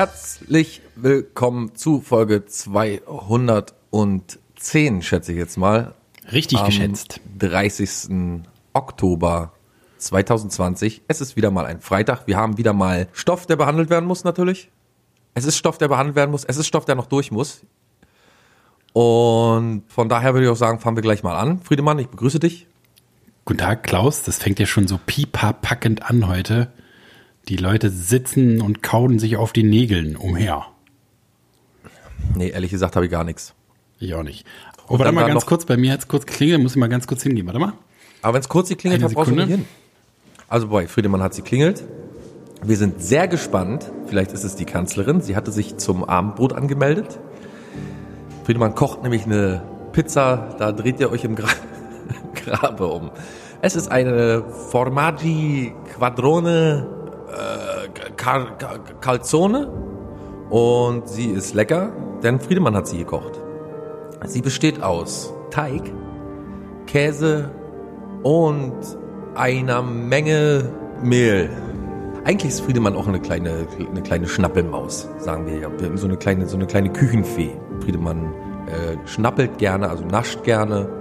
[0.00, 5.92] Herzlich willkommen zu Folge 210, schätze ich jetzt mal.
[6.32, 7.20] Richtig am geschätzt.
[7.38, 8.40] 30.
[8.72, 9.52] Oktober
[9.98, 11.02] 2020.
[11.06, 12.26] Es ist wieder mal ein Freitag.
[12.26, 14.70] Wir haben wieder mal Stoff, der behandelt werden muss, natürlich.
[15.34, 16.46] Es ist Stoff, der behandelt werden muss.
[16.46, 17.60] Es ist Stoff, der noch durch muss.
[18.94, 21.60] Und von daher würde ich auch sagen, fangen wir gleich mal an.
[21.60, 22.68] Friedemann, ich begrüße dich.
[23.44, 24.22] Guten Tag, Klaus.
[24.22, 26.72] Das fängt ja schon so pipapackend an heute.
[27.48, 30.66] Die Leute sitzen und kauen sich auf die Nägeln umher.
[32.34, 33.54] Nee, ehrlich gesagt habe ich gar nichts.
[33.98, 34.46] Ich auch nicht.
[34.88, 37.06] Oh, warte mal ganz kurz, bei mir hat es kurz geklingelt, muss ich mal ganz
[37.06, 37.46] kurz hingehen.
[37.46, 37.72] Warte mal.
[38.22, 39.64] Aber wenn es kurz geklingelt hat, brauchst du nicht hin.
[40.48, 41.84] Also bei Friedemann hat sie klingelt.
[42.62, 43.90] Wir sind sehr gespannt.
[44.06, 45.20] Vielleicht ist es die Kanzlerin.
[45.20, 47.18] Sie hatte sich zum Abendbrot angemeldet.
[48.44, 50.56] Friedemann kocht nämlich eine Pizza.
[50.58, 51.48] Da dreht ihr euch im Gra
[52.34, 53.10] Grabe um.
[53.62, 56.99] Es ist eine Formaggi Quadrone
[57.32, 59.68] äh, Cal Cal Calzone.
[60.50, 61.92] Und sie ist lecker,
[62.22, 63.40] denn Friedemann hat sie gekocht.
[64.26, 65.92] Sie besteht aus Teig,
[66.86, 67.50] Käse
[68.22, 68.74] und
[69.36, 70.70] einer Menge
[71.02, 71.50] Mehl.
[72.24, 75.68] Eigentlich ist Friedemann auch eine kleine, eine kleine Schnappelmaus, sagen wir ja.
[75.94, 77.56] So eine kleine, so eine kleine Küchenfee.
[77.80, 78.34] Friedemann
[78.66, 80.99] äh, schnappelt gerne, also nascht gerne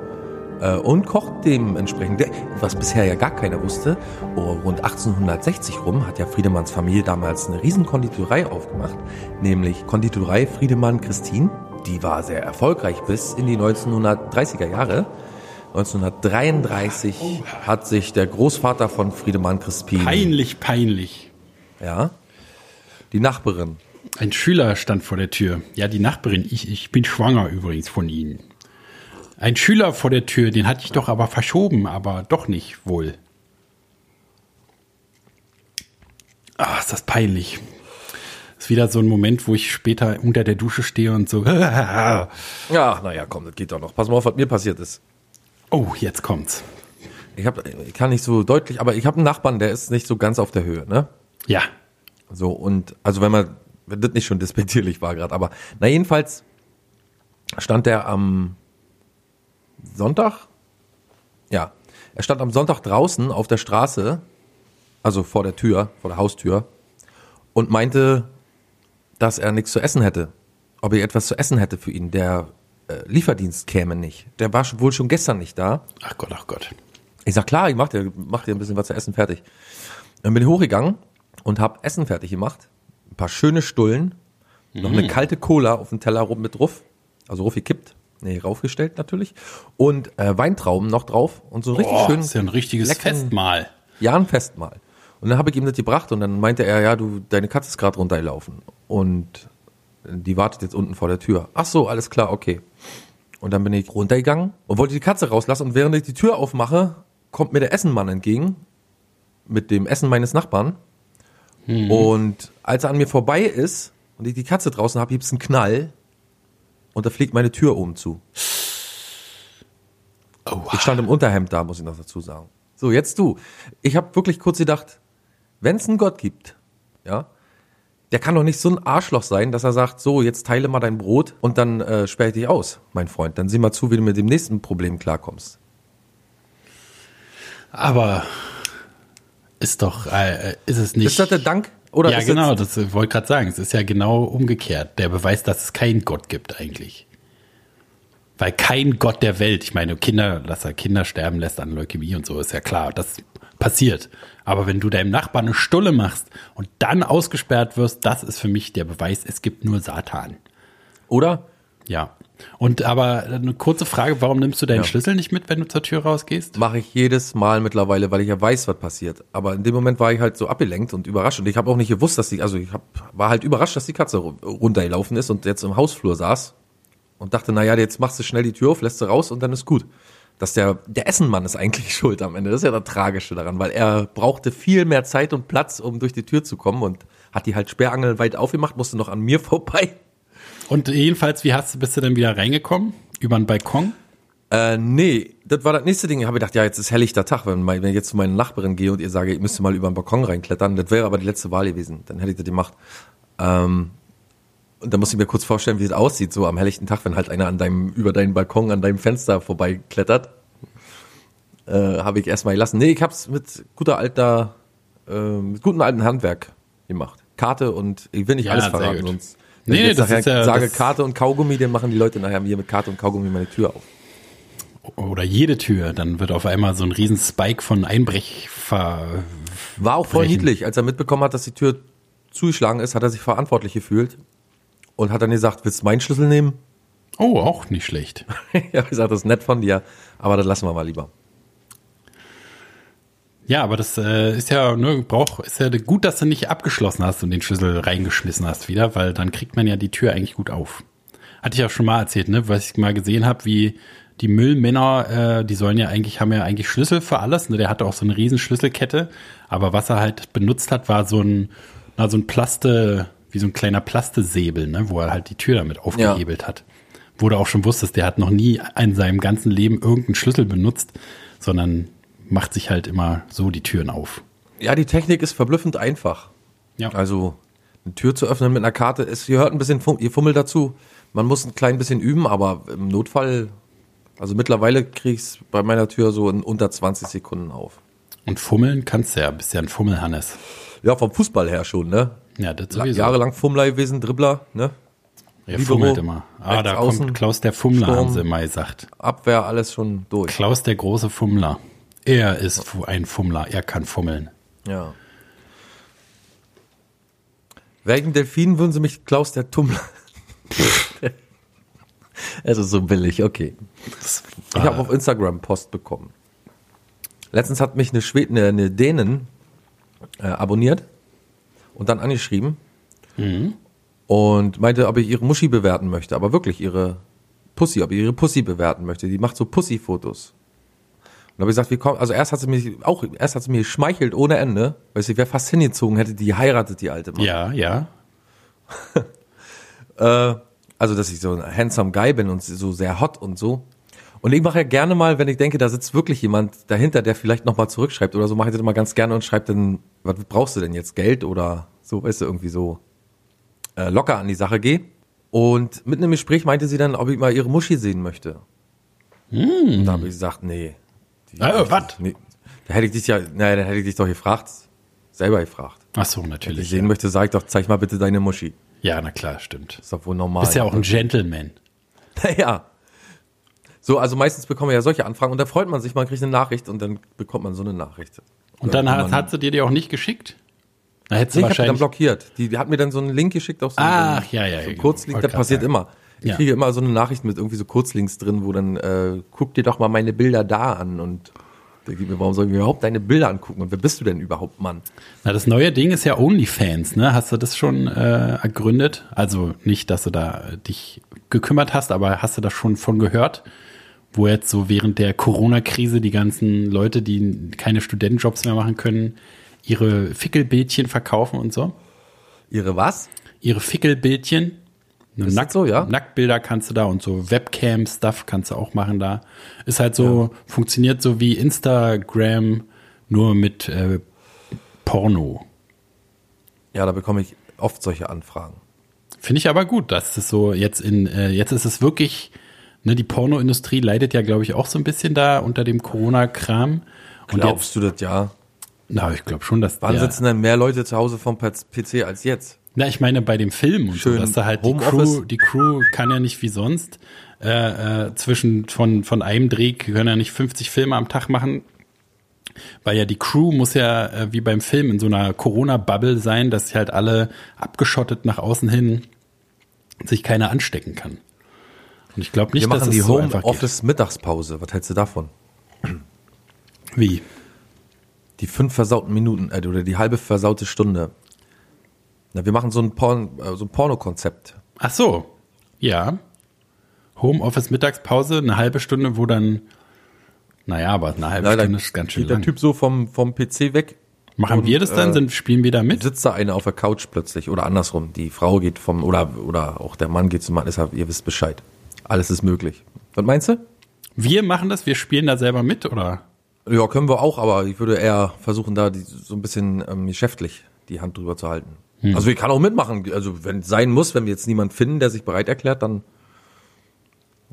[0.62, 2.26] äh, und kocht dementsprechend.
[2.60, 3.98] Was bisher ja gar keiner wusste,
[4.36, 8.98] oh, rund 1860 rum hat ja Friedemanns Familie damals eine riesen Konditorei aufgemacht,
[9.42, 11.50] nämlich Konditorei Friedemann Christine.
[11.86, 15.06] Die war sehr erfolgreich bis in die 1930er Jahre.
[15.74, 21.32] 1933 hat sich der Großvater von Friedemann Crispin, Peinlich, peinlich.
[21.80, 22.10] ja,
[23.14, 23.78] die Nachbarin,
[24.18, 25.62] Ein Schüler stand vor der Tür.
[25.76, 28.40] Ja, die Nachbarin, ich, ich bin schwanger übrigens von Ihnen.
[29.40, 33.18] Ein Schüler vor der Tür, den hatte ich doch aber verschoben, aber doch nicht wohl.
[36.58, 37.60] Ah, ist das peinlich.
[38.58, 41.46] Ist wieder so ein Moment, wo ich später unter der Dusche stehe und so.
[41.46, 42.30] Ja,
[42.70, 43.96] naja, komm, das geht doch noch.
[43.96, 45.02] Pass mal auf, was mir passiert ist.
[45.72, 46.62] Oh, jetzt kommt's.
[47.38, 50.06] Ich, hab, ich kann nicht so deutlich, aber ich habe einen Nachbarn, der ist nicht
[50.06, 51.08] so ganz auf der Höhe, ne?
[51.48, 51.62] Ja.
[52.30, 53.56] So, und also wenn man,
[53.86, 56.44] wenn das nicht schon despektierlich war gerade, aber na jedenfalls
[57.58, 58.58] stand der am
[59.96, 60.48] Sonntag,
[61.50, 61.74] ja,
[62.16, 64.22] er stand am Sonntag draußen auf der Straße,
[65.04, 66.68] also vor der Tür, vor der Haustür,
[67.54, 68.30] und meinte,
[69.18, 70.32] dass er nichts zu essen hätte.
[70.82, 72.10] Ob er etwas zu essen hätte für ihn.
[72.12, 72.48] Der
[72.88, 74.28] äh, Lieferdienst käme nicht.
[74.40, 75.84] Der war wohl schon gestern nicht da.
[76.02, 76.74] Ach Gott, ach Gott.
[77.26, 79.44] Ich sag, klar, ich mach dir, mach dir ein bisschen was zu essen fertig.
[80.24, 80.96] Dann bin ich hochgegangen
[81.44, 82.70] und hab Essen fertig gemacht.
[83.12, 84.16] Ein paar schöne Stullen.
[84.74, 86.84] Noch eine kalte Cola auf den Teller rum mit drauf.
[87.28, 87.96] Also drauf gekippt.
[88.22, 89.34] Nee, raufgestellt natürlich.
[89.78, 91.42] Und äh, Weintrauben noch drauf.
[91.50, 92.18] Und so richtig Oh, schön.
[92.18, 93.68] das ist ja ein richtiges Festmahl.
[94.00, 94.78] Ja, ein Festmahl.
[95.22, 97.70] Und dann habe ich ihm das gebracht und dann meinte er, ja, du, deine Katze
[97.70, 98.62] ist gerade runtergelaufen.
[98.88, 99.50] Und
[100.06, 101.50] die wartet jetzt unten vor der Tür.
[101.54, 102.62] Ach so, alles klar, okay.
[103.42, 105.64] Und dann bin ich runtergegangen und wollte die Katze rauslassen.
[105.68, 106.96] Und während ich die Tür aufmache,
[107.32, 108.56] kommt mir der Essenmann entgegen.
[109.48, 110.76] Mit dem Essen meines Nachbarn.
[111.68, 115.40] Und als er an mir vorbei ist und ich die Katze draußen habe, gibt's einen
[115.40, 115.94] Knall.
[116.94, 118.22] Und da fliegt meine Tür oben zu.
[120.50, 122.50] Oh, Ich stand im Unterhemd da, muss ich noch dazu sagen.
[122.76, 123.38] So, jetzt du.
[123.82, 125.00] Ich habe wirklich kurz gedacht,
[125.62, 126.56] wenn es einen Gott gibt,
[127.06, 127.28] ja,
[128.12, 130.80] der kann doch nicht so ein Arschloch sein, dass er sagt, so, jetzt teile mal
[130.80, 133.38] dein Brot und dann äh, sperre ich dich aus, mein Freund.
[133.38, 135.60] Dann sieh mal zu, wie du mit dem nächsten Problem klarkommst.
[137.72, 138.24] aber
[139.60, 141.06] ist doch, äh, ist es nicht.
[141.08, 141.70] Ist das der Dank?
[141.92, 143.48] Oder ja, genau, Das, äh, wollte gerade sagen.
[143.48, 145.00] Es ist ja genau umgekehrt.
[145.00, 147.08] Der Beweis, dass es keinen Gott gibt eigentlich.
[148.38, 152.16] Weil kein Gott der Welt, ich meine, Kinder, dass er Kinder sterben lässt an Leukämie
[152.16, 153.18] und so, ist ja klar, das
[153.60, 154.10] passiert.
[154.46, 158.48] Aber wenn du deinem Nachbarn eine Stulle machst und dann ausgesperrt wirst, das ist für
[158.48, 160.38] mich der Beweis, es gibt nur Satan.
[161.10, 161.48] oder?
[161.88, 162.16] Ja.
[162.58, 164.84] Und aber eine kurze Frage, warum nimmst du deinen Ja.
[164.84, 166.58] Schlüssel nicht mit, wenn du zur Tür rausgehst?
[166.58, 169.24] Mache ich jedes Mal mittlerweile, weil ich ja weiß, was passiert.
[169.34, 171.40] Aber in dem Moment war ich halt so abgelenkt und überrascht.
[171.40, 172.82] Und ich habe auch nicht gewusst, dass die, also ich hab,
[173.14, 176.54] war halt überrascht, dass die Katze ru- runtergelaufen ist und jetzt im Hausflur saß
[177.18, 179.44] und dachte, na ja, jetzt machst du schnell die Tür auf, lässt sie raus und
[179.44, 179.86] dann ist gut.
[180.38, 182.50] Dass der, der Essenmann ist eigentlich schuld am Ende.
[182.50, 186.00] Das ist ja das Tragische daran, weil er brauchte viel mehr Zeit und Platz, um
[186.00, 187.00] durch die Tür zu kommen und
[187.34, 189.98] hat die halt Sperrangeln weit aufgemacht, musste noch an mir vorbei.
[190.70, 192.94] Und jedenfalls, wie hast du, bist du denn wieder reingekommen?
[193.20, 193.94] Über den Balkon?
[194.52, 196.20] Äh, nee, das war das nächste Ding.
[196.22, 198.34] Ich habe gedacht, ja, jetzt ist helllichter Tag, wenn, mein- wenn ich jetzt zu meiner
[198.34, 200.76] Nachbarin gehe und ihr sage, ich müsste mal über den Balkon reinklettern.
[200.76, 202.04] Das wäre aber die letzte Wahl gewesen.
[202.06, 202.74] Dann hätte ich das gemacht.
[203.40, 203.92] Ähm,
[204.80, 207.16] und da muss ich mir kurz vorstellen, wie es aussieht, so am helllichten Tag, wenn
[207.16, 210.30] halt einer an deinem, über deinen Balkon, an deinem Fenster vorbeiklettert.
[211.68, 212.78] Äh, habe ich erstmal gelassen.
[212.80, 214.56] Nee, ich hab's mit guter alter,
[215.08, 216.54] äh, mit gutem alten Handwerk
[216.88, 217.20] gemacht.
[217.38, 219.38] Karte und ich will nicht Ja, alles verraten, sonst
[219.70, 221.98] wenn Nee, ich jetzt das nachher ist ja- sage Karte und Kaugummi, dann machen die
[221.98, 223.84] Leute nachher hier mit Karte und Kaugummi meine Tür auf.
[224.96, 229.24] Oder jede Tür, dann wird auf einmal so ein riesen Spike von Einbrech ver...
[229.78, 230.38] War auch voll Brechen.
[230.38, 231.80] niedlich, als er mitbekommen hat, dass die Tür
[232.32, 234.18] zugeschlagen ist, hat er sich verantwortlich gefühlt
[234.96, 236.54] und hat dann gesagt, willst du meinen Schlüssel nehmen?
[237.18, 238.26] Oh, auch nicht schlecht.
[238.74, 239.84] ja, ich gesagt, das ist nett von dir,
[240.18, 241.10] aber das lassen wir mal lieber.
[243.50, 247.04] Ja, aber das äh, ist ja, ne, brauch, ist ja gut, dass du nicht abgeschlossen
[247.04, 250.36] hast und den Schlüssel reingeschmissen hast wieder, weil dann kriegt man ja die Tür eigentlich
[250.36, 250.84] gut auf.
[251.42, 253.80] Hatte ich auch schon mal erzählt, ne, was ich mal gesehen habe, wie
[254.22, 257.58] die Müllmänner, äh, die sollen ja eigentlich, haben ja eigentlich Schlüssel für alles, ne?
[257.58, 259.10] Der hatte auch so eine riesen Schlüsselkette,
[259.48, 261.50] aber was er halt benutzt hat, war so ein,
[261.98, 265.56] na, so ein Plaste, wie so ein kleiner Plastesäbel, ne, wo er halt die Tür
[265.56, 266.66] damit aufgehebelt hat.
[267.18, 270.46] Wo du auch schon wusstest, der hat noch nie in seinem ganzen Leben irgendeinen Schlüssel
[270.46, 270.92] benutzt,
[271.40, 271.90] sondern
[272.30, 274.24] macht sich halt immer so die Türen auf.
[274.60, 276.30] Ja, die Technik ist verblüffend einfach.
[276.78, 276.90] Ja.
[276.90, 277.36] Also
[277.86, 280.34] eine Tür zu öffnen mit einer Karte ist, hier hört ein bisschen Fum ihr Fummel
[280.34, 280.76] dazu.
[281.14, 283.50] Man muss ein klein bisschen üben, aber im Notfall,
[284.20, 287.80] also mittlerweile kriege ich es bei meiner Tür so in unter 20 Sekunden auf.
[288.26, 290.38] Und fummeln kannst du ja, bist ja ein Fummelhannes.
[290.84, 292.12] Ja, vom Fußball her schon, ne?
[292.38, 293.00] Ja, das sowieso.
[293.00, 294.72] Jahrelang Fummler gewesen, Dribbler, ne?
[295.50, 296.24] er Libero, fummelt immer.
[296.40, 297.98] Ah, da außen, kommt Klaus der Fummler, Sturm.
[297.98, 298.88] haben sie mal gesagt.
[298.98, 300.32] Abwehr, alles schon durch.
[300.32, 301.60] Klaus der große Fummler.
[302.10, 304.32] Er ist ein Fummler, er kann fummeln.
[304.68, 304.96] Ja.
[307.84, 309.80] Welchen Delfin würden Sie mich Klaus der Tummler?
[312.44, 313.56] es ist so billig, okay.
[314.56, 316.12] Ich habe auf Instagram Post bekommen.
[317.32, 319.28] Letztens hat mich eine Schweden, eine, eine Dänen
[320.18, 320.86] äh, abonniert
[321.76, 322.58] und dann angeschrieben
[324.08, 326.98] und meinte, ob ich ihre Muschi bewerten möchte, aber wirklich ihre
[327.54, 329.08] Pussy, ob ich ihre Pussy bewerten möchte.
[329.08, 330.34] Die macht so Pussy-Fotos.
[331.40, 333.52] Und habe ich gesagt, wie kommt, also erst hat sie mich auch, erst hat sie
[333.52, 337.22] mir geschmeichelt ohne Ende, weil sie wäre fast hingezogen, hätte die heiratet, die alte Mann.
[337.22, 337.88] Ja, ja.
[340.78, 343.68] Also, dass ich so ein handsome Guy bin und so sehr hot und so.
[344.22, 347.16] Und ich mache ja gerne mal, wenn ich denke, da sitzt wirklich jemand dahinter, der
[347.16, 350.16] vielleicht nochmal zurückschreibt oder so, mache ich das immer ganz gerne und schreibe dann, was
[350.28, 350.96] brauchst du denn jetzt?
[350.96, 352.80] Geld oder so, weißt du, irgendwie so
[353.76, 354.82] äh, locker an die Sache gehe.
[355.32, 358.40] Und mitten im Gespräch meinte sie dann, ob ich mal ihre Muschi sehen möchte.
[359.78, 360.76] Und da habe ich gesagt, nee.
[361.34, 362.00] Die- Ah, was?
[362.00, 362.16] Nee,
[362.68, 364.50] da hätte ich dich ja, naja, dann hätte ich dich doch gefragt,
[365.12, 365.78] selber gefragt.
[365.98, 366.70] Ach so, Wenn ich natürlich.
[366.70, 366.88] sehen Ja.
[366.88, 368.54] möchte, sag ich doch, zeig mal bitte deine Muschi.
[368.82, 369.80] ja, na klar, stimmt.
[369.80, 370.44] Ist doch wohl normal.
[370.44, 371.52] Bist ja auch ein Gentleman.
[372.38, 372.66] Ja.
[373.82, 376.22] So, also meistens bekommen wir ja solche Anfragen und da freut man sich, man kriegt
[376.22, 378.22] eine Nachricht und dann bekommt man so eine Nachricht.
[378.60, 380.36] Und dann hat, hat sie dir die auch nicht geschickt?
[381.08, 381.80] Da hättest Nee, du ich hab die dann wahrscheinlich.
[381.80, 382.32] blockiert.
[382.38, 383.90] Die, die hat mir dann so einen Link geschickt auf so einen,
[384.22, 385.88] Ach, ja, ja, so einen ja, Kurzlink, das passiert immer.
[386.22, 386.36] Ich Ja.
[386.36, 389.64] kriege immer so eine Nachricht mit irgendwie so Kurzlinks drin, wo dann, äh, guck dir
[389.64, 391.32] doch mal meine Bilder da an und
[391.88, 394.06] denke ich mir, warum soll ich mir überhaupt deine Bilder angucken und wer bist du
[394.06, 394.82] denn überhaupt, Mann?
[395.24, 397.14] Na, das neue Ding ist ja OnlyFans, ne?
[397.14, 399.06] Hast du das schon äh, ergründet?
[399.12, 403.00] Also nicht, dass du da äh, dich gekümmert hast, aber hast du das schon von
[403.00, 403.44] gehört?
[404.12, 409.16] Wo jetzt so während der Corona-Krise die ganzen Leute, die keine Studentenjobs mehr machen können,
[409.64, 411.74] ihre Fickelbildchen verkaufen und so?
[412.52, 413.10] Ihre was?
[413.40, 414.54] Ihre Fickelbildchen.
[415.28, 415.86] Ist das so, ja?
[415.86, 419.22] Nacktbilder kannst du da und so Webcam-Stuff kannst du auch machen da.
[419.66, 422.64] Ist halt so, funktioniert so wie Instagram,
[423.08, 424.00] nur mit äh,
[424.86, 425.46] Porno.
[426.74, 428.56] Ja, da bekomme ich oft solche Anfragen.
[429.20, 432.32] Finde ich aber gut, dass es so jetzt in, äh, jetzt ist es wirklich,
[432.84, 436.84] ne, die Pornoindustrie leidet ja, glaube ich, auch so ein bisschen da unter dem Corona-Kram.
[437.28, 438.24] Glaubst du das ja?
[438.24, 438.36] jetzt,
[438.90, 442.24] na, ich glaube schon, dass Wann sitzen denn mehr Leute zu Hause vom PC als
[442.24, 442.59] jetzt?
[442.76, 444.74] Na, ich meine bei dem Film und Schön so, dass da halt die.
[444.74, 447.00] Crew, die Crew kann ja nicht wie sonst
[447.42, 451.64] äh, äh, zwischen von von einem Dreh können ja nicht 50 Filme am Tag machen,
[452.84, 456.52] weil ja die Crew muss ja äh, wie beim Film in so einer Corona-Bubble sein,
[456.52, 459.02] dass sie halt alle abgeschottet nach außen hin
[460.06, 461.18] sich keiner anstecken kann.
[462.16, 463.46] Und ich glaube nicht, Wir dass es die so einfach geht.
[463.46, 464.62] Homeoffice Mittagspause.
[464.62, 465.30] Was hältst du davon?
[466.96, 467.22] Wie?
[468.40, 471.12] Die fünf versauten Minuten äh, oder die halbe versaute Stunde.
[472.34, 474.56] Na, wir machen so ein, Porn, äh, so ein Porno-Konzept.
[474.78, 475.26] Ach so,
[475.80, 476.20] ja.
[477.22, 479.62] Homeoffice Mittagspause, eine halbe Stunde, wo dann,
[480.66, 482.44] naja, aber eine halbe dann Stunde ist ganz schön geht der lang.
[482.44, 483.96] Typ so vom, vom PC weg,
[484.40, 485.10] Machen und, wir das dann?
[485.10, 486.02] äh, Sind, spielen wir da mit?
[486.02, 488.14] sitzt da einer auf der Couch plötzlich oder andersrum.
[488.14, 491.26] Die Frau geht vom, oder, oder auch der Mann geht zum Mann, deshalb, ihr wisst
[491.26, 491.62] Bescheid.
[492.06, 492.86] Alles ist möglich.
[493.16, 493.58] Was meinst du?
[494.16, 496.22] Wir machen das, wir spielen da selber mit, oder?
[496.70, 500.08] Ja, können wir auch, aber ich würde eher versuchen, da die, so ein bisschen ähm,
[500.08, 501.76] geschäftlich die Hand drüber zu halten.
[502.02, 502.16] Hm.
[502.16, 503.12] Also ich kann auch mitmachen.
[503.14, 506.04] Also wenn es sein muss, wenn wir jetzt niemanden finden, der sich bereit erklärt, dann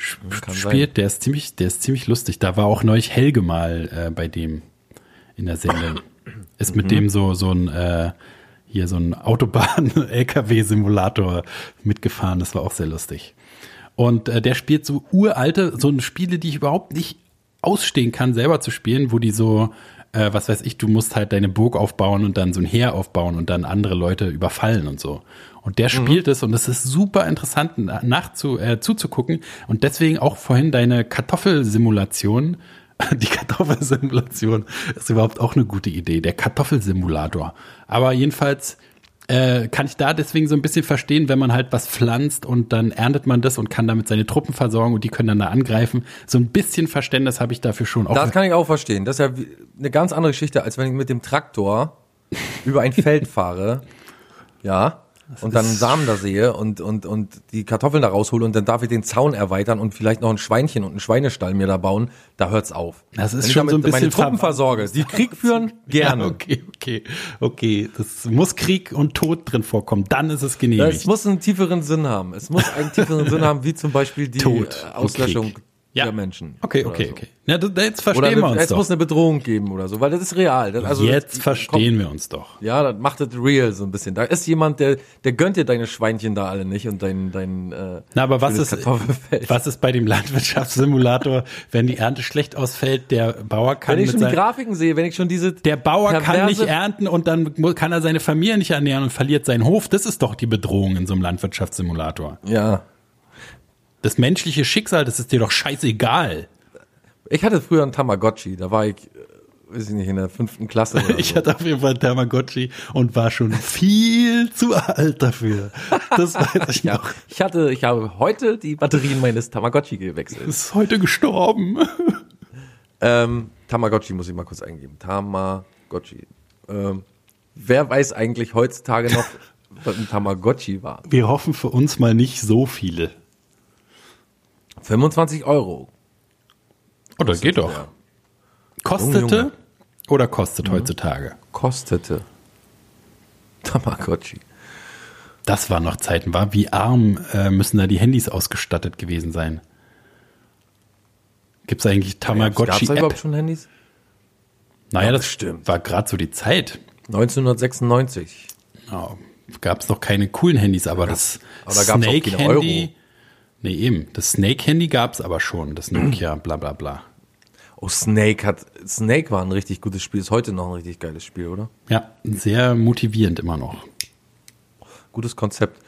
[0.00, 0.96] spielt?
[0.96, 2.38] Der ist ziemlich, der ist ziemlich lustig.
[2.38, 4.62] Da war auch neulich Helge mal äh, bei dem
[5.36, 6.00] in der Sendung.
[6.58, 8.12] Ist mit dem so so ein äh,
[8.66, 11.42] hier so ein Autobahn-LKW-Simulator
[11.82, 12.38] mitgefahren.
[12.38, 13.34] Das war auch sehr lustig.
[13.96, 17.18] Und äh, der spielt so uralte, so eine Spiele, die ich überhaupt nicht
[17.62, 19.74] ausstehen kann, selber zu spielen, wo die so,
[20.12, 22.94] äh, was weiß ich, du musst halt deine Burg aufbauen und dann so ein Heer
[22.94, 25.22] aufbauen und dann andere Leute überfallen und so.
[25.70, 29.38] Und der spielt es und es ist super interessant nachzu, äh, zuzugucken.
[29.68, 32.56] Und deswegen auch vorhin deine Kartoffelsimulation.
[33.12, 34.64] Die Kartoffelsimulation
[34.96, 36.20] ist überhaupt auch eine gute Idee.
[36.20, 37.54] Der Kartoffelsimulator.
[37.86, 38.78] Aber jedenfalls
[39.28, 42.72] äh, kann ich da deswegen so ein bisschen verstehen, wenn man halt was pflanzt und
[42.72, 45.46] dann erntet man das und kann damit seine Truppen versorgen und die können dann da
[45.50, 46.04] angreifen.
[46.26, 48.08] So ein bisschen Verständnis habe ich dafür schon.
[48.08, 49.04] Auch Das kann ich auch verstehen.
[49.04, 49.44] Das ist ja
[49.78, 51.96] eine ganz andere Geschichte, als wenn ich mit dem Traktor
[52.64, 53.82] über ein Feld fahre.
[54.64, 55.04] Ja.
[55.40, 58.64] Und dann einen Samen da sehe und, und, und die Kartoffeln da raushole und dann
[58.64, 61.76] darf ich den Zaun erweitern und vielleicht noch ein Schweinchen und einen Schweinestall mir da
[61.76, 63.04] bauen, da hört's auf.
[63.14, 65.36] Das ist Wenn ich schon so ein damit meine bisschen Truppen ver- versorge, die Krieg
[65.36, 66.24] führen, gerne.
[66.24, 67.04] Ja, okay, okay,
[67.38, 67.90] okay.
[67.96, 70.04] Das muss Krieg und Tod drin vorkommen.
[70.08, 71.06] Dann ist es Es genehmigt.
[71.06, 72.34] muss einen tieferen Sinn haben.
[72.34, 75.52] Es muss einen tieferen Sinn haben, wie zum Beispiel die Tod äh, Auslöschung.
[75.92, 76.12] Ja.
[76.12, 76.54] Menschen.
[76.60, 77.10] Okay, oder okay, so.
[77.12, 77.26] okay.
[77.46, 77.66] Ja, jetzt
[78.06, 78.76] Oder verstehen wir eine, uns es doch.
[78.76, 80.70] muss eine Bedrohung geben oder so, weil das ist real.
[80.70, 82.62] Das, also jetzt das- verstehen wir uns doch.
[82.62, 84.14] Ja, das macht es real so ein bisschen.
[84.14, 87.72] Da ist jemand, der, der gönnt dir deine Schweinchen da alle nicht und dein, dein
[87.72, 88.86] äh, Na, aber was ist,
[89.48, 94.12] was ist bei dem Landwirtschaftssimulator, wenn die Ernte schlecht ausfällt, der Bauer kann Wenn ich
[94.12, 97.54] schon die Grafiken sehe, wenn ich schon diese der Bauer kann nicht ernten und dann
[97.74, 99.88] kann er seine Familie nicht ernähren und verliert seinen Hof.
[99.88, 102.38] Das ist doch die Bedrohung in so einem Landwirtschaftssimulator.
[102.46, 102.82] Ja.
[104.02, 106.48] Das menschliche Schicksal, das ist dir doch scheißegal.
[107.28, 110.66] Ich hatte früher einen Tamagotchi, da war ich, äh, weiß ich nicht, in der fünften
[110.68, 111.34] Klasse Ich so.
[111.36, 115.70] hatte auf jeden Fall einen Tamagotchi und war schon viel zu alt dafür.
[116.16, 117.10] Das weiß ich Ja, noch.
[117.28, 120.48] ich hatte, ich habe heute die Batterien meines Tamagotchi gewechselt.
[120.48, 121.78] Ist heute gestorben.
[123.02, 124.98] Ähm, Tamagotchi muss ich mal kurz eingeben.
[124.98, 126.26] Tamagotchi.
[126.68, 127.02] Ähm,
[127.54, 129.24] wer weiß eigentlich heutzutage noch,
[129.84, 131.02] was ein Tamagotchi war?
[131.08, 133.10] Wir hoffen für uns mal nicht so viele.
[134.82, 135.88] 25 Euro.
[137.18, 137.72] Oder geht doch.
[137.72, 137.88] Ja.
[138.82, 139.52] Kostete Junge, Junge.
[140.08, 141.36] oder kostet heutzutage?
[141.52, 142.22] Kostete.
[143.62, 144.40] Tamagotchi.
[145.44, 149.60] Das waren noch Zeiten, war wie arm äh, müssen da die Handys ausgestattet gewesen sein.
[151.66, 153.68] Gibt es eigentlich Gab es überhaupt schon Handys?
[154.92, 155.68] Naja, Ja, das bestimmt.
[155.68, 156.80] war gerade so die Zeit.
[157.08, 158.48] 1996.
[158.90, 159.16] Ja,
[159.60, 162.94] Gab es noch keine coolen Handys, aber das aber da gab's auch keine Snake-Handy.
[163.62, 164.08] Nee, eben.
[164.12, 165.74] Das Snake-Handy gab es aber schon.
[165.74, 167.02] Das Nokia, bla bla bla.
[167.76, 171.24] Oh, Snake hat, Snake war ein richtig gutes Spiel, ist heute noch ein richtig geiles
[171.24, 171.70] Spiel, oder?
[171.88, 173.86] Ja, sehr motivierend immer noch.
[175.12, 175.80] Gutes Konzept.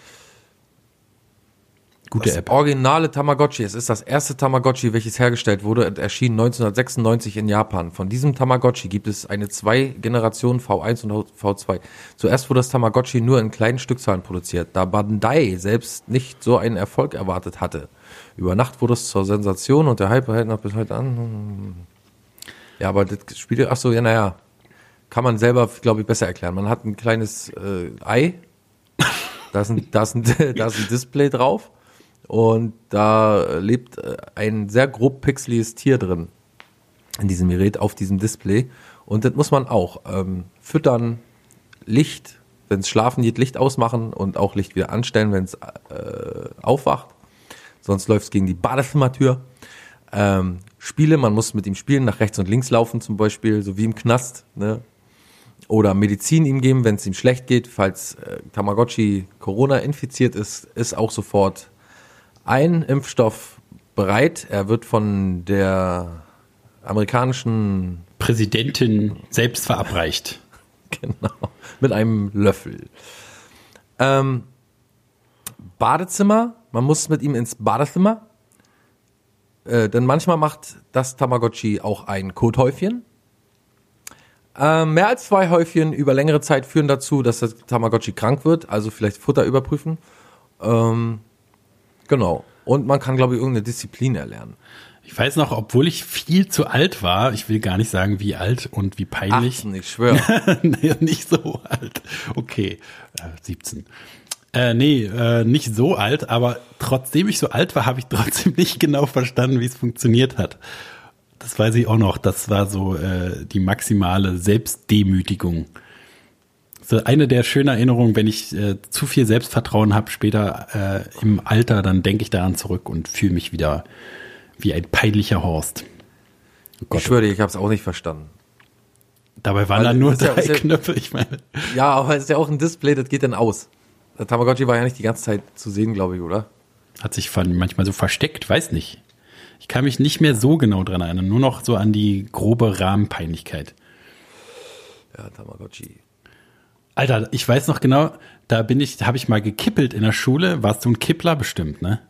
[2.12, 2.50] Gute das App.
[2.50, 7.90] originale Tamagotchi, es ist das erste Tamagotchi, welches hergestellt wurde, und erschien 1996 in Japan.
[7.90, 11.80] Von diesem Tamagotchi gibt es eine zwei Generationen V1 und V2.
[12.16, 16.76] Zuerst wurde das Tamagotchi nur in kleinen Stückzahlen produziert, da Bandai selbst nicht so einen
[16.76, 17.88] Erfolg erwartet hatte.
[18.36, 21.86] Über Nacht wurde es zur Sensation und der Hype hält noch bis heute an.
[22.78, 24.36] Ja, aber das Spiel, ach so, ja, naja,
[25.08, 26.56] kann man selber, glaube ich, besser erklären.
[26.56, 28.34] Man hat ein kleines äh, Ei,
[29.54, 30.24] da ist, ein, da, ist ein,
[30.56, 31.70] da ist ein Display drauf
[32.28, 36.28] und da lebt äh, ein sehr grob pixeliges Tier drin
[37.20, 38.68] in diesem Gerät auf diesem Display
[39.06, 41.18] und das muss man auch ähm, füttern,
[41.84, 46.48] Licht, wenn es schlafen geht, Licht ausmachen und auch Licht wieder anstellen, wenn es äh,
[46.62, 47.14] aufwacht.
[47.80, 49.40] Sonst läuft es gegen die Badezimmertür.
[50.12, 53.76] Ähm, Spiele, man muss mit ihm spielen, nach rechts und links laufen zum Beispiel, so
[53.76, 54.44] wie im Knast.
[54.54, 54.80] Ne?
[55.68, 57.66] Oder Medizin ihm geben, wenn es ihm schlecht geht.
[57.66, 61.70] Falls äh, Tamagotchi Corona infiziert ist, ist auch sofort
[62.44, 63.60] ein Impfstoff
[63.94, 64.46] bereit.
[64.50, 66.22] Er wird von der
[66.82, 70.40] amerikanischen, Präsidentin selbst verabreicht.
[70.90, 71.50] genau,
[71.80, 72.88] mit einem Löffel.
[73.98, 74.44] Ähm,
[75.78, 76.54] Badezimmer.
[76.70, 78.28] Man muss mit ihm ins Badezimmer.
[79.64, 83.04] Äh, denn manchmal macht das Tamagotchi auch ein Kothäufchen.
[84.56, 88.68] Äh, mehr als zwei Häufchen über längere Zeit führen dazu, dass das Tamagotchi krank wird,
[88.68, 89.98] also vielleicht Futter überprüfen.
[90.60, 91.20] Ähm,
[92.12, 92.44] genau.
[92.66, 94.54] Und man kann, glaube ich, irgendeine Disziplin erlernen.
[95.02, 98.36] Ich weiß noch, obwohl ich viel zu alt war, ich will gar nicht sagen, wie
[98.36, 99.60] alt und wie peinlich.
[99.60, 100.20] 18, ich schwöre.
[100.62, 102.02] nee, nicht so alt.
[102.36, 102.78] Okay,
[103.18, 103.86] äh, 17.
[104.52, 108.52] Äh, nee, äh, nicht so alt, aber trotzdem ich so alt war, habe ich trotzdem
[108.56, 110.58] nicht genau verstanden, wie es funktioniert hat.
[111.38, 112.18] Das weiß ich auch noch.
[112.18, 115.66] Das war so äh, die maximale Selbstdemütigung.
[116.92, 121.40] So eine der schönen Erinnerungen, wenn ich äh, zu viel Selbstvertrauen habe später äh, im
[121.42, 123.84] Alter, dann denke ich daran zurück und fühle mich wieder
[124.58, 125.86] wie ein peinlicher Horst.
[126.90, 128.28] Oh ich schwöre dir, ich habe es auch nicht verstanden.
[129.42, 131.38] Dabei waren da nur drei ja, Knöpfe, ich meine.
[131.74, 133.70] Ja, aber es ist ja auch ein Display, das geht dann aus.
[134.18, 136.50] Der Tamagotchi war ja nicht die ganze Zeit zu sehen, glaube ich, oder?
[137.00, 139.00] Hat sich manchmal so versteckt, weiß nicht.
[139.60, 142.80] Ich kann mich nicht mehr so genau dran erinnern, nur noch so an die grobe
[142.80, 143.74] Rahmenpeinlichkeit.
[145.16, 146.02] Ja, Tamagotchi.
[146.94, 148.12] Alter, ich weiß noch genau,
[148.48, 150.62] da bin ich, habe ich mal gekippelt in der Schule.
[150.62, 152.00] Warst du ein Kippler bestimmt, ne?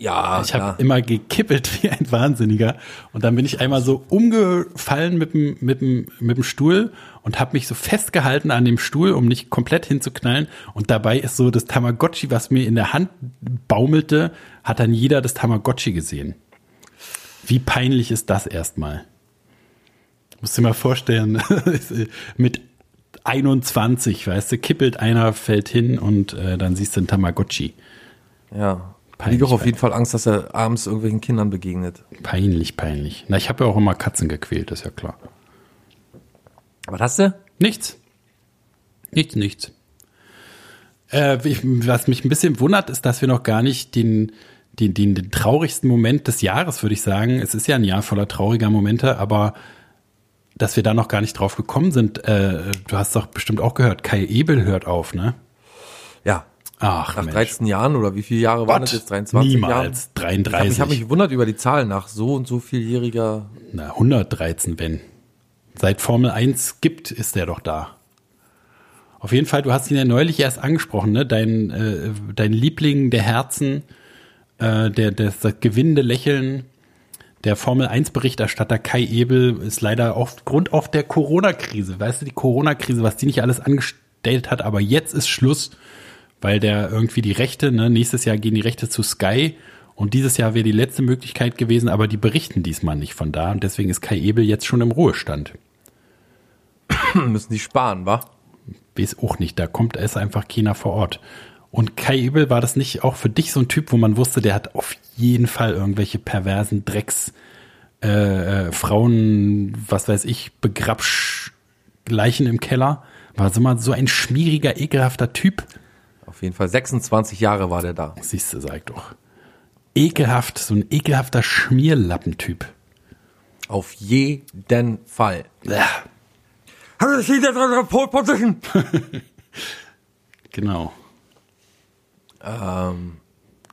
[0.00, 2.76] Ja, ich habe immer gekippelt wie ein Wahnsinniger
[3.12, 7.40] und dann bin ich einmal so umgefallen mit dem mit dem mit dem Stuhl und
[7.40, 11.50] habe mich so festgehalten an dem Stuhl, um nicht komplett hinzuknallen und dabei ist so
[11.50, 13.10] das Tamagotchi, was mir in der Hand
[13.66, 14.30] baumelte,
[14.62, 16.36] hat dann jeder das Tamagotchi gesehen.
[17.44, 19.04] Wie peinlich ist das erstmal?
[20.40, 21.42] Musst dir mal vorstellen,
[22.36, 22.60] mit
[23.28, 27.74] 21, weißt du, kippelt einer, fällt hin und äh, dann siehst du ein Tamagotchi.
[28.54, 32.04] Ja, Peinlich, ich habe auf jeden Fall Angst, dass er abends irgendwelchen Kindern begegnet.
[32.22, 33.24] Peinlich, peinlich.
[33.26, 35.18] Na, ich habe ja auch immer Katzen gequält, ist ja klar.
[36.86, 37.34] Was hast du?
[37.58, 37.98] Nichts.
[39.10, 39.72] Nichts, nichts.
[41.08, 44.30] Äh, was mich ein bisschen wundert, ist, dass wir noch gar nicht den,
[44.78, 47.40] den, den, den traurigsten Moment des Jahres, würde ich sagen.
[47.40, 49.54] Es ist ja ein Jahr voller trauriger Momente, aber
[50.58, 52.24] dass wir da noch gar nicht drauf gekommen sind.
[52.24, 55.34] Äh, du hast doch bestimmt auch gehört, Kai Ebel hört auf, ne?
[56.24, 56.44] Ja,
[56.80, 57.34] Ach, nach Mensch.
[57.34, 59.10] 13 Jahren oder wie viele Jahre waren das jetzt?
[59.10, 60.10] 23 Niemals.
[60.16, 60.32] Jahre?
[60.32, 60.72] 33.
[60.72, 63.46] Ich habe mich gewundert über die Zahlen nach so und so vieljähriger.
[63.72, 65.00] Na, 113, wenn.
[65.74, 67.96] Seit Formel 1 gibt, ist der doch da.
[69.20, 71.26] Auf jeden Fall, du hast ihn ja neulich erst angesprochen, ne?
[71.26, 73.82] Dein, äh, dein Liebling der Herzen,
[74.58, 76.64] äh, der, der, das gewinnende Lächeln,
[77.48, 82.32] der Formel 1 Berichterstatter Kai Ebel ist leider aufgrund auf der Corona-Krise, weißt du, die
[82.32, 85.70] Corona-Krise, was die nicht alles angestellt hat, aber jetzt ist Schluss
[86.40, 89.56] weil der irgendwie die Rechte, ne, nächstes Jahr gehen die Rechte zu Sky
[89.94, 93.50] und dieses Jahr wäre die letzte Möglichkeit gewesen, aber die berichten diesmal nicht von da
[93.52, 95.54] und deswegen ist Kai Ebel jetzt schon im Ruhestand.
[97.14, 98.20] Müssen die sparen, wa?
[98.96, 101.20] Weiß auch nicht, da kommt es einfach keiner vor Ort.
[101.70, 104.40] Und Kai Ebel war das nicht auch für dich so ein Typ, wo man wusste,
[104.40, 107.32] der hat auf jeden Fall irgendwelche perversen Drecks
[108.02, 111.52] äh, äh, Frauen, was weiß ich, begrabsch
[112.08, 113.02] Leichen im Keller.
[113.34, 115.64] War so mal so ein schmieriger, ekelhafter Typ.
[116.26, 118.14] Auf jeden Fall 26 Jahre war der da.
[118.20, 119.14] Siehst du, sag doch.
[119.94, 122.66] Ekelhaft, so ein ekelhafter Schmierlappentyp.
[123.68, 125.44] Auf jeden Fall.
[125.64, 125.86] Ja.
[130.52, 130.92] genau.
[132.42, 133.18] Ähm,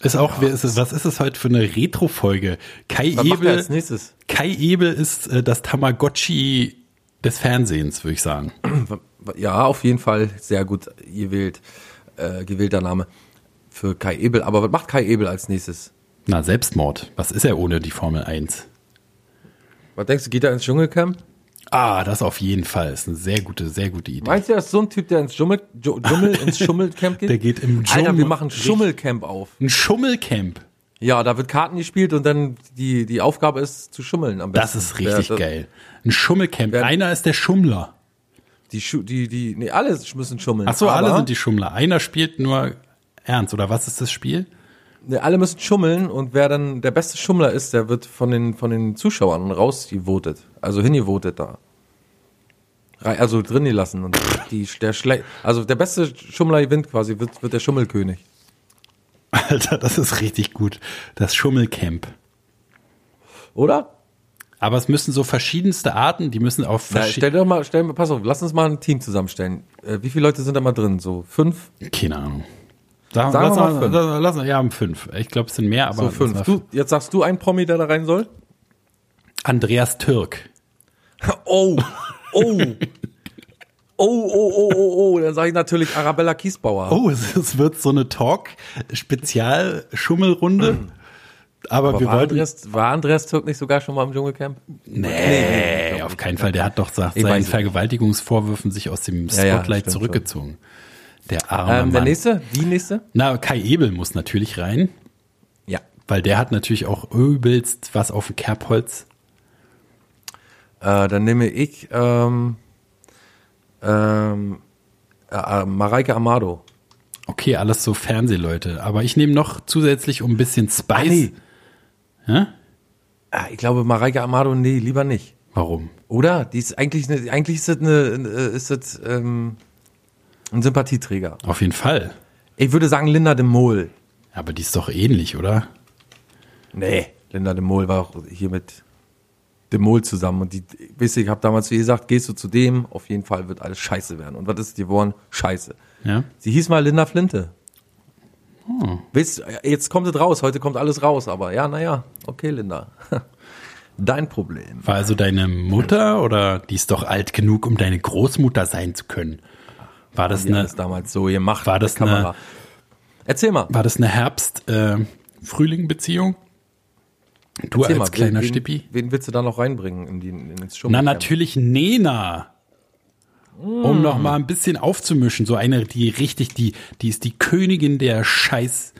[0.01, 2.57] ist auch, ja, ist was ist es heute für eine Retro-Folge?
[2.87, 3.47] Kai was Ebel.
[3.49, 4.13] als nächstes?
[4.27, 6.77] Kai Ebel ist äh, das Tamagotchi
[7.23, 8.51] des Fernsehens, würde ich sagen.
[9.35, 11.59] Ja, auf jeden Fall sehr gut gewählt
[12.17, 13.07] äh, gewählter Name
[13.69, 14.43] für Kai Ebel.
[14.43, 15.93] Aber was macht Kai Ebel als nächstes?
[16.27, 17.11] Na, Selbstmord.
[17.15, 18.67] Was ist er ohne die Formel 1?
[19.95, 21.17] Was denkst du, geht er ins Dschungelcamp?
[21.71, 22.93] Ah, das auf jeden Fall.
[22.93, 24.27] Ist eine sehr gute, sehr gute Idee.
[24.27, 27.29] Meinst du, er ist so ein Typ, der ins Dschungel, Dschungel ins Schummelcamp geht?
[27.29, 28.07] Der geht im Dschungel.
[28.07, 29.49] Alter, wir machen Schummelcamp auf.
[29.59, 30.61] Ein Schummelcamp?
[30.99, 34.77] Ja, da wird Karten gespielt und dann die, die Aufgabe ist zu schummeln am besten.
[34.77, 35.67] Das ist richtig der, geil.
[36.05, 36.73] Ein Schummelcamp.
[36.75, 37.93] Einer ist der Schummler.
[38.71, 40.67] Die, die, die, nee, alle müssen schummeln.
[40.67, 41.73] Ach so, alle sind die Schummler.
[41.73, 42.75] Einer spielt nur
[43.23, 44.47] ernst, oder was ist das Spiel?
[45.07, 48.55] Nee, alle müssen schummeln und wer dann der beste Schummler ist, der wird von den,
[48.55, 50.43] von den Zuschauern rausgevotet.
[50.61, 51.59] Also hingevotet da.
[52.99, 54.17] Also drin gelassen und
[54.49, 58.17] die, der Schle also der beste Schummler gewinnt quasi, wird, wird der Schummelkönig.
[59.31, 60.79] Alter, das ist richtig gut.
[61.13, 62.07] Das Schummelcamp.
[63.53, 63.91] Oder?
[64.59, 67.11] Aber es müssen so verschiedenste Arten, die müssen auf verschiedene.
[67.11, 69.65] Stell dir doch mal, stell, pass auf, lass uns mal ein Team zusammenstellen.
[69.83, 70.97] Äh, wie viele Leute sind da mal drin?
[70.99, 71.69] So fünf?
[71.91, 72.43] Keine Ahnung.
[73.15, 73.93] Sag, Sagen lass, wir mal fünf.
[73.93, 75.07] Lass, lass, ja, fünf.
[75.15, 76.03] Ich glaube, es sind mehr, aber.
[76.03, 76.41] So fünf.
[76.41, 78.27] Du, jetzt sagst du ein Promi, der da rein soll?
[79.43, 80.49] Andreas Türk.
[81.45, 81.77] Oh,
[82.33, 82.61] oh.
[83.97, 86.91] Oh, oh, oh, oh, oh, dann sage ich natürlich Arabella Kiesbauer.
[86.91, 90.89] Oh, es, es wird so eine Talk-Spezial-Schummelrunde.
[91.69, 92.33] Aber, Aber wir war, wollten.
[92.33, 94.57] Andreas, war Andreas Türk nicht sogar schon mal im Dschungelcamp?
[94.85, 96.51] Nee, auf keinen Fall.
[96.51, 97.43] Der hat doch nach seinen.
[97.43, 100.57] Vergewaltigungsvorwürfen sich aus dem Ja, ja, Spotlight stimmt zurückgezogen.
[101.29, 102.03] Der arme Ähm, der Mann.
[102.09, 102.41] nächste?
[102.53, 103.01] Die nächste?
[103.13, 104.89] Na, Kai Ebel muss natürlich rein,
[105.65, 105.79] Ja.
[106.07, 109.07] weil der hat natürlich auch übelst was auf dem Kerbholz.
[110.81, 112.57] Äh, dann nehme ich ähm,
[113.81, 114.59] ähm,
[115.31, 116.63] äh, äh, Mareike Amado.
[117.27, 118.83] Okay, alles so Fernsehleute.
[118.83, 121.09] Aber ich nehme noch zusätzlich um ein bisschen Spice.
[121.09, 121.33] nee.
[122.27, 122.45] Hä?
[123.31, 125.35] Ah, ich glaube, Mareike Amado, nee, lieber nicht.
[125.53, 125.89] Warum?
[126.07, 126.45] Oder?
[126.45, 129.57] Die ist eigentlich, eine, eigentlich ist das, eine, äh, ist das ähm,
[130.55, 131.37] ein Sympathieträger.
[131.45, 132.13] Auf jeden Fall.
[132.57, 133.89] Ich würde sagen Linda de Mol.
[134.33, 135.67] Aber die ist doch ähnlich, oder?
[136.73, 137.07] Nee.
[137.31, 138.83] Linda de Mol war auch hier mit
[139.71, 140.41] de Mol zusammen.
[140.41, 140.63] Und die,
[140.97, 143.61] weißt du, ich habe damals ihr gesagt, gehst du zu dem, auf jeden Fall wird
[143.61, 144.35] alles scheiße werden.
[144.35, 145.13] Und was ist geworden?
[145.29, 145.75] Scheiße.
[146.03, 146.23] Ja.
[146.37, 147.51] Sie hieß mal Linda Flinte.
[149.13, 152.91] Weißt, du, jetzt kommt es raus, heute kommt alles raus, aber ja, naja, okay, Linda.
[153.97, 154.85] Dein Problem.
[154.85, 159.05] War also deine Mutter oder die ist doch alt genug, um deine Großmutter sein zu
[159.05, 159.41] können?
[160.15, 161.67] War das eine, damals so gemacht.
[161.67, 162.35] War das Kamera.
[163.25, 163.67] Erzähl mal.
[163.69, 166.37] war das eine Herbst-Frühling-Beziehung?
[167.69, 168.83] du Erzähl als mal, kleiner wen, Stippi?
[168.91, 171.05] Wen, willst du da noch reinbringen in die, in ins Na, Dschungelcamp?
[171.05, 172.51] natürlich Nena.
[173.57, 175.45] Um noch mal ein bisschen aufzumischen.
[175.45, 178.93] So eine, die richtig, die, die ist die Königin der Scheiß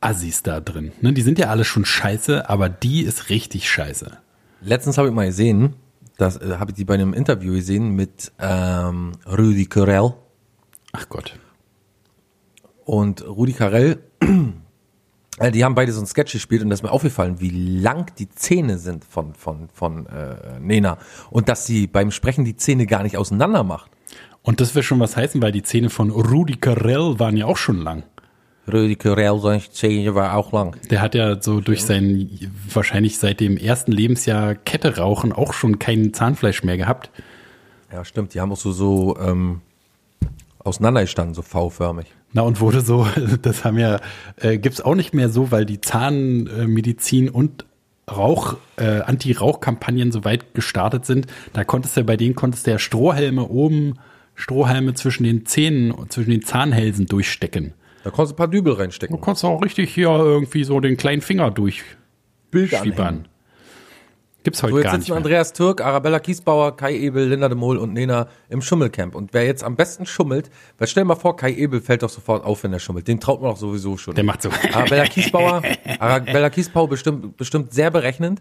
[0.00, 0.92] Assis da drin.
[1.02, 4.16] Ne, die sind ja alle schon scheiße, aber die ist richtig scheiße.
[4.62, 5.74] Letztens habe ich mal gesehen,
[6.20, 10.14] das äh, habe ich die bei einem Interview gesehen mit ähm, Rudi Carell.
[10.92, 11.38] Ach Gott.
[12.84, 14.00] Und Rudi Carell,
[15.38, 18.12] äh, die haben beide so ein Sketch gespielt und da ist mir aufgefallen, wie lang
[18.18, 20.98] die Zähne sind von, von, von äh, Nena.
[21.30, 23.90] Und dass sie beim Sprechen die Zähne gar nicht auseinander macht.
[24.42, 27.58] Und das will schon was heißen, weil die Zähne von Rudi Carell waren ja auch
[27.58, 28.04] schon lang.
[28.66, 30.76] Carell, seine Zähne war auch lang.
[30.90, 32.30] Der hat ja so durch sein,
[32.72, 37.10] wahrscheinlich seit dem ersten Lebensjahr Kette rauchen auch schon kein Zahnfleisch mehr gehabt.
[37.92, 39.60] Ja, stimmt, die haben auch so, so ähm,
[40.60, 42.06] auseinandergestanden, so V-förmig.
[42.32, 43.06] Na und wurde so,
[43.42, 44.00] das haben ja,
[44.36, 47.64] äh, gibt's auch nicht mehr so, weil die Zahnmedizin und
[48.10, 51.26] Rauch, äh, Anti-Rauch-Kampagnen so weit gestartet sind.
[51.52, 53.98] Da konntest du bei denen konntest du ja Strohhelme oben,
[54.34, 57.74] Strohhalme zwischen den Zähnen, zwischen den Zahnhälsen durchstecken.
[58.04, 59.20] Da konntest du ein paar Dübel Du reinstecken.
[59.20, 63.06] konntest auch richtig hier irgendwie so den kleinen Finger durchschwiebern.
[63.06, 63.28] anhängen.
[64.42, 65.16] Gibt's heute So, jetzt gar nicht sitzen.
[65.18, 69.14] Andreas Türk, Arabella Kiesbauer, Kai Ebel, Linda de Mol und Nena im Schummelcamp.
[69.14, 72.08] Und wer jetzt am besten schummelt, weil stell dir mal vor, Kai Ebel fällt doch
[72.08, 73.06] sofort auf, wenn er schummelt.
[73.06, 74.14] Den traut man doch sowieso schon.
[74.14, 74.48] Der macht so.
[74.72, 75.62] Arabella Kiesbauer,
[75.98, 78.40] Arabella Kiesbauer bestimmt, bestimmt sehr berechnend.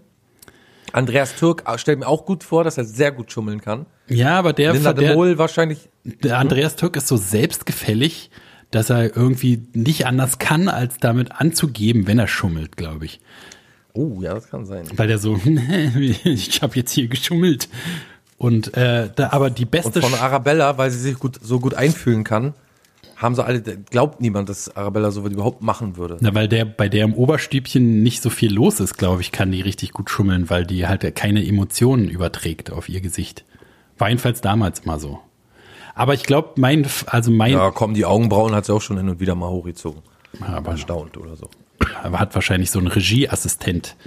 [0.94, 3.86] Andreas Türk äh, stellt mir auch gut vor, dass er sehr gut schummeln kann.
[4.08, 8.32] Ja, aber der, Linda de Mol wahrscheinlich, der Andreas Türk ist so selbstgefällig,
[8.72, 13.20] dass er irgendwie nicht anders kann, als damit anzugeben, wenn er schummelt, glaube ich.
[13.94, 14.86] oh ja, das kann sein.
[14.96, 15.40] Weil der so,
[16.24, 17.68] ich habe jetzt hier geschummelt.
[18.38, 21.60] Und äh, da, aber die Und beste von Sch- Arabella, weil sie sich gut, so
[21.60, 22.54] gut einfühlen kann,
[23.18, 26.16] haben sie alle, glaubt niemand, dass Arabella so was überhaupt machen würde.
[26.22, 29.52] Na, weil der bei der im Oberstübchen nicht so viel los ist, glaube ich, kann
[29.52, 33.44] die richtig gut schummeln, weil die halt keine Emotionen überträgt auf ihr Gesicht.
[33.98, 35.20] War jedenfalls damals mal so.
[36.00, 39.10] Aber ich glaube, mein, also mein, Ja, komm, die Augenbrauen hat sie auch schon hin
[39.10, 40.02] und wieder mal hochgezogen.
[40.40, 41.50] aber Erstaunt oder so.
[42.02, 43.98] aber hat wahrscheinlich so einen Regieassistent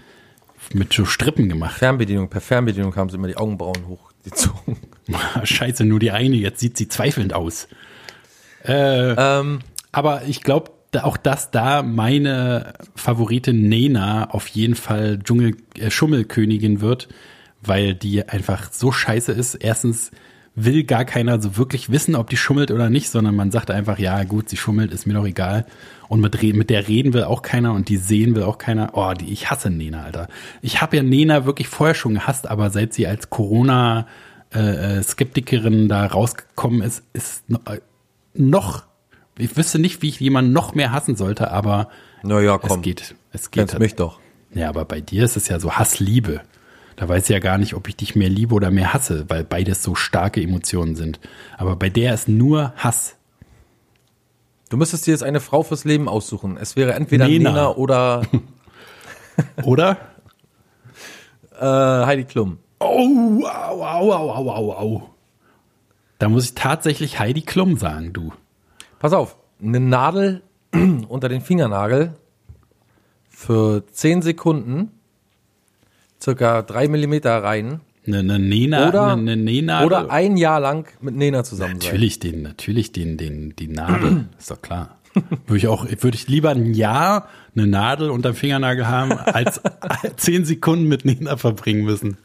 [0.73, 1.77] mit so Strippen gemacht.
[1.79, 4.79] Fernbedienung, per Fernbedienung haben sie immer die Augenbrauen hochgezogen.
[5.45, 7.69] Scheiße, nur die eine, jetzt sieht sie zweifelnd aus.
[8.65, 9.59] ähm,
[9.93, 10.71] Aber ich glaube
[11.03, 17.09] auch, dass da meine Favoritin Nena auf jeden Fall Dschungel, äh, Schummelkönigin wird,
[17.61, 19.57] weil die einfach so scheiße ist.
[19.57, 20.11] Erstens
[20.55, 23.99] will gar keiner so wirklich wissen, ob die schummelt oder nicht, sondern man sagt einfach,
[23.99, 25.65] ja gut, sie schummelt, ist mir doch egal.
[26.09, 28.91] Und mit, mit der reden will auch keiner und die sehen will auch keiner.
[28.93, 30.29] Oh, die, ich hasse Nena, Alter.
[30.61, 34.07] Ich habe ja Nena wirklich vorher schon gehasst, aber seit sie als Corona
[34.55, 37.79] äh, äh, Skeptikerin da rausgekommen ist, ist äh,
[38.35, 38.83] noch,
[39.39, 41.89] ich wüsste nicht, wie ich jemanden noch mehr hassen sollte, aber
[42.23, 42.79] naja, komm.
[42.79, 43.15] es geht.
[43.33, 43.69] Es geht.
[43.69, 44.21] Kennst mich doch.
[44.55, 46.43] Ja, aber bei dir ist es ja so Hass-Liebe.
[46.97, 49.45] Da weiß ich ja gar nicht, ob ich dich mehr liebe oder mehr hasse, weil
[49.45, 51.21] beides so starke Emotionen sind.
[51.59, 53.17] Aber bei der ist nur Hass.
[54.69, 56.57] Du müsstest dir jetzt eine Frau fürs Leben aussuchen.
[56.57, 57.51] Es wäre entweder Nena.
[57.51, 58.23] Nena, oder
[59.63, 59.99] Oder?
[61.59, 62.59] äh, Heidi Klum.
[62.81, 65.11] Oh, au, au, au, au, au, au.
[66.19, 68.33] Da muss ich tatsächlich Heidi Klum sagen, du.
[68.99, 70.43] Pass auf, eine Nadel
[71.09, 72.15] unter den Fingernagel
[73.29, 74.91] für 10 Sekunden,
[76.23, 79.87] circa 3 Millimeter rein Eine, eine Nena, Oder, eine, eine Nähnadel.
[79.87, 81.91] oder ein Jahr lang mit Nena zusammen sein.
[81.91, 84.97] Natürlich den, natürlich den, den, die Nadel, ist doch klar.
[85.47, 89.61] Würde ich auch, würde ich lieber ein Jahr eine Nadel unterm Fingernagel haben, als
[90.17, 92.17] zehn Sekunden mit Nena verbringen müssen.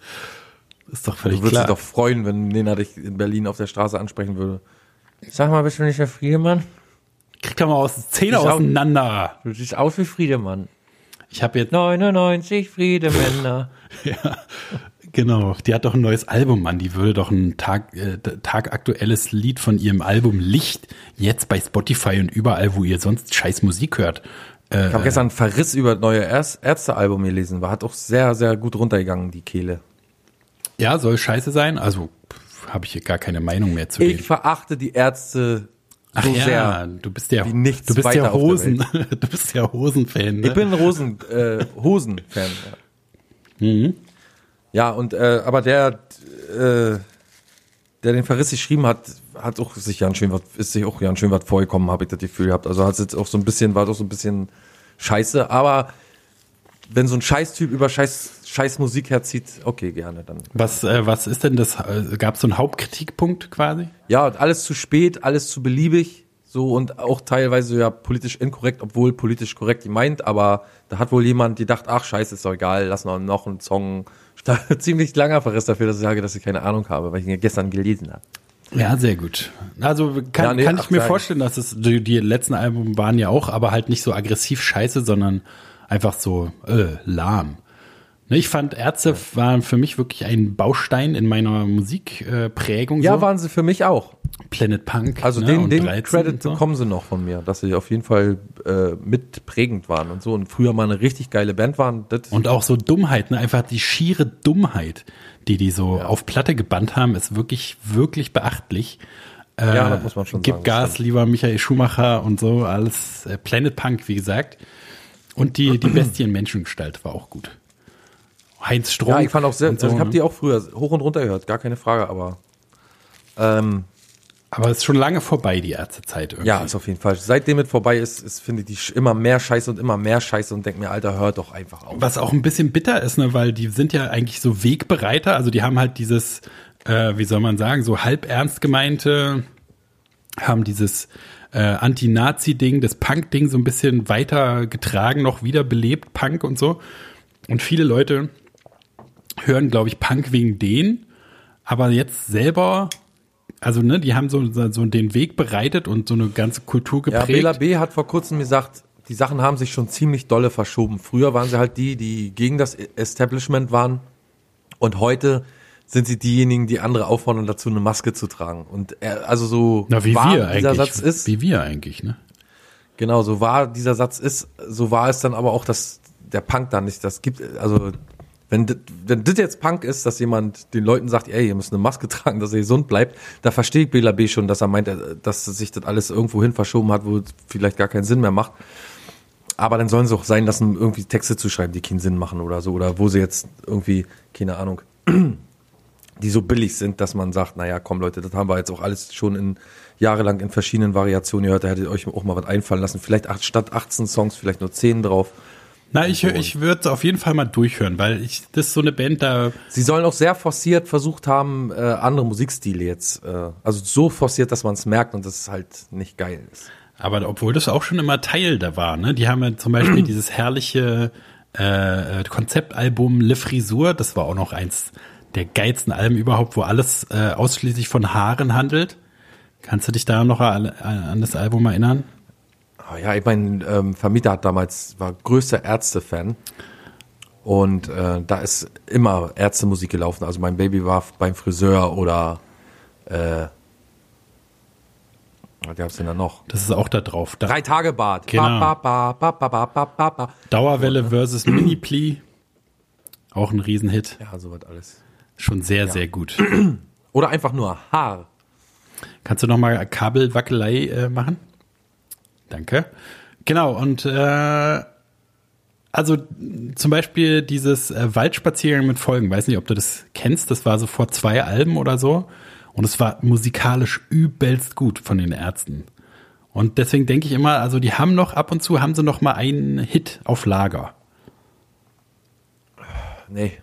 [0.90, 1.66] Ist doch völlig Du würdest klar.
[1.68, 4.62] dich doch freuen, wenn Nena dich in Berlin auf der Straße ansprechen würde.
[5.30, 6.64] Sag mal, bist du nicht der Friedemann?
[7.42, 9.36] Kriegt doch mal aus Zähne auseinander.
[9.44, 10.70] Du siehst aus wie Friedemann.
[11.38, 13.69] Ich habe jetzt, 99 Friedemänner.
[14.04, 14.38] ja,
[15.12, 16.80] genau, die hat doch ein neues Album, Mann.
[16.80, 22.19] Die würde doch ein Tag, äh, tagaktuelles Lied von ihrem Album Licht jetzt bei Spotify
[22.19, 24.23] und überall, wo ihr sonst scheiß Musik hört.
[24.71, 27.62] Äh, Ich habe gestern einen Verriss über das neue Ärz- Ärztealbum gelesen.
[27.62, 29.80] War hat auch sehr, sehr gut runtergegangen, die Kehle.
[30.80, 31.78] ja, soll scheiße sein.
[31.78, 32.10] Also
[32.67, 34.23] habe ich hier gar keine Meinung mehr zu Ich reden.
[34.23, 35.69] verachte die Ärzte
[36.19, 36.88] Ach so ja, sehr.
[36.88, 40.39] du bist ja, wie nichts du bist ja Hosen, du bist ja Hosen-Fan.
[40.39, 40.47] Ne?
[40.47, 42.49] Ich bin ein Rosen, äh, Hosen-Fan.
[43.60, 43.67] Ja.
[43.67, 43.93] Mhm.
[44.71, 45.99] ja, und äh, aber der,
[46.49, 46.97] äh,
[48.01, 49.01] der den Verriss geschrieben hat,
[49.36, 52.10] hat auch sich ganz schön was, ist sich auch ganz schön was vorgekommen, habe ich
[52.10, 52.65] das Gefühl gehabt.
[52.65, 54.49] Also hat es jetzt auch so ein bisschen, war doch so ein bisschen
[54.97, 55.93] scheiße, aber
[56.89, 60.39] wenn so ein Scheißtyp über Scheiß, Scheiß Musik herzieht, okay, gerne dann.
[60.54, 61.78] was, äh, was ist denn das?
[62.17, 63.88] Gab es so einen Hauptkritikpunkt quasi?
[64.08, 69.13] Ja, alles zu spät, alles zu beliebig, so und auch teilweise ja politisch inkorrekt, obwohl
[69.13, 73.06] politisch korrekt gemeint, aber da hat wohl jemand gedacht, ach scheiße, ist doch egal, lass
[73.06, 74.06] noch, noch einen Song.
[74.43, 77.28] Da ziemlich langer Verriss dafür, dass ich sage, dass ich keine Ahnung habe, weil ich
[77.28, 78.22] ihn gestern gelesen habe.
[78.72, 79.52] Ja, sehr gut.
[79.80, 82.98] Also kann, Ja, nee, kann ich mir sag- vorstellen, dass es die, die letzten Alben
[82.98, 85.41] waren ja auch, aber halt nicht so aggressiv scheiße, sondern
[85.89, 87.58] einfach so äh, lahm.
[88.30, 92.52] Ne, ich fand Ärzte waren für mich wirklich ein Baustein in meiner Musikprägung.
[92.56, 93.22] Prägung Ja, so.
[93.22, 94.13] waren sie für mich auch.
[94.50, 95.24] Planet Punk.
[95.24, 96.52] Also ne, den, den 13 Credit so.
[96.52, 100.34] bekommen sie noch von mir, dass sie auf jeden Fall äh, mitprägend waren und so
[100.34, 102.06] und früher mal eine richtig geile Band waren.
[102.30, 103.38] Und auch so Dummheit, ne?
[103.38, 105.06] einfach die schiere Dummheit,
[105.48, 109.00] die die so auf Platte gebannt haben, ist wirklich, wirklich beachtlich.
[109.60, 111.06] Äh, Ja, das muss man schon Gib sagen, Gas, stimmt.
[111.06, 114.58] lieber Michael Schumacher und so, alles äh, Planet Punk, wie gesagt.
[115.36, 117.52] Und die, die Bestien Menschengestalt war auch gut.
[118.62, 119.17] Heinz Strunk.
[119.17, 120.13] ja, ich fand auch sehr, und so, also ich habe ne?
[120.13, 122.38] die auch früher hoch und runter gehört, gar keine Frage, aber
[123.38, 123.84] ähm,
[124.50, 126.48] Aber es ist schon lange vorbei, die Ärztezeit irgendwie.
[126.48, 127.15] Ja, ist auf jeden Fall.
[127.15, 130.65] Seitdem es vorbei ist, ist finde ich immer mehr Scheiße und immer mehr Scheiße und
[130.65, 131.96] denk mir, Alter, hört doch einfach auf.
[132.00, 135.50] Was auch ein bisschen bitter ist, ne, weil die sind ja eigentlich so Wegbereiter, also
[135.50, 136.41] die haben halt dieses,
[136.86, 139.43] äh, wie soll man sagen, so halb ernst gemeinte,
[140.39, 141.10] haben dieses
[141.52, 146.80] äh, Anti-Nazi-Ding, das Punk-Ding so ein bisschen weiter getragen, noch wiederbelebt, Punk und so.
[147.50, 148.30] Und viele Leute
[149.48, 151.06] hören, glaube ich, Punk wegen denen,
[151.64, 152.90] aber jetzt selber,
[153.60, 157.20] also ne, die haben so, so den Weg bereitet und so eine ganze Kultur Ja,
[157.20, 157.28] geprägt.
[157.28, 157.78] Bela B.
[157.78, 161.00] hat vor kurzem gesagt, die Sachen haben sich schon ziemlich dolle verschoben.
[161.00, 164.02] Früher waren sie halt die, die gegen das Establishment waren
[164.80, 165.44] und heute
[165.86, 168.66] sind sie diejenigen, die andere auffordern dazu, eine Maske zu tragen.
[168.70, 170.94] Und er, also so Na, wie wahr wir dieser eigentlich.
[170.94, 172.18] Satz ist, Wie wir eigentlich, ne?
[172.98, 176.72] Genau, so wahr dieser Satz ist, so war es dann aber auch, dass der Punk
[176.72, 177.42] da nicht das gibt.
[177.58, 177.92] Also,
[178.50, 181.74] wenn das, wenn das jetzt Punk ist, dass jemand den Leuten sagt, ey, ihr müsst
[181.74, 184.28] eine Maske tragen, dass ihr gesund bleibt, da verstehe ich Bela B.
[184.28, 187.26] schon, dass er meint, äh, dass sich das alles irgendwo hin verschoben hat, wo es
[187.48, 188.54] vielleicht gar keinen Sinn mehr macht.
[189.58, 192.42] Aber dann sollen sie auch sein lassen, irgendwie Texte zu schreiben, die keinen Sinn machen
[192.42, 194.82] oder so, oder wo sie jetzt irgendwie, keine Ahnung,
[196.22, 198.82] die so billig sind, dass man sagt, naja, komm Leute, das haben wir jetzt auch
[198.82, 199.60] alles schon in
[200.00, 203.00] jahrelang in verschiedenen Variationen gehört, da hättet ihr euch auch mal was einfallen lassen.
[203.00, 205.32] Vielleicht acht, statt 18 Songs, vielleicht nur 10 drauf.
[205.91, 208.91] Na, ich, ich würde auf jeden Fall mal durchhören, weil ich, das ist so eine
[208.91, 213.84] Band, da, Sie sollen auch sehr forciert versucht haben, äh, andere Musikstile jetzt, äh, also
[213.84, 216.69] so forciert, dass man es merkt und das halt nicht geil ist.
[216.97, 219.13] aber obwohl das auch schon immer Teil da war, ne?
[219.13, 221.12] Die haben ja zum Beispiel dieses herrliche
[221.58, 224.91] äh, äh, Konzeptalbum Le Frisur, das war auch noch eins
[225.36, 228.97] der geilsten Alben überhaupt, wo alles äh, ausschließlich von Haaren handelt.
[229.62, 232.04] Kannst du dich da noch an, an das Album erinnern?
[232.89, 236.36] Ah Ja, ich mein ähm, Vermieter hat damals, war größter Ärzte-Fan.
[237.43, 240.23] Und äh, da ist immer Ärztemusik gelaufen.
[240.26, 242.39] Also mein Baby war beim Friseur oder
[243.05, 243.47] äh,
[245.66, 246.43] was gab's denn da noch?
[246.47, 247.36] Das ist auch da drauf.
[247.36, 248.28] Da, Drei Tage Bad.
[248.28, 248.59] Genau.
[248.59, 250.34] Ba, ba, ba, ba, ba, ba, ba, ba.
[250.49, 252.22] Dauerwelle versus Mini-Pli.
[253.32, 254.18] Auch ein Riesenhit.
[254.22, 255.03] Ja, sowas alles.
[255.36, 256.38] Schon sehr, sehr gut.
[257.12, 258.28] Oder einfach nur Haar.
[259.24, 261.38] Kannst du noch mal Kabelwackelei äh, machen?
[262.50, 262.86] Danke.
[263.45, 264.82] Genau, und äh,
[265.91, 266.18] also
[266.76, 270.80] zum Beispiel dieses äh, Waldspaziergang mit Folgen, weiß nicht, ob du das kennst, das war
[270.80, 272.30] so vor zwei Alben oder so.
[272.74, 275.86] Und es war musikalisch übelst gut von den Ärzten.
[276.54, 279.22] Und deswegen denke ich immer, also die haben noch ab und zu haben sie noch
[279.22, 280.93] mal einen Hit auf Lager.
[283.30, 283.58] Nee.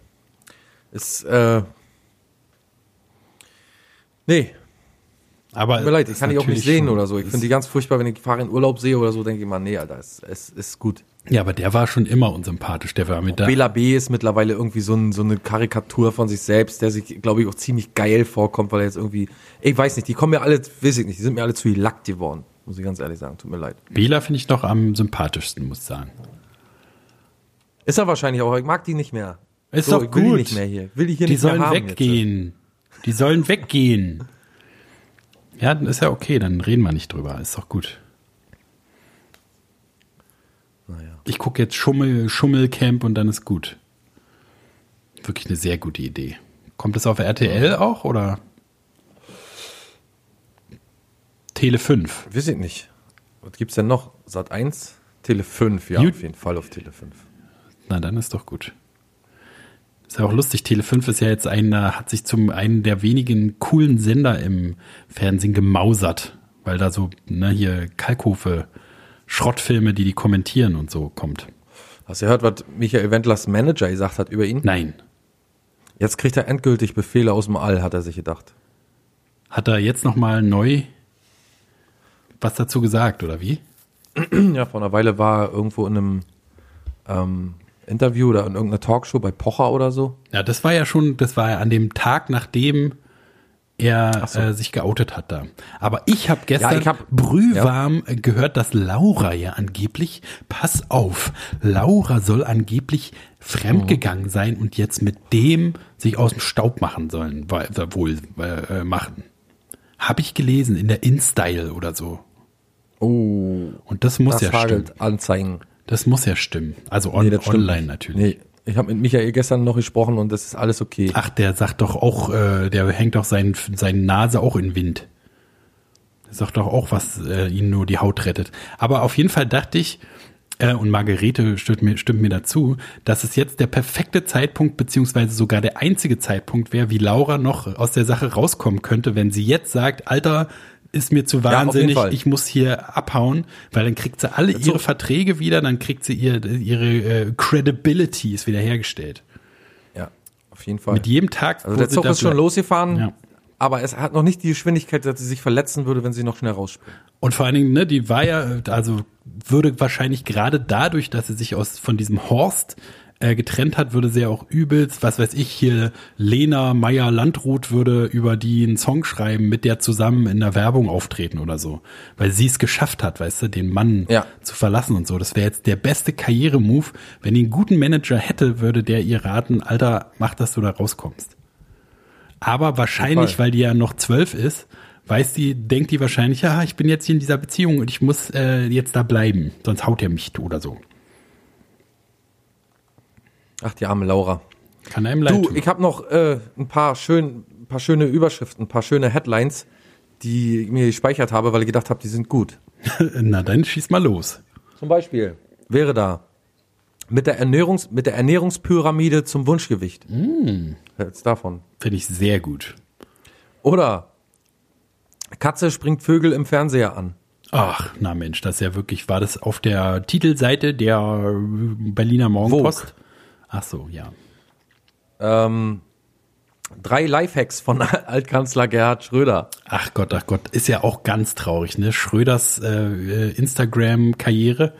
[0.90, 1.62] Ist, äh,
[4.26, 4.54] Nee,
[5.54, 7.18] Aber tut mir leid, ich ist kann die auch nicht sehen oder so.
[7.18, 9.48] Ich finde die ganz furchtbar, wenn ich Fahrer in Urlaub sehe oder so, denke ich
[9.48, 11.04] mal, nee, Alter, es, es ist gut.
[11.30, 12.92] Ja, aber der war schon immer unsympathisch.
[12.94, 13.46] Der war mit der.
[13.46, 13.96] Bela B.
[13.96, 17.48] ist mittlerweile irgendwie so, ein, so eine Karikatur von sich selbst, der sich, glaube ich,
[17.48, 19.28] auch ziemlich geil vorkommt, weil er jetzt irgendwie,
[19.62, 21.72] ich weiß nicht, die kommen mir alle, weiß ich nicht, die sind mir alle zu
[21.72, 23.76] gelackt geworden, muss ich ganz ehrlich sagen, tut mir leid.
[23.90, 26.10] Bela finde ich noch am sympathischsten, muss ich sagen.
[27.86, 29.38] Ist er wahrscheinlich auch, ich mag die nicht mehr.
[29.72, 30.32] Ist so, doch ich will gut.
[30.32, 30.90] die nicht mehr hier.
[30.94, 32.54] Will die hier Die nicht mehr sollen haben weggehen.
[33.04, 34.24] Die sollen weggehen.
[35.60, 37.40] Ja, dann ist ja okay, dann reden wir nicht drüber.
[37.40, 38.00] Ist doch gut.
[40.86, 41.18] Naja.
[41.24, 43.78] Ich gucke jetzt Schummel, Schummelcamp und dann ist gut.
[45.22, 46.36] Wirklich eine sehr gute Idee.
[46.76, 48.38] Kommt es auf RTL auch oder?
[51.54, 52.34] Tele 5.
[52.34, 52.90] Weiß ich nicht.
[53.40, 54.12] Was gibt's denn noch?
[54.26, 54.96] Sat 1?
[55.22, 56.10] Tele 5, ja, Gut.
[56.14, 57.14] auf jeden Fall auf Tele 5.
[57.88, 58.72] Na, dann ist doch gut.
[60.14, 60.62] Ist ja auch lustig.
[60.62, 64.76] Tele 5 ist ja jetzt einer, hat sich zum einen der wenigen coolen Sender im
[65.08, 68.68] Fernsehen gemausert, weil da so, ne, hier Kalkofe,
[69.26, 71.48] Schrottfilme, die die kommentieren und so kommt.
[72.04, 74.60] Hast du gehört, was Michael Wendlers Manager gesagt hat über ihn?
[74.62, 74.94] Nein.
[75.98, 78.54] Jetzt kriegt er endgültig Befehle aus dem All, hat er sich gedacht.
[79.50, 80.82] Hat er jetzt nochmal neu
[82.40, 83.58] was dazu gesagt, oder wie?
[84.54, 86.20] Ja, vor einer Weile war er irgendwo in einem
[87.08, 87.54] ähm,
[87.86, 90.16] Interview oder in irgendeiner Talkshow bei Pocher oder so.
[90.32, 92.92] Ja, das war ja schon, das war ja an dem Tag, nachdem
[93.76, 94.38] er so.
[94.38, 95.42] äh, sich geoutet hat da.
[95.80, 101.32] Aber ich habe gestern ich hab- brühwarm äh, gehört, dass Laura ja angeblich, pass auf,
[101.60, 107.50] Laura soll angeblich fremdgegangen sein und jetzt mit dem sich aus dem Staub machen sollen,
[107.50, 109.24] weil- wohl äh, machen.
[109.98, 112.20] Habe ich gelesen in der InStyle oder so.
[113.00, 114.84] Oh, Und das muss das ja stimmen.
[114.98, 115.60] Anzeigen.
[115.86, 116.74] Das muss ja stimmen.
[116.88, 118.20] Also on, Nee, das online natürlich.
[118.20, 121.10] Nee, ich habe mit Michael gestern noch gesprochen und das ist alles okay.
[121.12, 125.06] Ach, der sagt doch auch, äh, der hängt doch sein, seine Nase auch in Wind.
[126.26, 128.52] Der sagt doch auch, was äh, ihn nur die Haut rettet.
[128.78, 130.00] Aber auf jeden Fall dachte ich,
[130.58, 135.34] äh, und Margarete stimmt mir, stimmt mir dazu, dass es jetzt der perfekte Zeitpunkt, beziehungsweise
[135.34, 139.44] sogar der einzige Zeitpunkt wäre, wie Laura noch aus der Sache rauskommen könnte, wenn sie
[139.44, 140.48] jetzt sagt, Alter,
[140.94, 142.14] ist mir zu wahnsinnig, Fall.
[142.14, 146.04] ich muss hier abhauen, weil dann kriegt sie alle so- ihre Verträge wieder, dann kriegt
[146.04, 149.22] sie ihr, ihre äh, Credibility ist wieder hergestellt.
[149.94, 150.10] Ja,
[150.50, 150.94] auf jeden Fall.
[150.94, 153.12] Mit jedem Tag, also der Zug ist schon losgefahren, Ja.
[153.58, 156.36] aber es hat noch nicht die Geschwindigkeit, dass sie sich verletzen würde, wenn sie noch
[156.36, 156.96] schnell rausspringt.
[157.20, 159.00] Und vor allen Dingen, ne, die war ja, also
[159.46, 162.76] würde wahrscheinlich gerade dadurch, dass sie sich aus von diesem Horst
[163.20, 167.70] äh, getrennt hat, würde sie ja auch übelst, was weiß ich, hier Lena Meyer Landrut
[167.70, 171.80] würde über die einen Song schreiben, mit der zusammen in der Werbung auftreten oder so.
[172.16, 174.26] Weil sie es geschafft hat, weißt du, den Mann Ja.
[174.42, 175.16] zu verlassen und so.
[175.18, 176.92] Das wäre jetzt der beste Karrieremove.
[177.22, 180.70] Wenn die einen guten Manager hätte, würde der ihr raten, Alter, mach, dass du da
[180.70, 181.36] rauskommst.
[182.40, 184.66] Aber wahrscheinlich, weil die ja noch zwölf ist,
[185.06, 188.02] weiß die, denkt die wahrscheinlich, ja, ich bin jetzt hier in dieser Beziehung und ich
[188.02, 190.78] muss äh, jetzt da bleiben, sonst haut er mich oder so.
[193.62, 194.40] Ach, die arme Laura.
[194.90, 195.56] Kann einem leid Du, tun.
[195.56, 199.66] ich habe noch äh, ein paar schön, ein paar schöne Überschriften, ein paar schöne Headlines,
[200.22, 202.58] die ich mir gespeichert habe, weil ich gedacht habe, die sind gut.
[203.14, 204.42] Na, dann schieß mal los.
[204.78, 205.36] Zum Beispiel
[205.68, 206.24] wäre da
[207.08, 210.08] mit der Ernährungs mit der Ernährungspyramide zum Wunschgewicht.
[210.08, 210.72] Mm.
[210.98, 211.60] Jetzt davon.
[211.80, 212.74] Finde ich sehr gut.
[213.62, 214.10] Oder
[215.38, 217.14] Katze springt Vögel im Fernseher an.
[217.50, 222.94] Ach, na Mensch, das ist ja wirklich, war das auf der Titelseite der Berliner Morgenpost?
[223.56, 224.12] Ach so, ja.
[225.20, 225.80] Ähm,
[226.82, 229.48] drei Lifehacks von Altkanzler Gerhard Schröder.
[229.64, 231.92] Ach Gott, ach Gott, ist ja auch ganz traurig, ne?
[231.92, 234.74] Schröders äh, Instagram-Karriere.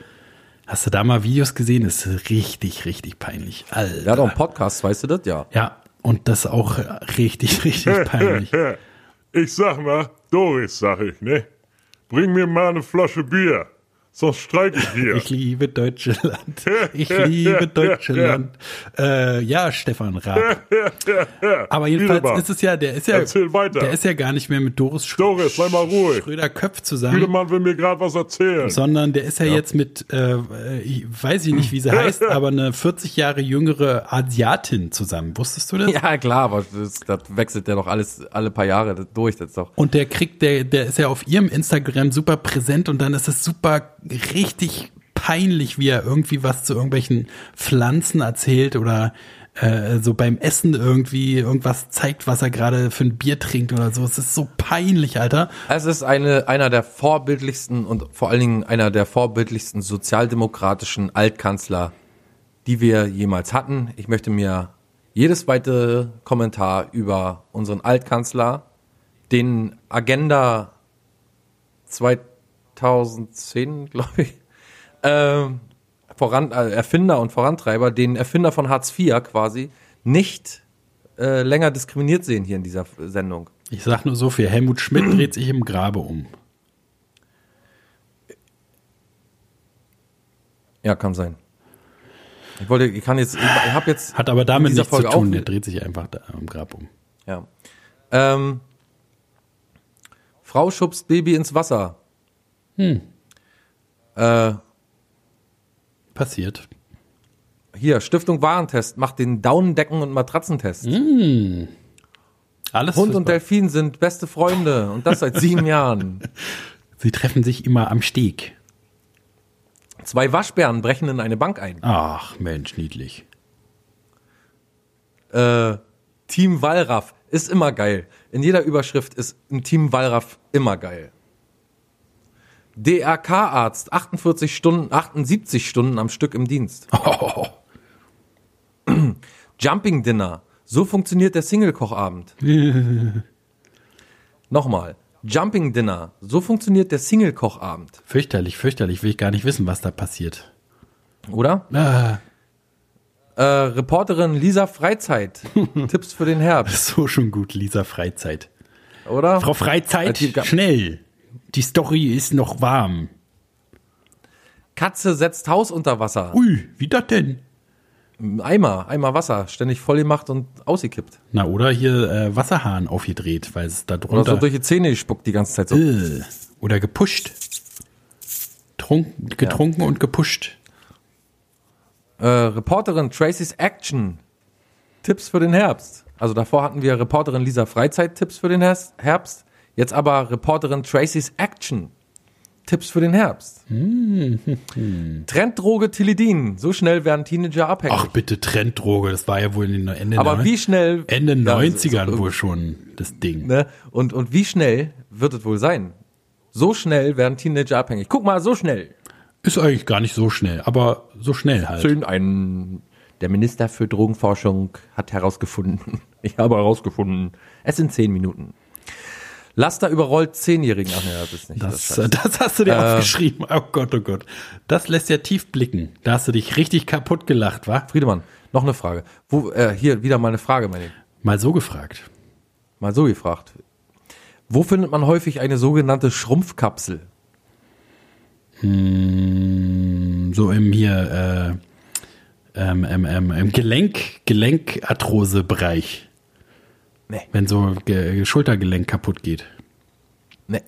[0.67, 1.85] Hast du da mal Videos gesehen?
[1.85, 3.65] Das ist richtig, richtig peinlich.
[3.71, 4.11] Alter.
[4.11, 5.21] Hat auch einen Podcast, weißt du das?
[5.25, 5.47] Ja.
[5.53, 6.79] Ja, und das auch
[7.17, 8.51] richtig, richtig peinlich.
[9.37, 11.45] Ich sag mal, Doris, sag ich, ne?
[12.09, 13.67] Bring mir mal eine Flasche Bier,
[14.17, 15.17] sonst streik ich hier.
[15.17, 16.63] Ich liebe Deutschland.
[16.93, 18.57] Ich liebe Deutschland.
[18.97, 20.63] Äh, ja, Stefan Raab.
[21.69, 23.81] Aber jedenfalls ist es ja, der ist ja, erzähl weiter.
[23.81, 26.23] der ist ja gar nicht mehr mit Doris, Sch Doris, sei mal ruhig.
[26.23, 27.17] Schröder Köpf zusammen.
[27.17, 28.71] Wiedemann will mir gerade was erzählen.
[28.71, 30.37] sondern der ist ja, jetzt mit, äh,
[30.85, 35.37] ich weiß ich nicht, wie sie heißt, aber eine 40 Jahre jüngere Asiatin zusammen.
[35.37, 35.93] Wusstest du das?
[35.93, 39.37] Ja, klar, aber das, das wechselt ja doch alles alle paar Jahre durch.
[39.37, 39.73] Das doch.
[39.75, 43.27] Und der kriegt, der, der ist ja auf ihrem Instagram super präsent und dann ist
[43.27, 49.15] es super richtig peinlich, wie er irgendwie was zu irgendwelchen Pflanzen erzählt oder
[49.55, 53.91] äh, so beim Essen irgendwie irgendwas zeigt, was er gerade für ein Bier trinkt oder
[53.93, 54.05] so.
[54.05, 55.49] Es ist so peinlich, Alter.
[55.69, 61.93] Es ist eine, einer der vorbildlichsten und vor allen Dingen einer der vorbildlichsten sozialdemokratischen Altkanzler,
[62.67, 63.91] die wir jemals hatten.
[63.97, 64.71] Ich möchte mir
[65.13, 68.67] jedes weitere Kommentar über unseren Altkanzler
[69.31, 70.73] den Agenda
[72.77, 74.35] 2010, glaube ich,
[75.03, 75.61] ähm,
[76.17, 79.71] voran, äh, Erfinder und Vorantreiber, den Erfinder von Hartz IV quasi,
[80.03, 80.63] nicht
[81.19, 83.51] äh, länger diskriminiert sehen hier in dieser Sendung.
[83.71, 86.27] Ich sag nur so viel, Helmut Schmidt dreht sich im Grabe um.
[90.83, 91.37] Ja, kann sein.
[92.61, 94.17] Ich wollte, ich kann jetzt, ich, habe jetzt.
[94.17, 96.75] Hat aber damit nichts zu Folge tun, auch- der dreht sich einfach da im Grab
[96.75, 96.89] um.
[97.27, 97.47] Ja.
[98.13, 98.61] Ähm,
[100.43, 101.97] Frau schubst Baby ins Wasser.
[102.77, 103.01] Hm.
[104.17, 104.55] Äh,
[106.15, 106.69] Passiert.
[107.77, 110.87] hier, Stiftung Warentest macht den Daunendecken- und Matratzentest.
[112.73, 113.29] Alles Hund und.
[113.29, 116.21] Delfin sind beste Freunde und das seit sieben Jahren.
[116.99, 118.57] Sie treffen sich immer am Steg.
[120.05, 121.79] Zwei Waschbären brechen in eine Bank ein.
[121.83, 123.27] Ach, Mensch, niedlich.
[125.33, 125.79] Äh,
[126.29, 128.07] Team Wallraff ist immer geil.
[128.31, 131.11] In jeder Überschrift ist ein Team Wallraff immer geil.
[132.77, 136.89] DRK-Arzt, 48 Stunden, 78 Stunden am Stück im Dienst.
[136.93, 137.47] Oh,
[139.61, 140.43] Jumping Dinner.
[140.65, 142.35] So funktioniert der Single-Kochabend.
[144.51, 144.97] Nochmal.
[145.23, 146.13] Jumping Dinner.
[146.21, 148.03] So funktioniert der Single-Kochabend.
[148.05, 149.03] fürchterlich, fürchterlich.
[149.03, 150.53] Will ich gar nicht wissen, was da passiert.
[151.31, 151.67] Oder?
[151.73, 152.19] Ah,
[153.37, 155.41] Äh, Reporterin Lisa Freizeit.
[155.89, 156.87] Tipps für den Herbst.
[156.87, 158.49] so schon gut, Lisa Freizeit.
[159.09, 159.41] Oder?
[159.41, 161.04] Frau Freizeit, schnell.
[161.55, 163.09] Die Story ist noch warm.
[164.75, 166.35] Katze setzt Haus unter Wasser.
[166.35, 167.39] Ui, wie das denn?
[168.41, 169.47] Eimer, Eimer Wasser.
[169.49, 171.21] Ständig voll gemacht und ausgekippt.
[171.33, 174.31] Na, oder hier äh, Wasserhahn aufgedreht, weil es da Oder drunter...
[174.33, 175.77] so durch die Zähne gespuckt die ganze Zeit so.
[175.77, 176.23] Äh,
[176.61, 177.33] oder gepusht.
[178.79, 180.59] Trunk, getrunken und gepusht.
[182.19, 184.19] Äh, Reporterin Tracy's Action.
[185.03, 186.05] Tipps für den Herbst.
[186.19, 189.45] Also davor hatten wir Reporterin Lisa Freizeit Tipps für den Her- Herbst.
[189.77, 191.91] Jetzt aber Reporterin Tracy's Action.
[192.67, 193.65] Tipps für den Herbst.
[195.27, 196.57] Trenddroge Tilidin.
[196.59, 197.97] So schnell werden Teenager abhängig.
[197.99, 201.05] Ach bitte, Trenddroge, das war ja wohl in den Ende, aber wie schnell.
[201.09, 203.47] Ende Ja, 90ern so- wohl schon das Ding.
[203.47, 203.67] Ne?
[203.91, 205.93] Und, und wie schnell wird es wohl sein?
[206.53, 208.09] So schnell werden Teenager abhängig.
[208.09, 208.95] Guck mal, so schnell.
[209.43, 211.83] Ist eigentlich gar nicht so schnell, aber so schnell halt.
[211.83, 212.81] Schön, ein,
[213.21, 216.01] der Minister für Drogenforschung hat herausgefunden.
[216.23, 217.33] Ich habe herausgefunden.
[217.65, 218.55] Es sind zehn Minuten.
[219.57, 220.93] Laster überrollt Zehnjährigen.
[220.97, 221.89] Ach nee, das ist nicht das.
[221.89, 223.47] Das, das hast du dir aufgeschrieben.
[223.49, 224.27] Oh Gott, oh Gott.
[224.67, 225.91] Das lässt ja tief blicken.
[226.03, 227.87] Da hast du dich richtig kaputt gelacht, wa?
[227.89, 229.05] Friedemann, noch eine Frage.
[229.29, 230.91] Wo, äh, hier wieder mal eine Frage, meine.
[231.23, 232.03] Mal so gefragt.
[232.81, 233.53] Mal so gefragt.
[234.49, 237.01] Wo findet man häufig eine sogenannte Schrumpfkapsel?
[238.61, 241.59] So im hier
[242.55, 246.09] äh, ähm, ähm, ähm, im Gelenk, Gelenkarthrose-Bereich.
[247.09, 247.21] Nee.
[247.33, 249.47] Wenn so Ge Schultergelenk kaputt geht.
[250.49, 250.63] Nee.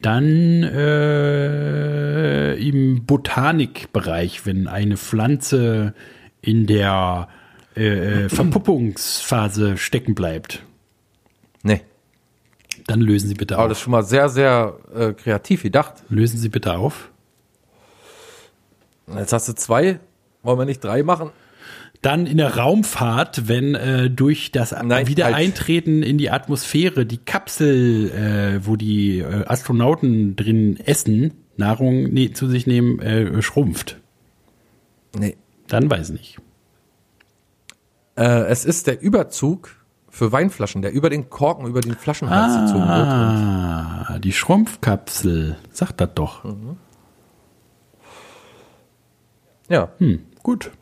[0.00, 5.94] Dann äh, im Botanikbereich, wenn eine Pflanze
[6.40, 7.28] in der
[7.76, 10.64] äh, äh, Verpuppungsphase stecken bleibt,
[11.62, 11.82] Nee.
[12.88, 13.68] dann lösen Sie bitte Aber auf.
[13.68, 15.94] das ist schon mal sehr, sehr äh, kreativ gedacht.
[16.08, 17.10] Lösen Sie bitte auf.
[19.16, 20.00] Jetzt hast du zwei.
[20.42, 21.30] Wollen wir nicht drei machen?
[22.02, 28.10] Dann in der Raumfahrt, wenn äh, durch das Nein, Wiedereintreten in die Atmosphäre die Kapsel,
[28.10, 34.00] äh, wo die äh, Astronauten drin essen, Nahrung ne zu sich nehmen, äh, schrumpft.
[35.16, 35.36] Nee.
[35.68, 36.38] Dann weiß ich nicht.
[38.16, 39.76] Äh, es ist der Überzug
[40.08, 43.06] für Weinflaschen, der über den Korken, über den Flaschenhals gezogen wird.
[43.08, 45.56] Ah, die Schrumpfkapsel.
[45.70, 46.44] Sagt das doch.
[49.68, 49.88] Ja.
[49.98, 50.72] Hm, gut.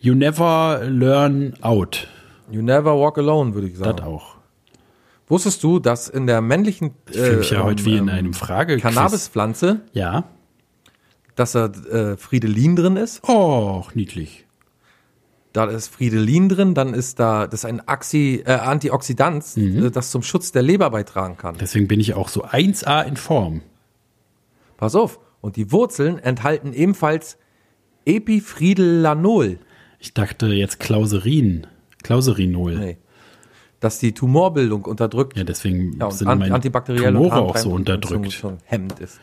[0.00, 2.08] You never learn out.
[2.50, 3.98] You never walk alone, würde ich sagen.
[3.98, 4.36] Das auch.
[5.28, 8.14] Wusstest du, dass in der männlichen Ich fühle mich ja ähm, heute wie in ähm,
[8.14, 8.78] einem Frage.
[8.78, 10.24] Cannabispflanze, Ja.
[11.36, 13.22] dass da äh, Friedelin drin ist?
[13.28, 14.46] Och, niedlich.
[15.52, 19.86] Da ist Friedelin drin, dann ist da, das ist ein Axi, äh, Antioxidant, Mhm.
[19.86, 21.56] äh, das zum Schutz der Leber beitragen kann.
[21.60, 23.62] Deswegen bin ich auch so 1A in Form.
[24.76, 25.20] Pass auf.
[25.40, 27.36] Und die Wurzeln enthalten ebenfalls
[28.04, 29.58] Epifridelanol.
[30.00, 31.66] Ich dachte jetzt Klauserin.
[32.02, 32.74] Klauserinol.
[32.76, 32.98] Nee.
[33.80, 35.36] Dass die Tumorbildung unterdrückt.
[35.36, 38.32] Ja, deswegen Ja, sind meine antibakterielle Tumore auch so unterdrückt.
[38.32, 39.20] Schon hemmend ist.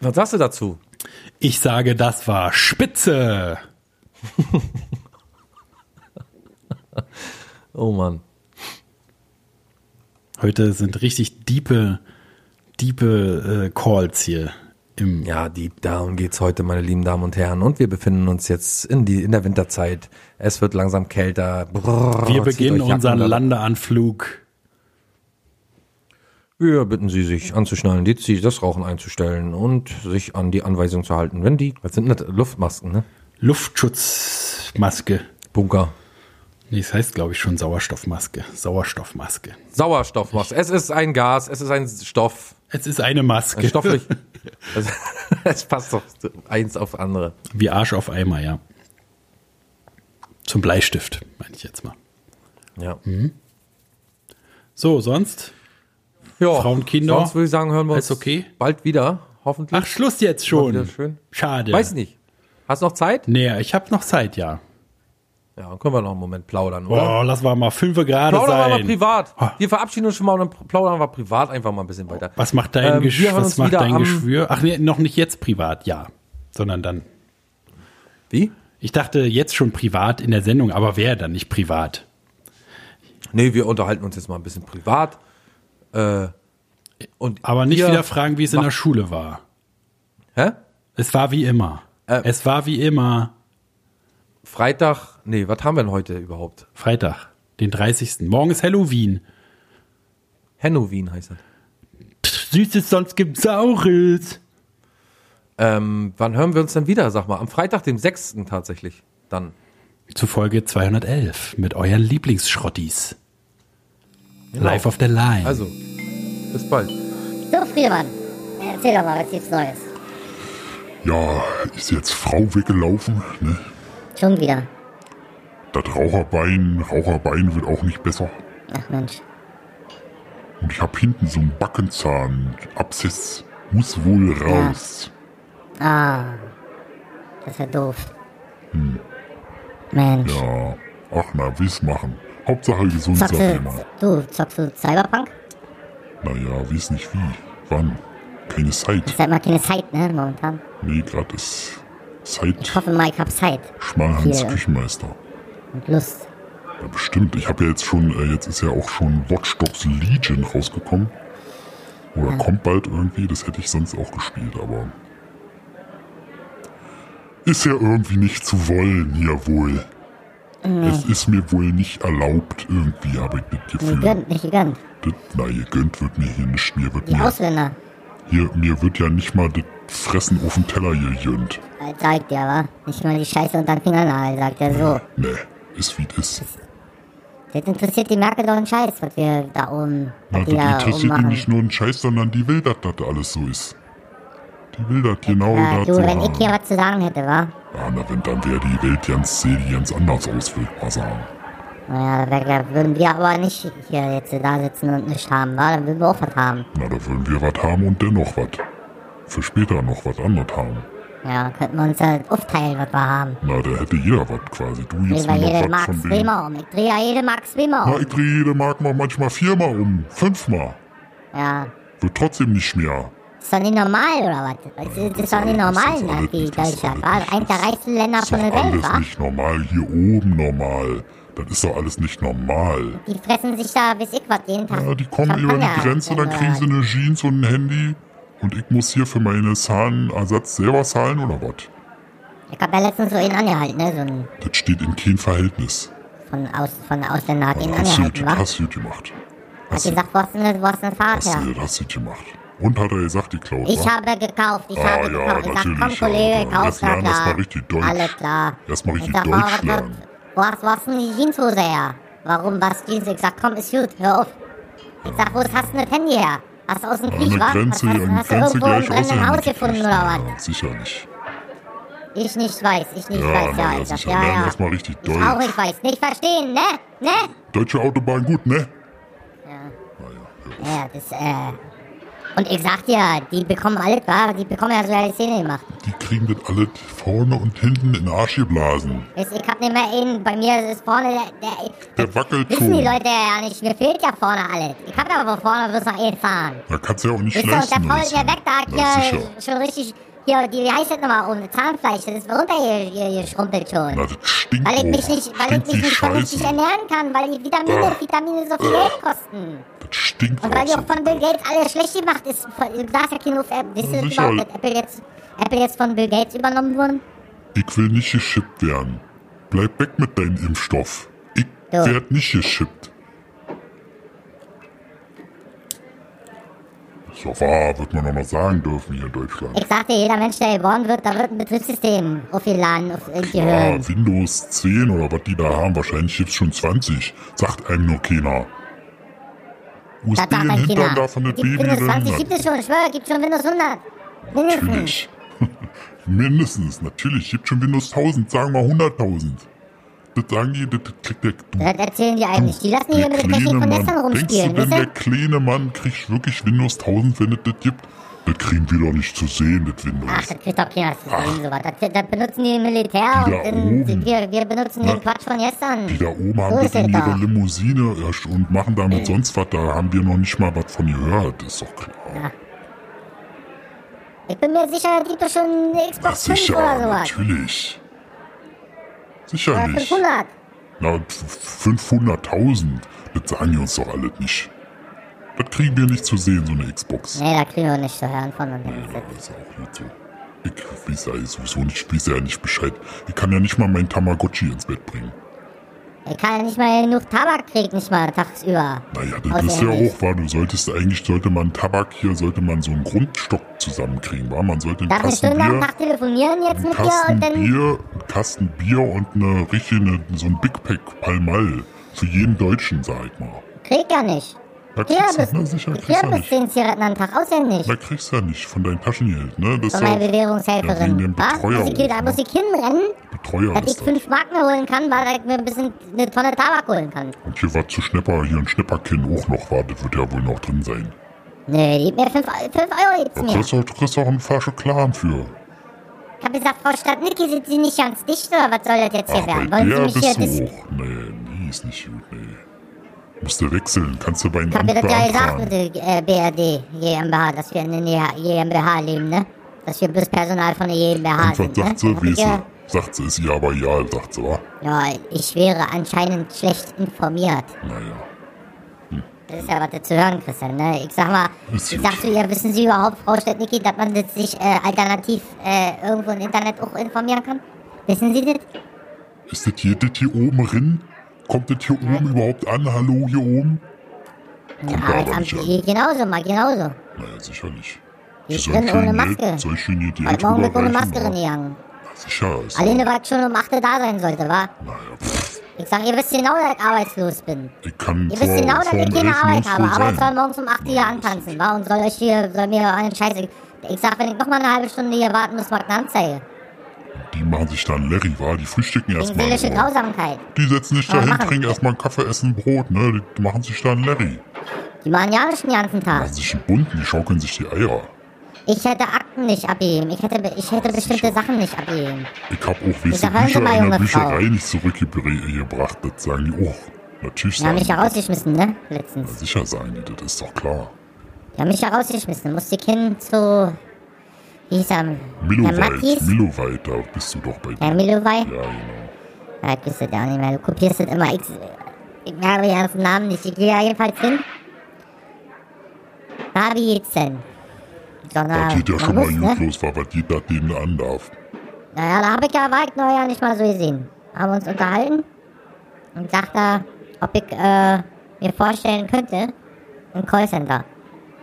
[0.00, 0.78] Was sagst du dazu?
[1.38, 3.58] Ich sage, das war spitze.
[7.72, 8.20] Oh Mann.
[10.42, 12.00] Heute sind richtig diepe,
[12.80, 14.50] diepe äh, Calls hier.
[15.00, 17.62] Im, Ja, Deep Down geht's heute, meine lieben Damen und Herren.
[17.62, 20.10] Und wir befinden uns jetzt in, die, in der Winterzeit.
[20.38, 21.66] Es wird langsam kälter.
[21.72, 24.26] Brrr, Wir beginnen unseren Landeanflug
[26.58, 31.02] Wir bitten Sie, sich anzuschnallen, die Ziel, das Rauchen einzustellen und sich an die Anweisung
[31.02, 31.42] zu halten.
[31.42, 32.26] Wenn die, was sind das?
[32.28, 33.04] Luftmasken, ne?
[33.38, 35.20] Luftschutzmaske.
[35.54, 35.92] Bunker.
[36.68, 38.44] Nee, es heißt, glaube ich, schon Sauerstoffmaske.
[38.54, 39.52] Sauerstoffmaske.
[39.72, 40.54] Sauerstoffmaske.
[40.54, 42.54] Es ist ein Gas, es ist ein Stoff.
[42.70, 43.62] Es ist eine Maske.
[43.62, 44.02] Ein stofflich.
[44.76, 44.86] es,
[45.44, 46.02] es passt doch
[46.48, 47.34] eins auf andere.
[47.52, 48.60] Wie Arsch auf Eimer, ja.
[50.44, 51.94] Zum Bleistift, meine ich jetzt mal.
[52.76, 52.98] Ja.
[54.74, 55.52] So, sonst?
[56.40, 56.60] ja.
[56.60, 57.14] Frauen, Kinder.
[57.14, 58.46] Sonst würde ich sagen, hören wir uns okay?
[58.58, 59.80] bald wieder, hoffentlich.
[59.80, 60.88] Ach, Schluss jetzt schon.
[61.30, 61.72] Schade.
[61.72, 62.16] Weiß nicht.
[62.66, 63.28] Hast du noch Zeit?
[63.28, 64.60] Nee, ich habe noch Zeit, ja.
[65.60, 67.04] Ja, dann können wir noch einen Moment plaudern, oder?
[67.04, 68.86] Boah, lass mal mal fünf gerade Plaudern wir mal sein.
[68.86, 69.34] privat.
[69.58, 72.30] Wir verabschieden uns schon mal und dann plaudern wir privat einfach mal ein bisschen weiter.
[72.36, 74.46] Was macht dein, Ähm, Gesch wir hören was macht dein Geschwür?
[74.48, 76.06] Ach nee, noch nicht jetzt privat, ja.
[76.50, 77.02] Sondern dann.
[78.30, 78.52] Wie?
[78.78, 82.06] Ich dachte jetzt schon privat in der Sendung, aber wer dann nicht privat?
[83.32, 85.18] Nee, wir unterhalten uns jetzt mal ein bisschen privat.
[85.92, 86.28] Äh,
[87.18, 89.40] und Aber nicht wieder fragen, wie es in der Schule war.
[90.34, 90.52] Hä?
[90.96, 91.82] Es war wie immer.
[92.06, 92.22] Äh.
[92.24, 93.34] es war wie immer.
[94.50, 96.66] Freitag, nee, was haben wir denn heute überhaupt?
[96.74, 97.28] Freitag,
[97.60, 98.28] den 30.
[98.28, 99.20] Morgen ist Halloween.
[100.60, 102.50] Halloween heißt das.
[102.50, 104.40] Süßes, sonst gibt's Saures.
[105.56, 107.38] Ähm, wann hören wir uns denn wieder, sag mal?
[107.38, 108.38] Am Freitag, dem 6.
[108.48, 109.04] tatsächlich.
[109.28, 109.52] Dann.
[110.12, 113.14] Zu Folge 211 mit euren Lieblingsschrottis.
[114.52, 115.46] Live auf der Line.
[115.46, 115.70] Also,
[116.52, 116.88] bis bald.
[116.88, 118.06] So, Friedemann,
[118.60, 119.78] erzähl doch mal, was gibt's Neues?
[121.04, 121.44] Ja,
[121.76, 123.56] ist jetzt Frau weggelaufen, ne?
[124.20, 124.64] Schon wieder.
[125.72, 128.28] Das Raucherbein, Raucherbein wird auch nicht besser.
[128.76, 129.22] Ach Mensch.
[130.60, 132.54] Und ich habe hinten so einen Backenzahn.
[132.74, 135.10] Abszess muss wohl raus.
[135.78, 136.24] Ah,
[137.44, 138.14] das ist ja doof.
[139.92, 140.34] Mensch.
[140.34, 140.74] Ja,
[141.12, 142.14] ach na, wie's machen.
[142.46, 143.60] Hauptsache gesund, Zockst ich
[144.00, 145.30] du, zockst du Cyberpunk?
[146.22, 147.34] Naja, wie's nicht wie.
[147.70, 147.96] Wann?
[148.48, 149.06] Keine Zeit.
[149.06, 150.60] Ist halt mal keine Zeit, ne, momentan.
[150.82, 151.79] Nee, grad ist
[152.32, 152.74] Ich Zeit.
[152.74, 154.46] hoffe, Mike hat Zeit Schmalhans.
[154.46, 155.14] Küchenmeister.
[155.72, 156.26] und Lust.
[156.80, 157.36] Ja, bestimmt.
[157.36, 161.08] Ich habe ja jetzt schon, äh, jetzt ist ja auch schon Watch Dogs Legion rausgekommen.
[162.16, 163.26] Oder kommt bald irgendwie.
[163.26, 164.86] Das hätte ich sonst auch gespielt, aber.
[167.44, 169.84] Ist ja irgendwie nicht zu wollen hier wohl.
[170.62, 173.94] Es ist mir wohl nicht erlaubt, irgendwie, habe ich das Nicht Gefühl.
[173.96, 174.76] gegönnt, nicht gegönnt.
[175.00, 176.76] Das, na, gegönnt wird mir hier nicht.
[176.76, 177.70] Mir wird, Die mir, Ausländer.
[178.28, 181.60] hier, mir wird ja nicht mal das Fressen auf den Teller gegönnt.
[181.98, 182.64] Sagt der, wa?
[182.86, 185.00] Nicht mal die Scheiße unter den Fingernagel, sagt er so.
[185.16, 185.28] Nee,
[185.76, 186.58] ist wie es ist.
[187.52, 190.78] Das interessiert die Merkel doch einen Scheiß, was wir da oben, Na, das die da
[190.78, 193.76] interessiert die nicht nur einen Scheiß, sondern die will, dass das alles so ist.
[194.78, 197.22] Die will das genau Ja, das du, so wenn ich hier was zu sagen hätte,
[197.26, 197.48] wa?
[197.74, 200.82] Ja, na, wenn dann wäre die Welt ganz, sähe die ganz anders aus, will ich
[200.82, 201.20] mal sagen.
[201.88, 205.74] Naja, da würden wir aber nicht hier jetzt da sitzen und nichts haben, wa?
[205.74, 206.64] Dann würden wir auch was haben.
[206.78, 208.48] Na, da würden wir was haben und dennoch was.
[209.26, 210.76] Für später noch was anderes haben.
[211.24, 213.36] Ja, könnten wir uns ja aufteilen, was wir haben.
[213.42, 214.84] Na, da hätte jeder was quasi.
[214.88, 216.54] Du jetzt drehe nur jede noch was Mark zweimal um.
[216.56, 218.00] Ich drehe ja jede Mark zweimal Na, um.
[218.00, 220.04] ich drehe jede Mark mal manchmal viermal um.
[220.08, 220.74] Fünfmal.
[221.34, 221.66] Ja.
[222.00, 223.10] Wird trotzdem nicht mehr.
[223.38, 224.72] Ist doch nicht normal, oder was?
[224.76, 227.04] Das ist, das ist doch nicht normal Das ist in alles wie das ist Deutschland?
[227.04, 228.98] Eins der reichsten Länder Das ist von der Welt, alles wa?
[228.98, 229.62] nicht normal.
[229.70, 231.04] Hier oben normal.
[231.36, 233.00] Das ist doch alles nicht normal.
[233.06, 234.82] Die fressen sich da, bis ich was, jeden Tag.
[234.86, 237.94] Ja, die kommen über die Grenze, dann kriegen sie eine Jeans und ein Handy.
[238.42, 241.54] Und ich muss hier für meine Zahnersatz selber zahlen oder was?
[242.52, 243.92] Ich hab ja letztens so einen angehalten, ne?
[243.92, 245.92] So ein Das steht in kein Verhältnis.
[246.30, 248.36] von, aus, von Ausländer hat ihn Also hast, angehalten, wa?
[248.38, 249.12] hast du gut gemacht.
[249.12, 250.60] Hat Hast, du- gesagt, wo hast du denn
[250.96, 251.42] Fahrrad hast, her?
[251.54, 252.24] du- hast du gut gemacht.
[252.60, 253.90] Und hat er gesagt, die klaut, Ich wa?
[253.96, 255.46] habe gekauft, ich Ah, habe ja, gekauft.
[255.46, 255.96] Ich sag, komm ja.
[255.96, 257.04] Kollege, Ja, kauf, na klar.
[257.04, 257.86] erst mal richtig Deutsch.
[257.88, 258.56] Alles klar.
[258.68, 259.96] Erst mal richtig ich sag, Deutsch oh, was, lernen.
[260.34, 261.94] Wo hast, wo hast du die Jeanshose her?
[262.24, 263.06] Warum, was Jeans?
[263.08, 264.26] Ich sag, komm, ist gut, hör auf.
[265.04, 266.40] Ich sag, wo hast du denn das Handy her?
[266.70, 267.50] Hast du aus dem Krieg, wa?
[267.50, 270.18] Grenze, hast, hast, der hast du irgendwo gleich brennenden Haus gefunden, oder was?
[270.18, 271.08] Ja, sicher nicht.
[272.14, 273.72] Ich nicht weiß, ich nicht Ja, weiß, na, ja.
[273.78, 274.50] ja, Ich ja, ja.
[274.58, 275.38] mal richtig Ich auch Deutsch.
[275.38, 276.60] nicht weiß, nicht verstehen, ne?
[277.00, 277.10] Ne?
[277.50, 278.56] Deutsche Autobahn gut, ne?
[278.56, 279.52] Ja.
[279.98, 280.68] Naja, hör auf.
[280.68, 281.69] Ja, das, äh.
[282.36, 284.32] Und ich sag dir, die bekommen alles, wa?
[284.32, 285.64] Die bekommen ja sogar die Szene gemacht.
[285.84, 286.68] Die kriegen das alles
[287.04, 289.04] vorne und hinten in den Arsch geblasen.
[289.16, 291.48] Weißt, Ich hab nicht mehr einen, bei mir ist vorne der,
[291.96, 292.84] der, Der wackelt Wissen die schon.
[292.92, 294.74] Leute ja nicht, mir fehlt ja vorne alles.
[294.86, 296.54] Ich hab ja aber vorne bloß noch einen fahren.
[296.68, 298.12] Da kannst du ja auch nicht ihr, und der fault das.
[298.12, 299.30] mir weg, da hat hier sicher.
[299.52, 299.94] schon richtig,
[300.26, 303.94] hier, die, wie heißt das nochmal, ohne Zahnfleisch, das ist runtergeschrumpelt schon.
[303.96, 307.30] Na, das stinkt Weil ich mich nicht, weil ich mich nicht vernünftig ernähren kann, weil
[307.36, 308.00] die Vitamine, Ah.
[308.00, 309.64] Vitamine so viel Geld kosten.
[309.90, 310.78] Stinkt Und weil die so.
[310.78, 312.44] auch von Bill Gates alles schlecht gemacht ist.
[312.44, 313.74] Du darfst ja keine auf Apple.
[313.74, 315.02] Wisst ihr überhaupt, dass Apple jetzt,
[315.38, 317.00] Apple jetzt von Bill Gates übernommen wurde?
[317.54, 319.00] Ich will nicht geschippt werden.
[319.50, 321.08] Bleib weg mit deinem Impfstoff.
[321.34, 321.84] Ich Ja.
[321.86, 322.90] werd nicht geschippt.
[327.12, 329.58] Ist doch wahr, wird man doch noch sagen dürfen hier in Deutschland.
[329.58, 333.88] Ich sagte, jeder Mensch, der geboren wird, da wird ein Betriebssystem aufgeladen auf Ja, Gehirn.
[333.88, 337.12] Windows 10 oder was die da haben, wahrscheinlich gibt's schon 20.
[337.34, 338.46] Sagt einem nur keiner.
[340.04, 342.18] USB ein den Hintern davon das Gibt Baby Windows drin 20 hat.
[342.18, 343.78] gibt es schon, ich schwöre, gibt schon Windows 100.
[344.34, 344.66] Mindestens.
[344.66, 345.08] Natürlich.
[346.06, 347.30] Mindestens, natürlich.
[347.30, 349.32] Gibt schon Windows 1000, sagen wir 100.000.
[350.14, 351.32] Das sagen die, das kriegt der...
[351.32, 352.58] Du, Das erzählen die eigentlich.
[352.58, 355.72] Die lassen hier mit der Technik von gestern Denkst du rumspielen, denn, der kleine Mann
[355.72, 357.80] kriegt wirklich Windows 1000, wenn es das gibt?
[358.32, 360.10] Das kriegen wir doch nicht zu sehen, das Windows.
[360.14, 361.60] Ach, das kriegt doch keiner zu sehen, sowas.
[361.62, 364.04] Das, das benutzen die Militär Die und da in, oben.
[364.04, 365.86] wir, wir benutzen Na, den Quatsch von gestern.
[365.88, 367.16] Die da oben haben So das in ihrer.
[367.16, 369.46] Limousine erst und machen damit sonst was.
[369.50, 371.42] Da haben wir noch nicht mal was von gehört.
[371.42, 372.30] Das ist doch klar.
[374.28, 377.10] Ich bin mir sicher, die gibt doch schon eine Na, Xbox 5 sicher, oder sowas.
[377.10, 377.80] natürlich.
[379.26, 379.88] Oder Sicherlich.
[379.88, 380.26] 500.
[380.80, 382.64] Na, f- 500.000.
[383.14, 384.50] Das sagen die uns doch alle nicht.
[385.40, 387.18] Das kriegen wir nicht zu sehen, so eine Xbox.
[387.18, 388.62] Nee, da kriegen wir nicht zu hören von uns.
[388.66, 389.84] Ja, das ist auch nicht so.
[390.44, 392.74] Ich weiß ja sowieso nicht, ich weiß ja nicht Bescheid.
[393.08, 395.10] Ich kann ja nicht mal meinen Tamagotchi ins Bett bringen.
[396.10, 398.82] Ich kann ja nicht mal genug Tabak kriegen, nicht mal tagsüber.
[398.94, 400.14] Naja, das ist ja auch wahr.
[400.14, 404.42] Du solltest eigentlich, sollte man Tabak hier, sollte man so einen Grundstock zusammenkriegen, war?
[404.42, 407.12] Man sollte einen Darf Kasten Stunde am Bier, Tag telefonieren jetzt einen mit dir Kasten
[407.12, 407.34] und dann...
[407.34, 411.62] Bier, einen Kasten Bier und eine richtige, so ein Big Pack Palmal.
[411.94, 413.42] Für jeden Deutschen, sag ich mal.
[413.64, 414.36] Krieg ja nicht.
[414.76, 416.28] Da Ja, kriegst bis, du, na sicher, ich kriegst krieg du nicht.
[416.28, 417.66] 10 Zigaretten am Tag, auswendig.
[417.66, 419.58] Da kriegst du ja nicht von deinem Taschengeld, ne?
[419.58, 420.98] Das Von meiner ja Bewährungshelferin.
[420.98, 421.32] Ja, Was?
[421.34, 422.22] Betreuer Muss ich, da muss ne?
[422.26, 423.84] ich hinrennen, Betreuer dass ich das.
[423.84, 427.10] fünf Marken holen kann, weil ich mir ein bisschen eine Tonne Tabak holen kann.
[427.24, 430.22] Und hier war zu Schnepper, hier ein Schnepperkinn auch noch war, das wird ja wohl
[430.22, 430.92] noch drin sein.
[431.48, 433.32] Nee, die gibt mir 5 Euro mir.
[433.34, 435.26] kriegst du du kriegst auch eine Flasche Clan für.
[436.20, 439.10] Ich hab gesagt, Frau Stadtnicki, sind Sie nicht ganz dicht oder was soll das jetzt
[439.10, 439.50] hier Ach, werden?
[439.50, 440.46] bei Wollen der Sie mich bist hier...
[440.46, 440.70] du auch.
[440.70, 442.29] Nee, nee, ist nicht gut, nee.
[443.22, 445.98] Musst du wechseln, kannst du bei einem Ich hab dir das ja gesagt mit der
[445.98, 449.26] äh, BRD GmbH, dass wir in der GmbH leben, ne?
[449.66, 451.74] Dass wir bloß Personal von der GmbH Und sind, sagt ne?
[451.78, 452.22] sie, wie sie?
[452.22, 454.38] ja- Sagt sie, ist ihr aber ja, sagt sie, wa?
[454.62, 457.44] Ja, ich wäre anscheinend schlecht informiert.
[457.64, 457.96] Naja.
[459.26, 460.80] Das ist ja was zu hören, Christian, ne?
[460.84, 461.86] Ich sag mal, Ist ich gut.
[461.90, 466.10] sag zu ihr, wissen Sie überhaupt, Frau Stadtnicki, dass man sich äh, alternativ äh, irgendwo
[466.12, 467.40] im Internet auch informieren kann?
[467.86, 468.36] Wissen Sie das?
[469.30, 470.80] Ist das hier, das hier oben drin?
[471.30, 472.66] Kommt das hier oben überhaupt an?
[472.72, 473.60] Hallo, hier oben?
[474.66, 475.40] Kommt da aber nicht an.
[475.40, 476.56] hier genauso, mal genauso.
[476.58, 477.78] Naja, sicherlich.
[478.28, 479.38] Die Die ist drin ohne Maske.
[479.38, 481.00] Soll ich Ihnen hier die Heute Morgen mit ohne Maske wa?
[481.04, 481.56] reingegangen.
[481.94, 482.40] Sicher.
[482.46, 484.48] Ist Alleine, weil ich schon um 8 Uhr da sein sollte, wa?
[484.64, 487.50] Naja, pff, Ich sag, ihr wisst genau, dass ich arbeitslos bin.
[487.62, 489.22] ich kann Ihr wisst genau, dass ich keine 11.
[489.22, 491.56] Arbeit habe, aber ich soll morgens um 8 Uhr hier antanzen, wa?
[491.56, 493.12] Und soll euch hier, soll mir einen Scheiß...
[493.68, 495.78] Ich sag, wenn ich noch mal eine halbe Stunde hier warten muss, mag ich eine
[495.84, 496.22] Anzeige.
[497.14, 498.36] Die machen sich dann Larry, wa?
[498.36, 499.26] Die frühstücken erstmal.
[499.26, 499.62] seelische wa?
[499.62, 500.18] Grausamkeit.
[500.36, 503.02] Die setzen sich dahin, trinken erstmal einen Kaffee, essen Brot, ne?
[503.16, 504.18] Die machen sich dann Larry.
[504.84, 506.00] Die machen ja nicht den ganzen Tag.
[506.00, 507.82] Machen sich einen bunten, die schaukeln sich die Eier.
[508.46, 509.90] Ich hätte Akten nicht abgeben.
[509.90, 512.06] Ich hätte, ich hätte bestimmte Sachen nicht abgeben.
[512.30, 514.30] Ich hab auch Sie Bücher mal, in der Bücherei Frau.
[514.30, 515.78] nicht zurückgebracht.
[515.82, 516.54] Das sagen die auch.
[517.02, 518.56] Natürlich Die haben sagen mich die ja rausgeschmissen, ne?
[518.70, 519.20] Letztens.
[519.20, 520.70] sicher sagen die, das ist doch klar.
[521.36, 522.32] Die haben mich ja rausgeschmissen.
[522.32, 523.52] Musste ich hin zu...
[524.50, 524.68] Er?
[524.68, 524.96] Herr
[525.28, 526.02] Milloweit?
[526.06, 527.74] Milloweit, da bist du doch bei dir.
[527.74, 528.18] Milowai?
[528.18, 528.42] Ja, genau.
[529.42, 530.32] Ja, ich wüsste ja auch nicht mehr.
[530.32, 531.14] Du kopierst das immer.
[531.14, 531.20] Ich,
[532.04, 533.24] ich habe die ganzen Namen nicht.
[533.24, 534.18] Ich gehe ja jedenfalls hin.
[536.34, 537.18] Na, wie geht's denn?
[538.12, 539.46] So, na, Das geht ja schon mal gut ne?
[539.46, 541.10] los, war, was jeder denen andarf.
[541.74, 543.88] Naja, da habe ich ja Waldneuer ja nicht mal so gesehen.
[544.14, 545.04] Haben uns unterhalten
[545.94, 546.36] und sagt
[547.00, 547.78] ob ich äh,
[548.20, 549.28] mir vorstellen könnte,
[549.94, 550.64] ein Callcenter.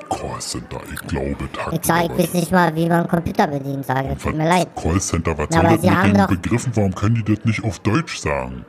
[0.09, 4.13] Callcenter, ich glaube, Tag Ich sage, ich weiß nicht mal, wie man Computer bedient, sage
[4.13, 4.23] ich.
[4.23, 4.67] Tut mir leid.
[4.75, 6.71] Callcenter, was Ja, soll aber das Sie mit haben den Begriffen?
[6.75, 8.65] Warum können die das nicht auf Deutsch sagen?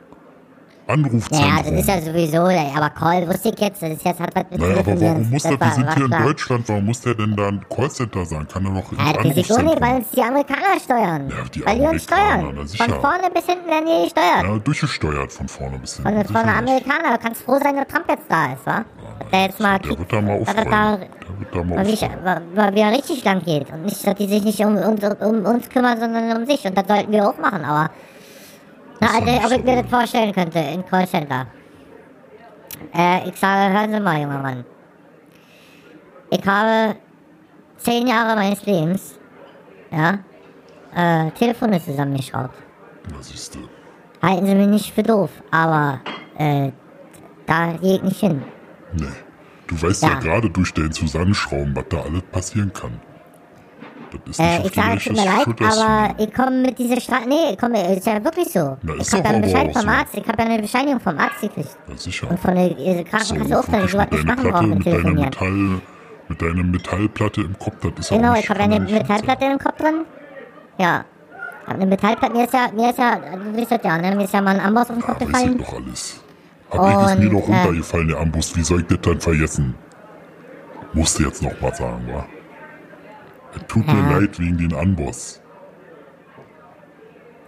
[0.89, 1.49] Anrufzentrum.
[1.49, 4.43] Naja, das ist ja sowieso, aber Call wusste ich jetzt, das ist jetzt hat was
[4.49, 6.11] mit Naja, aber warum muss der, wir sind hier in.
[6.11, 8.47] Deutschland, warum muss der denn da ein Callcenter sein?
[8.47, 11.29] Kann er doch Ja, das auch nicht, weil uns die Amerikaner steuern.
[11.29, 12.67] Ja, die weil die uns steuern.
[12.67, 14.43] Von vorne bis hinten werden die gesteuert.
[14.43, 16.25] Ja, durchgesteuert von vorne bis hinten.
[16.25, 16.55] Von, von den.
[16.57, 17.13] Amerikanern.
[17.13, 18.85] Du kannst froh sein, dass Trump jetzt da ist, wa?
[19.31, 20.71] Der jetzt mal Der wird da mal aufräumen.
[20.71, 23.71] da Der wird da mal mal wieder richtig lang geht.
[23.71, 26.65] Und nicht, dass die sich nicht um, um, um uns kümmern, sondern um sich.
[26.65, 27.91] Und das sollten wir auch machen, aber.
[28.99, 31.47] Na, doch also, ob ich mir das vorstellen könnte, in Callcenter.
[32.93, 34.65] Äh, ich sage, hören Sie mal, junger Mann.
[36.29, 36.95] Ich habe
[37.77, 39.19] zehn Jahre meines Lebens,
[39.91, 40.19] ja,
[40.95, 42.55] äh, Telefone zusammengeschraubt.
[43.11, 43.59] Na, siehst du.
[44.21, 46.01] Halten Sie mich nicht für doof, aber,
[46.37, 46.71] äh,
[47.45, 48.43] da gehe ich nicht hin.
[48.93, 49.05] Nee.
[49.67, 50.19] Du weißt ja, Ja.
[50.19, 52.99] gerade durch dein Zusammenschrauben, was da alles passieren kann.
[54.11, 57.27] Das ist Äh, ich sage, es tut mir leid, aber ich komme mit dieser Straße.
[57.27, 58.77] Nee, ich komme, ist ja wirklich so.
[58.81, 59.87] Na, ich ist habe ja einen Bescheid vom so.
[59.87, 61.77] Arzt, ich habe ja eine Bescheinigung vom Arzt gekriegt.
[61.87, 62.29] Ja, sicher.
[62.31, 65.25] Und von der äh, So, Krankenkasse auch, dass ich sowas nicht machen brauche mit Telefonieren.
[65.25, 65.81] Metall,
[66.27, 70.05] Mit deiner Metallplatte im Kopf, das ist Genau, ich habe eine Metallplatte im Kopf drin.
[70.77, 71.05] Ja.
[71.67, 74.15] Eine Metallplatte, mir ist ja, mir ist ja, du das ja, ne?
[74.15, 75.57] Mir ist ja mal ein Amboss auf den Kopf Ja, weiß ich gefallen.
[75.59, 76.21] doch alles.
[76.71, 78.55] Hab ich ist mir Und, doch äh, runtergefallen, der Ambus.
[78.55, 79.75] Wie soll ich das dann vergessen?
[80.93, 82.25] Musste jetzt noch mal sagen, wa?
[83.55, 84.17] Es tut mir Ja.
[84.19, 85.41] leid wegen den Amboss.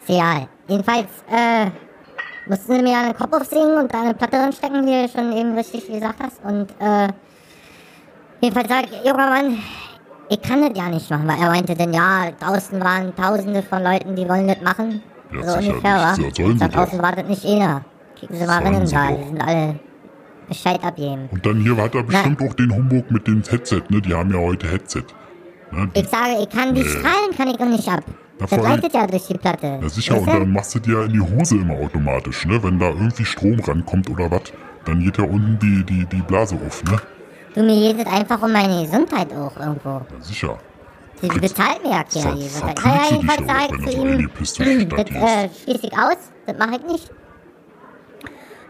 [0.02, 0.48] Ist egal.
[0.68, 1.68] Jedenfalls, äh,
[2.48, 5.54] mussten sie mir einen Kopf aufsingen und da eine Platte reinstecken, wie du schon eben
[5.56, 6.44] richtig gesagt hast.
[6.44, 7.08] Und, äh,
[8.42, 9.58] jedenfalls sag ich, junger Mann,
[10.30, 13.84] ich kann das ja nicht machen, weil er meinte dann, ja, draußen waren tausende von
[13.84, 15.04] Leuten, die wollen das machen.
[15.34, 16.16] Ja, so ungefähr, wa?
[16.18, 16.38] nicht.
[16.38, 17.86] Ja, sollen da draußen war das nicht einer.
[18.20, 18.80] Kicken Sie mal rein da,
[19.12, 19.80] die sind alle
[20.48, 21.30] Bescheid abgeben.
[21.32, 24.02] Und dann hier hat er bestimmt auch den Humbug mit dem Headset, ne?
[24.02, 25.04] Die haben ja heute Headset.
[25.72, 26.88] Die, Ich sage, ich kann die Nee.
[26.90, 28.04] Strahlen kann ich doch nicht ab.
[28.40, 29.80] Na, Das leitet ja durch die Platte.
[29.82, 32.62] ja, sicher, Weißt und dann machst du dir ja in die Hose immer automatisch, ne?
[32.64, 34.42] Wenn da irgendwie Strom rankommt oder was,
[34.86, 36.98] dann geht ja unten die, die, die Blase auf, ne?
[37.54, 39.90] Du, mir geht es einfach um meine Gesundheit auch irgendwo.
[39.90, 40.58] Ja, sicher.
[41.22, 42.78] Sie bezahlt mir ja keiner die Gesundheit.
[42.80, 46.18] du dich jedenfalls sage ich zu ihm, die das äh, schließe ich aus,
[46.48, 47.12] das mache ich nicht.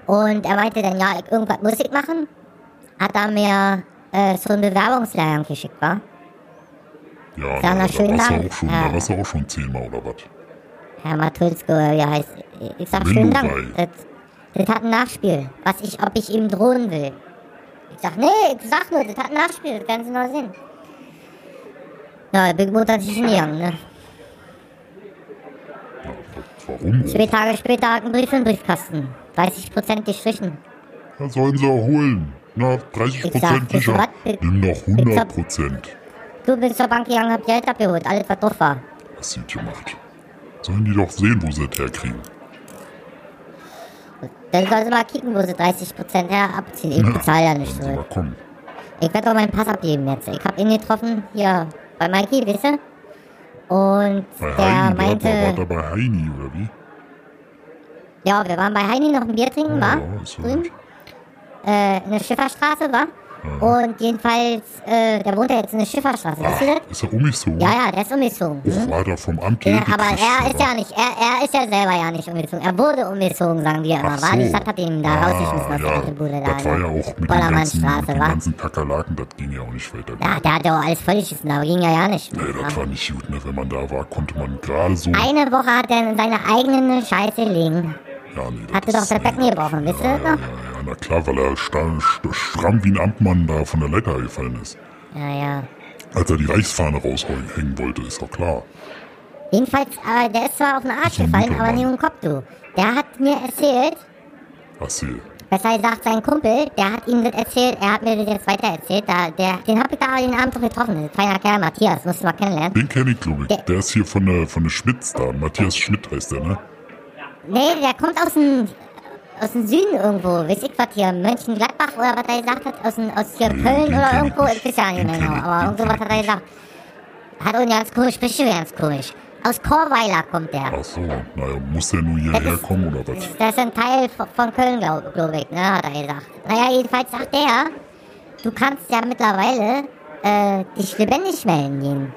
[0.06, 2.28] Und er meinte dann, ja, ich- irgendwas muss ich machen.
[3.00, 6.02] Hat er mir äh, so einen Bewerbungslehrgang geschickt, wa?
[7.42, 8.88] Ja, Ja, da, na, da schönen warst auch schon, Ja.
[8.88, 10.16] da warst du auch schon zehnmal oder was?
[11.04, 12.30] Herr Matulsko, wie heißt
[12.78, 13.52] Ich sag schönen Dank.
[13.76, 13.88] Das,
[14.54, 15.50] das hat ein Nachspiel.
[15.64, 17.12] Was ich, ob ich ihm drohen will.
[17.96, 18.26] Ich sag, nee,
[18.62, 20.50] ich sag nur, das hat ein Nachspiel, das werden Sie noch sehen.
[22.32, 23.74] Na, Big Mutter hat sich hingegangen, ne?
[26.68, 27.06] Warum?
[27.08, 29.08] Zwei Tage später hat ein Brief im Briefkasten.
[29.36, 30.58] 30% gestrichen.
[31.20, 32.34] Ja, sollen sie holen.
[32.56, 33.98] Na, 30 Ich sag, Prozent wisst ihr sicher.
[34.26, 34.38] was?
[34.42, 35.98] Nimm Ich 100 hab- Prozent.
[36.46, 38.78] Du bist zur Bank gegangen, hab Geld abgeholt, alles was drauf war.
[39.18, 39.96] Hast du gemacht.
[40.62, 42.20] Sollen die doch sehen, wo sie das herkriegen.
[44.52, 46.92] Dann soll sie mal kicken, wo sie 30% her abziehen.
[47.08, 48.26] Ich bezahle ja nicht Sollen sie zurück.
[49.00, 50.28] Ich werde auch meinen Pass abgeben jetzt.
[50.28, 51.68] Ich hab ihn getroffen, hier
[51.98, 52.80] bei Mikey, wisst ihr?
[53.68, 56.70] Und Bei der Heini, meinte, war, war bei Heini, oder wie?
[58.24, 60.22] ja, wir waren bei Heini noch ein Bier trinken, Ja, war?
[60.22, 60.66] ist so Drüben.
[61.66, 63.08] Äh, in der Schifferstraße, war?
[63.60, 66.82] Und jedenfalls, äh, der wohnt ja jetzt in der Schifferstraße, wisst ihr das?
[66.92, 67.60] Ist er umgezogen?
[67.60, 68.62] Ja, ja, der ist umgezogen.
[68.66, 68.90] Och, Hm?
[68.92, 71.96] war da vom Amt Ja, aber er ist ja nicht, er, er ist ja selber
[71.96, 72.66] ja nicht umgezogen.
[72.66, 74.16] Er wurde umgezogen, sagen wir immer.
[74.18, 74.50] Ach War die so.
[74.50, 76.54] Stadt hat ihn da rausgeschmissen aus der ja, alten Bude da.
[76.54, 76.84] das war ne?
[76.84, 80.14] ja auch mit den ganzen, mit den ganzen Kakerlaken, das ging ja auch nicht weiter.
[80.22, 82.36] Ja, der hat ja auch alles vollgeschissen, aber ging ja ja nicht.
[82.36, 83.38] Nee, das war nicht gut, ne?
[83.44, 85.12] Wenn man da war, konnte man gerade so...
[85.12, 87.96] Eine Woche hat er in seine eigene Scheiße gelegen.
[88.36, 90.40] Ja, nee, Hatte doch das Becken gebrochen, wisst ihr ja, das noch?
[90.40, 94.60] ja, ja, na klar, weil er stramm wie ein Amtmann da von der Leiter gefallen
[94.62, 94.78] ist.
[95.16, 95.64] Ja, ja.
[96.14, 98.64] Als er die Reichsfahne raushängen wollte, ist doch klar.
[99.52, 102.14] Jedenfalls, aber der ist zwar auf den Arsch gefallen, guter aber nicht um den Kopf,
[102.22, 102.44] du.
[102.78, 103.98] Der hat mir erzählt,
[104.80, 105.20] Erzähl.
[105.50, 108.68] besser gesagt sein Kumpel, der hat ihm das erzählt, er hat mir das jetzt weiter
[108.70, 112.04] erzählt, da, der, den hab ich da den Abend doch getroffen, ein feiner Kerl, Matthias,
[112.06, 112.74] musst du mal kennenlernen.
[112.74, 113.48] Den kenne ich, glaube ich.
[113.50, 115.32] Der- Der ist hier von der, von der Schmitz da.
[115.34, 116.58] Matthias Schmidt heißt der, ne?
[117.48, 118.68] Nee, der kommt aus dem,
[119.42, 122.96] aus dem Süden irgendwo, weiß ich was hier, Mönchengladbach oder was er gesagt hat, aus,
[122.96, 125.64] dem, aus hier Nee, Köln den oder irgendwo, ich weiß ja nicht mehr genau, aber
[125.66, 126.42] irgendwo was hat er gesagt.
[127.44, 129.14] Hat auch ganz komisch, schon ganz komisch.
[129.44, 130.72] Aus Chorweiler kommt der.
[130.80, 131.02] Ach so.
[131.02, 131.24] Naja,
[131.74, 133.28] muss der nur hierher ist- kommen oder was?
[133.40, 136.28] Das ist ein Teil von- von Köln, glaube glaub ich, ne, hat er gesagt.
[136.48, 137.72] Naja, jedenfalls sagt der,
[138.44, 139.86] du kannst ja mittlerweile
[140.24, 142.14] äh, dich lebendig melden gehen.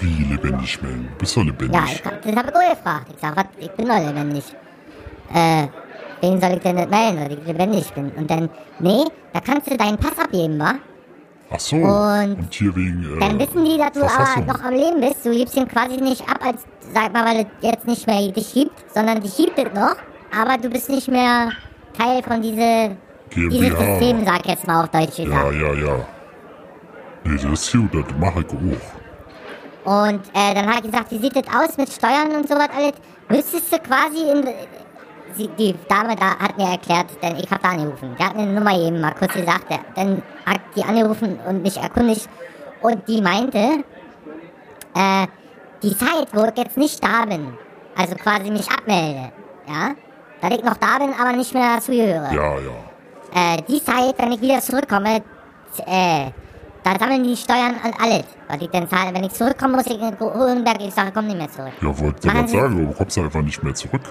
[0.00, 1.08] Wie lebendig melden?
[1.18, 1.74] Bist du lebendig?
[1.74, 3.06] Ja, ich, hab- das habe ich auch gefragt.
[3.14, 4.44] Ich sag, was, ich bin doch lebendig.
[5.34, 5.66] Äh,
[6.20, 8.10] wen soll ich denn nicht melden, dass ich lebendig bin?
[8.10, 8.48] Und dann,
[8.80, 10.74] nee, da kannst du deinen Pass abgeben, wa?
[11.50, 11.76] Ach so.
[11.76, 13.16] Und hier wegen.
[13.16, 14.46] Äh, Dann wissen die, dass du aber Verfassung.
[14.46, 15.24] noch am Leben bist.
[15.24, 18.52] Du gibst ihn quasi nicht ab, als, sag mal, weil es jetzt nicht mehr dich
[18.52, 19.96] gibt, sondern dich gibt es noch.
[20.36, 21.50] Aber du bist nicht mehr
[21.96, 22.96] Teil von diese,
[23.30, 23.48] GmbH.
[23.50, 26.06] dieses System, sag ich jetzt mal auf Deutsch Ja, ja, ja.
[27.24, 28.95] Nee, das ist gut, das mache ich auch.
[29.86, 32.92] Und äh, dann hat gesagt, wie sieht das aus mit Steuern und sowas alles?
[33.28, 34.48] Müsstest du quasi in...
[35.34, 38.16] Sie, die Dame da hat mir erklärt, denn ich habe da angerufen.
[38.18, 39.70] Die hat mir eine Nummer eben mal kurz gesagt.
[39.70, 42.28] der- Dann hat die angerufen und mich erkundigt.
[42.80, 43.58] Und die meinte,
[44.94, 45.26] äh,
[45.82, 47.52] die Zeit, wo ich jetzt nicht da bin,
[47.96, 49.30] also quasi mich abmelde,
[49.68, 49.90] ja,
[50.40, 52.30] dass ich noch da bin, aber nicht mehr dazugehöre.
[52.34, 53.54] Ja, ja.
[53.54, 55.22] Äh, die Zeit, wenn ich wieder zurückkomme,
[55.86, 56.30] äh,
[56.86, 59.12] da sammeln die Steuern an alles, was ich dann zahle.
[59.14, 61.72] Wenn ich zurückkomme, muss ich in Hohenberg, ich sage, komm nicht mehr zurück.
[61.82, 64.02] Ja, wollte gerade sagen, du kommst einfach nicht mehr zurück.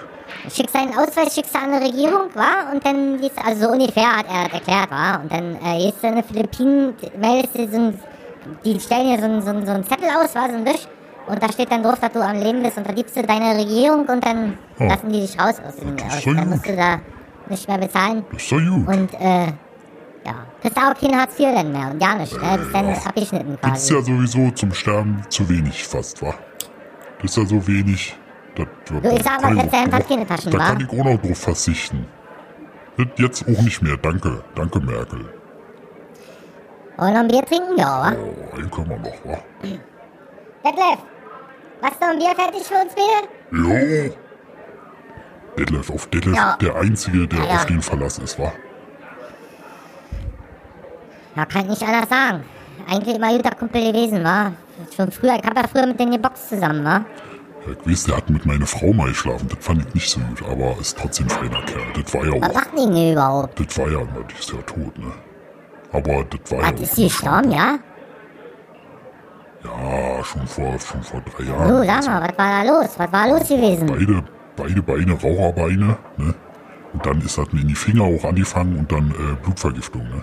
[0.54, 2.70] Schickst deinen Ausweis, schickst du an die Regierung, wa?
[2.72, 5.16] Und dann gehst du, also so ungefähr hat er erklärt, wa?
[5.16, 8.00] Und dann äh, gehst du in die Philippinen, meldest du so ein,
[8.64, 10.48] die stellen dir so einen so ein- so ein Zettel aus, wa?
[10.48, 10.86] So ein Wisch.
[11.28, 13.56] Und da steht dann drauf, dass du am Leben bist und da gibst du deine
[13.58, 14.84] Regierung und dann Oh.
[14.84, 17.00] lassen die dich raus aus dem, Das ist aus, so dann musst du da
[17.48, 18.24] nicht mehr bezahlen.
[18.30, 18.86] Das ist doch gut.
[18.88, 19.46] Und äh,
[20.26, 20.34] Ja.
[20.60, 22.58] Kriegst auch kein Hartz IV denn mehr und ja nicht, ne?
[22.58, 23.94] Bist dann Ach, abgeschnitten Das ist quasi.
[23.94, 26.34] ja sowieso zum Sterben zu wenig fast, wa?
[27.22, 28.16] Das ist ja so wenig.
[28.56, 31.18] Das, Du, ich sag mal, sind auch- einfach keine Taschen, Da kann ich auch noch
[31.20, 32.06] drauf verzichten.
[32.96, 34.42] Das jetzt auch nicht mehr, danke.
[34.54, 35.20] Danke, Merkel.
[36.96, 37.76] Und noch ein Bier trinken?
[37.76, 38.12] Ja, wa?
[38.16, 39.38] Oh, einen können wir noch, wa?
[40.64, 40.98] Detlef,
[41.82, 44.08] was noch ein Bier fertig für uns bitte?
[44.08, 44.14] Jo!
[45.58, 46.56] Detlef, auf Detlef, Ja.
[46.60, 47.54] der Einzige, der Ja, ja.
[47.56, 48.52] auf den Verlass ist, wa?
[51.36, 52.42] Ja, kann ich nicht anders sagen.
[52.88, 54.52] Eigentlich immer guter Kumpel gewesen, wa?
[54.94, 57.04] Schon früher, ich hab ja früher mit denen geboxt zusammen, wa?
[57.66, 59.48] Ja, Ich weiß, der hat mit meiner Frau mal geschlafen.
[59.48, 61.82] Das fand ich nicht so gut, aber ist trotzdem ein feiner Kerl.
[62.02, 62.54] Das war ja Was auch.
[62.54, 63.60] macht die denn überhaupt?
[63.60, 65.12] Das war ja, na, die ist ja tot, ne?
[65.92, 66.64] Aber das war ja.
[66.64, 67.78] Was, auch ist die gestorben, ja?
[69.64, 72.02] Ja, schon vor, schon vor drei Du, Jahren.
[72.02, 72.90] sag mal, was war da los?
[72.98, 73.86] Was war los gewesen?
[73.86, 74.22] beide,
[74.56, 76.34] beide Beine, Raucherbeine, ne?
[76.92, 80.22] Und dann ist das mir in die Finger auch angefangen und dann äh, Blutvergiftung, ne?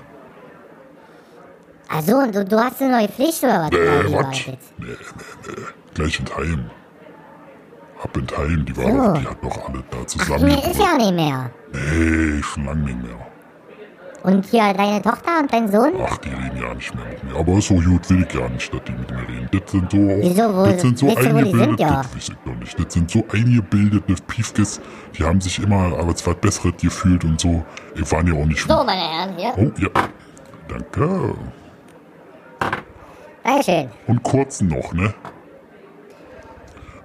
[1.96, 3.72] Also, und du, du hast eine neue Pflicht oder was?
[3.72, 4.46] War was?
[4.48, 5.54] Nee, nee, nee.
[5.94, 6.70] Gleich ins Heim.
[8.02, 8.98] Ab in Heim, die war So.
[9.14, 10.46] doch, die hat doch alle da Ach, zusammen.
[10.46, 11.52] nee, ist ja nicht mehr.
[11.72, 13.16] Nee, schon lange nicht mehr.
[14.24, 15.92] Und hier deine Tochter und dein Sohn?
[16.02, 17.36] Ach, die reden ja nicht mehr mit mir.
[17.38, 19.50] Aber so gut will ich ja nicht, dass die mit mir reden.
[19.52, 22.80] Das sind so, Wieso, wo- das sind so eingebildete, das weiß ich doch nicht.
[22.80, 24.80] Das sind so eingebildete Piefkes,
[25.18, 27.66] die haben sich immer als was Besseres gefühlt und so.
[27.96, 29.54] Ich war ja auch nicht So, meine Herren, hier.
[29.58, 29.90] Oh, ja.
[30.70, 31.36] Danke.
[33.44, 33.90] Dankeschön.
[34.08, 35.14] Und kurzen noch, ne?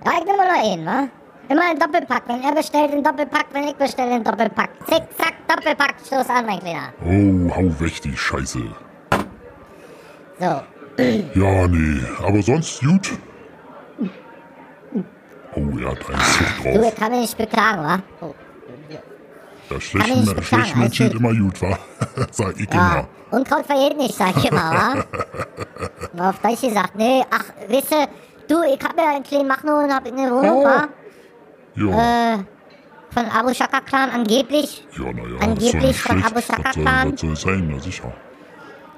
[0.05, 1.09] Ja, ich nehme noch einen, wa?
[1.49, 2.23] Immer ein Doppelpack.
[2.27, 3.47] Wenn er bestellt, ein Doppelpack.
[3.53, 4.71] Wenn ich bestelle, ein Doppelpack.
[4.87, 5.95] Zick, zack, Doppelpack.
[6.07, 6.93] Stoß an, mein Kleiner.
[7.05, 8.61] Oh, hau weg die Scheiße.
[10.39, 10.45] So.
[11.35, 12.01] Ja, nee.
[12.25, 13.19] Aber sonst gut.
[15.55, 16.89] Oh, er hat einen Zug Du, drauf.
[16.93, 17.99] ich kann mich nicht beklagen, wa?
[18.21, 18.35] Oh.
[19.71, 19.81] Ja, kann
[20.41, 21.79] ich schlechten, nicht geht immer gut, wa?
[22.31, 23.09] Sag ich Ja, immer.
[23.31, 25.05] Unkraut verjährt nicht, sag ich immer, wa?
[26.15, 28.09] Mal auf Deutsch gesagt, nee, ach, weißt du,
[28.55, 30.65] du, ich hab ja einen kleinen Machno und hab eine Wohnung, Oh.
[30.65, 30.89] wa?
[31.75, 32.39] Ja, Äh,
[33.11, 34.87] von Abu Shaka Clan angeblich.
[34.97, 35.43] ja, naja, das ist
[35.75, 36.25] angeblich von.
[36.25, 37.13] Abu Shaka Clan.
[37.13, 37.69] was soll sein?
[37.73, 38.13] Na sicher.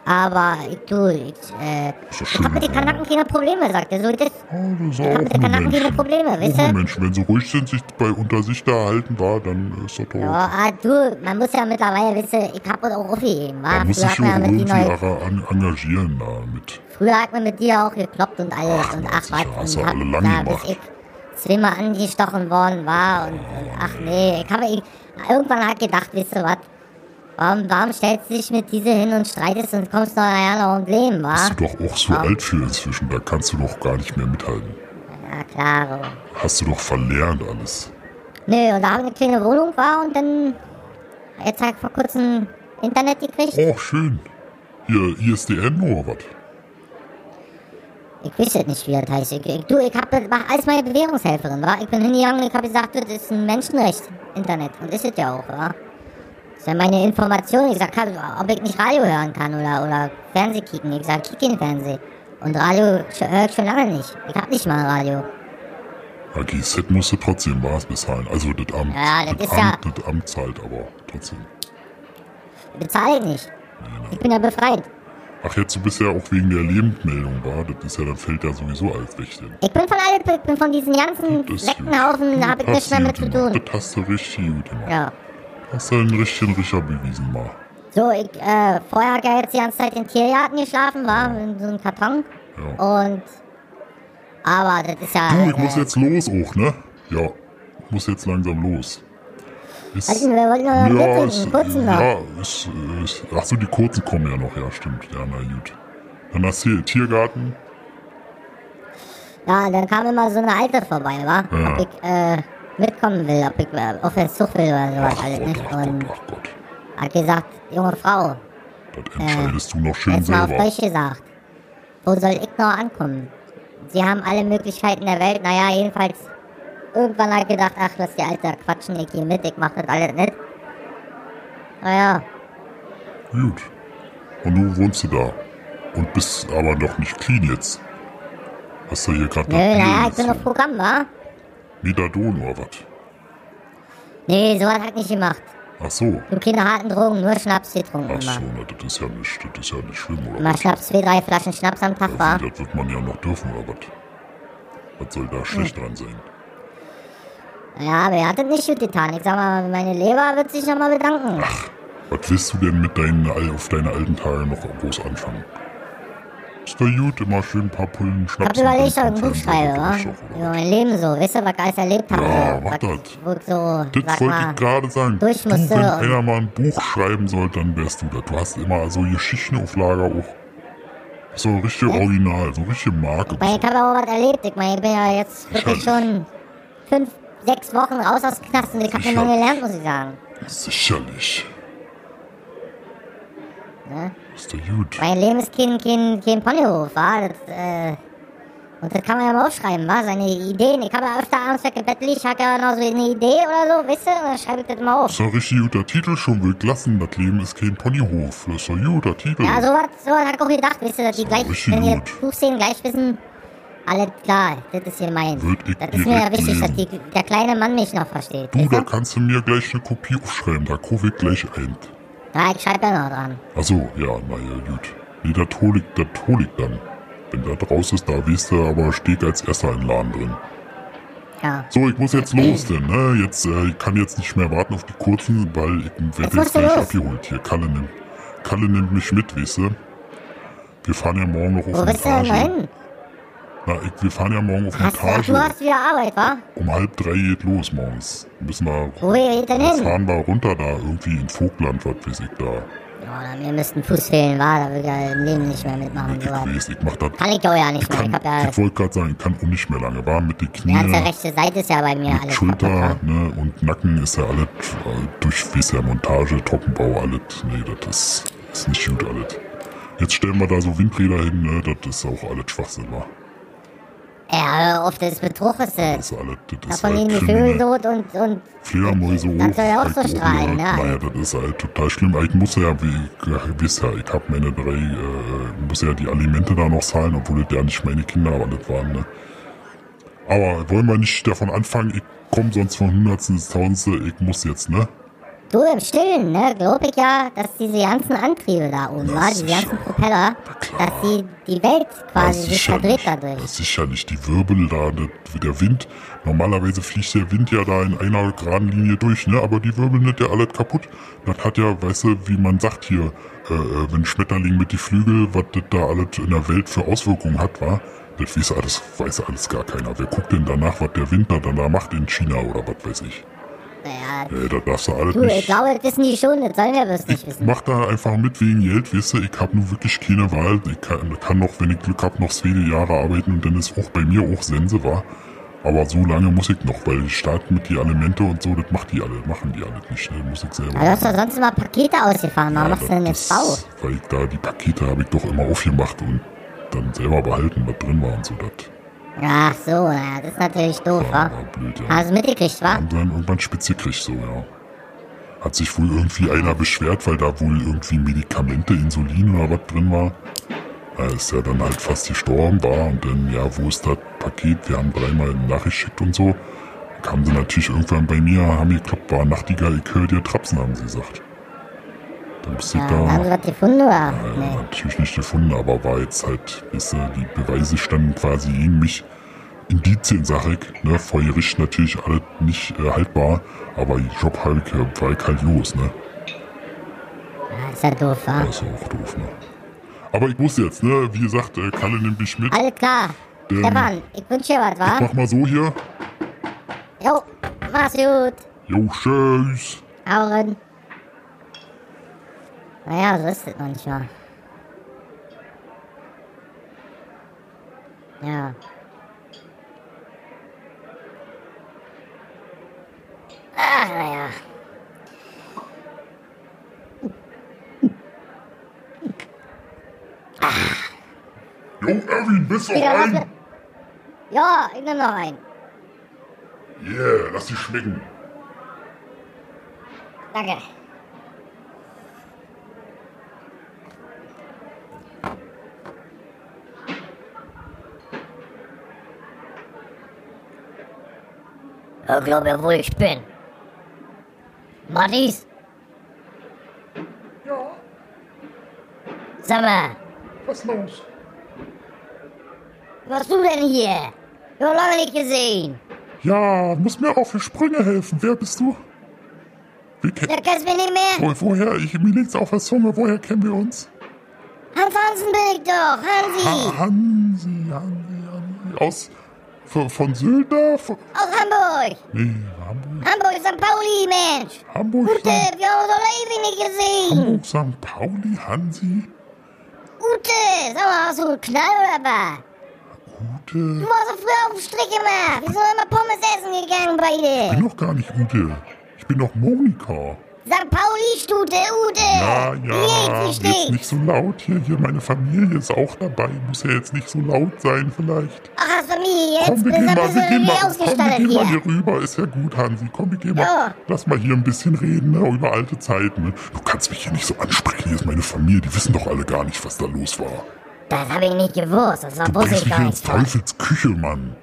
[0.05, 4.03] Aber ich, du, ich, äh, ich hab mit den Kanaken keine Probleme, sagt er.
[4.03, 5.93] So, das, Oh, das Ich hab auch mit den Kanaken keine.
[5.93, 6.63] Probleme, weißt du?
[6.63, 7.03] nur Menschen.
[7.05, 10.19] Wenn sie ruhig sind, sich bei unter sich da halten, war, dann ist das doch...
[10.19, 13.79] ja, ah, du, man muss ja mittlerweile wissen, ich hab uns auch aufgegeben, wa?
[13.79, 16.81] Da muss sich man ja auch mit die irgendwie neu, engagieren damit.
[16.97, 19.47] früher hat man mit dir auch gekloppt und alles Ach, und ach, was.
[19.57, 20.67] hast und du hab alle lang da, gemacht.
[20.69, 20.79] ich
[21.37, 24.83] zweimal angestochen worden war und, und ach nee, ich habe ich,
[25.29, 26.59] irgendwann halt gedacht, wisst ihr was?
[27.41, 30.75] Warum, warum stellst du dich mit diese hin und streitest und kommst noch nachher noch
[30.75, 31.33] ums Leben, wa?
[31.33, 34.27] Bist du doch auch so alt für inzwischen, da kannst du doch gar nicht mehr
[34.27, 34.75] mithalten.
[35.25, 36.03] Ja, klaro.
[36.35, 37.91] Hast du doch verlernt alles.
[38.47, 40.55] Nö, und da habe ich eine kleine Wohnung war und dann
[41.43, 42.47] jetzt halt vor kurzem
[42.83, 43.55] Internet gekriegt.
[43.57, 44.19] Oh, schön.
[44.87, 46.17] Hier, ISDN oder was?
[48.23, 49.33] Ich weiß jetzt nicht, wie das heißt.
[49.33, 51.79] Ich, ich, du, ich hab, mach alles meine Bewährungshelferin, wa?
[51.81, 54.03] Ich bin hingegangen, ich habe gesagt, das ist ein Menschenrecht,
[54.35, 54.73] Internet.
[54.83, 55.75] Und ist es ja auch, wa?
[56.61, 57.73] Das ist ja meine Information.
[57.73, 57.91] Ich sag,
[58.39, 60.93] ob ich nicht Radio hören kann oder, oder Fernseh kicken.
[60.93, 61.99] Ich sag, kick in Fernseh.
[62.41, 64.15] Und Radio höre ich schon lange nicht.
[64.29, 65.25] Ich hab nicht mal Radio.
[66.37, 68.29] Ja, GZ musst du trotzdem was bezahlen.
[68.31, 68.95] Also das Amt.
[68.95, 71.39] Ja, das das, ist ja- Amt das Amt zahlt aber trotzdem.
[72.79, 73.53] Bezahle ich nicht.
[74.11, 74.83] Ich bin ja befreit.
[75.43, 77.65] Ach, jetzt du bist ja auch wegen der Lebendmeldung, war?
[77.65, 79.29] Das ist ja, dann fällt ja sowieso alles weg.
[79.41, 79.55] Denn.
[79.63, 83.01] Ich bin von alle, ich bin von diesen ganzen Sektenhaufen, da hab ich nichts mehr
[83.01, 83.51] mit zu tun.
[83.65, 84.91] Das hast du richtig gut gemacht.
[84.91, 85.13] Ja.
[85.73, 87.51] Hast du einen richtigen Richter bewiesen, mal.
[87.91, 91.59] So, ich, äh, vorher hat er jetzt die ganze Zeit in Tiergarten geschlafen, war in
[91.59, 92.25] so einem Karton.
[92.57, 92.85] Ja.
[92.85, 93.23] Und,
[94.45, 96.75] aber das ist ja, Du, ich muss äh, jetzt los auch, ne?
[97.11, 97.29] Ja,
[97.85, 99.03] ich muss jetzt langsam los.
[99.95, 102.01] Ist, also, wir wollten noch ja, ist, kurzen noch.
[102.01, 105.05] ja, ist, äh, ist, ach so, die kurzen kommen ja noch, ja, stimmt.
[105.13, 105.75] Ja, na gut.
[106.33, 107.57] Dann hast du hier Tiergarten.
[109.47, 111.43] Ja, dann kam immer so eine Alte vorbei, wa?
[111.51, 111.73] Ja.
[111.73, 112.37] Ob ich, äh,
[112.79, 115.63] mitkommen will, ob ich äh, auf Zug will oder sowas Ach alles Gott, nicht.
[115.69, 116.49] ach Und Gott, ach Gott.
[116.97, 118.37] hat gesagt, junge Frau,
[118.95, 120.65] Das entscheidest du noch schön jetzt mal auf selber.
[120.65, 121.23] Deutsch gesagt,
[122.05, 123.29] wo soll ich noch ankommen?
[123.89, 126.15] Sie haben alle Möglichkeiten der Welt, naja, jedenfalls,
[126.95, 130.13] irgendwann hat gedacht, ach, lass die Alte quatschen, ich geh mit, ich mach das alles
[130.15, 130.33] nicht.
[131.83, 132.23] Naja,
[133.33, 133.63] Gut.
[134.45, 135.33] Und du wohnst du da.
[135.95, 137.81] Und bist aber noch nicht clean jetzt.
[138.91, 141.05] Hast du hier gerade nö, naja, ich bin auf Programm, wa?
[141.83, 142.69] Methadon oder was?
[144.27, 145.43] Nee, so hat er nicht gemacht.
[145.83, 146.21] Ach so.
[146.31, 149.65] Du keine harten Drogen, nur Schnaps getrunken Ach so, na, das ist ja nicht, das
[149.65, 150.61] ist ja nicht schlimm, oder was?
[150.61, 152.11] Schnaps, zwei, drei Flaschen Schnaps am Tag?
[152.19, 153.77] Ja, wie, das wird man ja noch dürfen, oder was?
[154.99, 156.15] Was soll da schlecht dran sein?
[157.79, 159.15] Ja, aber er hat das nicht gut getan.
[159.15, 161.43] Ich sag mal, meine Leber wird sich nochmal bedanken.
[162.11, 165.45] Was willst du denn mit deinen, auf deine alten Tage noch groß anfangen?
[166.71, 168.61] Ist doch gut, immer schön ein paar Pullen Hab Schnaps.
[168.61, 169.97] überlegt, ob ich ein Buch schreibe, wa?
[170.37, 171.19] Über mein Leben so.
[171.19, 172.23] Wisst ihr, was ich alles erlebt habe?
[172.23, 173.19] Ja, mach was, das.
[173.25, 175.19] Wo ich so, Das wollte ich gerade sagen.
[175.19, 178.23] durch du, wenn einer mal ein Buch schreiben soll, dann wärst du das.
[178.25, 180.25] Du hast immer so Geschichten auf Lager auch.
[181.35, 183.35] So richtig original, so richtig Marke.
[183.35, 184.39] Ich meine, ich habe ja auch was erlebt.
[184.45, 186.25] Ich meine, ich bin ja jetzt wirklich schon
[186.89, 187.11] fünf,
[187.47, 189.17] sechs Wochen raus aus dem Knast und ich habe eine.
[189.19, 190.13] Menge gelernt, muss ich sagen.
[190.47, 191.47] Sicherlich.
[193.93, 194.13] Ne?
[194.35, 194.99] Ist doch gut.
[195.01, 197.21] Mein Leben ist kein, kein, kein Ponyhof, wa?
[197.21, 197.97] Das, äh,
[198.83, 200.03] und das kann man ja mal aufschreiben, wa?
[200.03, 200.83] Seine Ideen.
[200.83, 203.89] Ich habe ja öfter abends weggebettelt, ich habe ja noch so eine Idee oder so,
[203.89, 204.13] wisst ihr?
[204.13, 205.11] Und dann schreibe ich das mal auf.
[205.11, 206.43] Ist doch ein richtig guter Titel schon.
[206.43, 208.47] Will lassen, das Leben ist kein Ponyhof.
[208.47, 209.45] Das ist ein guter Titel.
[209.45, 211.97] Ja, sowas so hab ich auch gedacht, wisst ihr, dass die gleich, richtig wenn ihr
[211.97, 212.21] gut.
[212.21, 213.19] Buchszenen gleich wissen,
[213.87, 215.39] alles klar, das ist hier mein.
[215.79, 216.89] Das ist mir ja wichtig, dass lesen.
[216.93, 218.55] die, der kleine Mann mich noch versteht.
[218.55, 220.65] du, da kannst du mir gleich eine Kopie aufschreiben.
[220.65, 221.77] Da kaufe ich gleich ein.
[222.35, 223.39] Ja, ich schreibe ja noch dran.
[223.57, 224.95] Achso, ja, naja, gut.
[225.23, 226.79] Nee, das hol ich, das hol ich dann.
[227.31, 230.31] Wenn das raus ist, da weißt du, aber steht als erster ein Laden drin.
[231.43, 231.65] Ja.
[231.71, 233.23] So, ich muss jetzt los, denn, ne?
[233.23, 236.53] Jetzt, äh, ich kann jetzt nicht mehr warten auf die kurzen, weil ich werde jetzt
[236.53, 237.39] gleich abgeholt hier.
[237.39, 237.89] Kalle nimmt,
[238.43, 239.71] Kalle nimmt mich mit, weißt du?
[240.85, 242.69] Wir fahren ja morgen noch auf Wo bist du denn hin?
[243.71, 245.33] Na, ich, wir fahren ja morgen auf Hast, ach, Montage.
[245.33, 246.37] du hast wieder Arbeit, wa?
[246.57, 248.27] Um halb drei geht los morgens.
[248.41, 249.85] Müssen wir, Wo geht denn dann hin?
[249.85, 252.45] fahren wir runter da, irgendwie in Vogtland, was weiß ich da.
[253.03, 254.59] Ja, mir müssten Fuß fehlen, wa?
[254.65, 256.19] Da will ich ja im Leben nicht mehr mitmachen.
[256.21, 257.13] Ich weiß, ich mach das.
[257.13, 257.99] Kann ich auch ja nicht Ich, mehr.
[257.99, 260.07] kann, Ich hab ja, ich wollte gerade sagen, ich kann auch nicht mehr lange.
[260.07, 262.69] War mit den die ganze Knie, rechte Seite ist ja bei mir mit alles Schulter
[262.69, 263.13] kaputt, wa?
[263.13, 267.45] ne, und Nacken ist ja alles äh, durch weiß ja Montage, Trockenbau, alles.
[267.51, 269.39] Nee, das ist, ist nicht gut alles.
[269.99, 273.05] Jetzt stellen wir da so Windräder hin, ne, das ist auch alles Schwachsinn, wa?
[274.33, 275.97] Ja, auf, das ist Betrug, ist das.
[275.97, 277.81] Das ist alles, das ist Davon liegen die halt Vögel kriminell.
[277.81, 279.35] tot und, und Fledermäuse hoch.
[279.39, 280.63] Das soll ja auch halt so strahlen, ne?
[280.63, 282.17] Naja, das ist halt total schlimm.
[282.25, 286.07] Ich muss ja, wie ich weiß ja, ich hab meine drei, äh, muss ja die
[286.09, 289.05] Alimente da noch zahlen, obwohl das ja nicht meine Kinder aber das waren, ne?
[290.29, 294.45] Aber wollen wir nicht davon anfangen, ich komm sonst von Hundertsten ins Tausendste, ich muss
[294.45, 294.87] jetzt, ne?
[295.53, 299.29] Du im Stillen, ne, glaube ich ja, dass diese ganzen Antriebe da oben, Na, wa,
[299.31, 299.49] die sicher.
[299.63, 300.37] ganzen Propeller,
[300.79, 303.51] dass die, die Welt quasi sich verdreht Ja, dadurch.
[303.51, 305.89] sicherlich, die Wirbel da, das, der Wind.
[306.25, 309.43] Normalerweise fliegt der Wind ja da in einer geraden Linie durch, ne?
[309.43, 310.83] Aber die wirbeln nicht ja alles kaputt.
[311.27, 313.13] Das hat ja, weißt du, wie man sagt hier,
[313.51, 316.87] äh, äh, wenn Schmetterling mit die Flügel, was das da alles in der Welt für
[316.87, 317.81] Auswirkungen hat, war,
[318.19, 319.99] das weiß alles, weiß alles gar keiner.
[319.99, 322.89] Wer guckt denn danach, was der Wind da dann da macht in China oder was
[322.89, 323.25] weiß ich?
[323.85, 325.47] Naja, Äh, das darfst du alles du, ich nicht.
[325.47, 327.47] glaube, das wissen die schon, das sollen wir bloß nicht wissen.
[327.47, 330.61] Mach da einfach mit wegen Geld, weißt du, ich hab nur wirklich keine Wahl.
[330.71, 333.77] Ich kann, kann noch, wenn ich Glück hab, noch zwei Jahre arbeiten und dann ist
[333.79, 335.03] auch bei mir auch Sense war.
[335.63, 338.65] Aber so lange muss ich noch, weil die Staat mit die Alimente und so, das
[338.71, 340.17] macht die alle, machen die alle nicht, ne?
[340.31, 340.75] Muss ich selber.
[340.75, 343.59] Aber du hast doch sonst immer Pakete ausgefahren, warum Ja, machst du denn jetzt Bau?
[343.83, 346.21] Weil ich da die Pakete habe ich doch immer aufgemacht und
[346.71, 348.35] dann selber behalten, was drin war und so.
[348.37, 348.51] Das
[349.23, 351.31] Ach so, naja, das ist natürlich doof, wa?
[351.53, 351.89] blöd, ja.
[351.89, 352.79] Hast du mitgekriegt, wa?
[352.81, 354.45] sie dann irgendwann spitze gekriegt, so, ja.
[355.41, 359.91] Hat sich wohl irgendwie einer beschwert, weil da wohl irgendwie Medikamente, Insulin oder was drin
[359.91, 360.13] war.
[360.97, 364.69] Da ist er dann halt fast gestorben war und dann, ja, wo ist das Paket?
[364.69, 366.35] Wir haben dreimal eine Nachricht geschickt und so.
[367.03, 370.75] Kamen sie natürlich irgendwann bei mir, haben gekloppt, war Nachtigall, ich höre dir Trapsen, haben
[370.75, 371.23] sie gesagt.
[372.43, 373.91] Dann musste ich Ja, da, haben sie was gefunden, oder?
[373.91, 374.55] ja, Nee.
[374.57, 379.05] natürlich nicht gefunden, aber war jetzt halt, weißt du, die Beweise standen quasi gegen mich.
[379.69, 383.41] Indizien, sag ich, ne, vor Gericht natürlich alles nicht äh, haltbar,
[383.77, 385.91] aber Job halt, äh, war ich halt los, ne.
[386.27, 388.45] Ja, ist ja doof, wa?
[388.45, 389.25] Das ist auch doof, ne.
[390.13, 392.53] Aber ich muss jetzt, ne, wie gesagt, äh, Kalle nimmt mich mit.
[392.53, 393.11] Alles klar.
[393.51, 395.01] Ähm, Stefan, ich wünsche dir was, Ich wa?
[395.01, 395.73] mach mal so hier.
[397.05, 397.23] Jo,
[397.73, 398.35] mach's gut.
[398.67, 399.83] Jo, tschüss.
[400.09, 400.57] Hau rein.
[402.91, 404.09] Naja, so ist es manchmal.
[408.21, 408.53] Ja.
[413.57, 414.29] Ah, naja.
[421.81, 423.27] Jo, Erwin, bist du Wieder mit-
[424.31, 425.39] Ja, ich nehm noch einen.
[426.83, 428.01] Yeah, lass dich schmecken.
[430.33, 430.57] Danke.
[442.19, 443.21] Ich glaube, wo ich bin.
[444.89, 445.47] Mattis?
[447.47, 447.71] Ja,
[449.43, 449.91] Sag mal,
[450.47, 451.03] was los?
[453.07, 454.13] was du denn hier?
[454.59, 455.79] Ich hab lange nicht gesehen.
[456.23, 458.19] Ja, muss mir auf die Sprünge helfen.
[458.21, 458.77] Wer bist du?
[460.03, 460.29] Wir kennen.
[460.29, 461.29] Der kennst mich nicht mehr?
[461.35, 461.75] Wo, woher?
[461.77, 462.95] Ich, mir liegt's auf der Zunge.
[462.97, 463.89] Woher kennen wir uns?
[464.77, 466.45] Hans Hansen bin ich doch, Hansi.
[466.45, 468.85] Ha Hansi, Hansi, Hansi.
[468.85, 469.11] Aus.
[469.71, 470.77] Von, von Sylter?
[470.79, 471.97] Von, Aus Hamburg.
[472.13, 472.35] nee,
[472.67, 473.09] Hamburg.
[473.09, 473.57] Hamburg, St.
[473.57, 474.55] Pauli, Mensch.
[474.75, 475.59] Hamburg, Ute, St.
[475.59, 477.19] wir haben uns doch ewig nicht gesehen.
[477.19, 477.81] Hamburg, St.
[477.81, 479.05] Pauli, Hansi.
[480.01, 482.39] Ute, sag mal, hast du einen Knall oder was?
[483.21, 483.59] Ute.
[483.59, 485.41] Du warst doch früher auf dem Strick immer.
[485.41, 487.55] Wir sind immer Pommes essen gegangen Ich beide.
[487.57, 488.57] bin doch gar nicht Ute.
[488.99, 490.17] Ich bin doch Monika.
[490.47, 490.71] St.
[490.71, 491.57] Pauli-Stute,
[491.87, 492.01] Ute.
[492.01, 494.59] Ja, ja, jetzt nicht so laut hier.
[494.67, 496.29] Hier, meine Familie ist auch dabei.
[496.49, 498.51] Muss ja jetzt nicht so laut sein, vielleicht.
[498.57, 499.47] Ach, hast Familie jetzt?
[499.49, 501.65] Komm, wir gehen du mal, wir gehen mal, komm, wir gehen mal hier?
[501.67, 502.01] rüber.
[502.01, 502.89] Ist ja gut, Hansi.
[502.91, 503.43] Komm, wir gehen mal.
[503.43, 503.75] Ja.
[503.89, 506.25] Lass mal hier ein bisschen reden, ne, über alte Zeiten.
[506.25, 506.33] Ne.
[506.55, 507.89] Du kannst mich hier nicht so ansprechen.
[507.89, 508.63] Hier ist meine Familie.
[508.63, 510.45] Die wissen doch alle gar nicht, was da los war.
[510.89, 512.03] Das habe ich nicht gewusst.
[512.03, 513.07] Das Du wusste bringst ich mich hier ins nicht.
[513.13, 513.21] von.
[513.21, 514.37] Teufels Küche, Mann.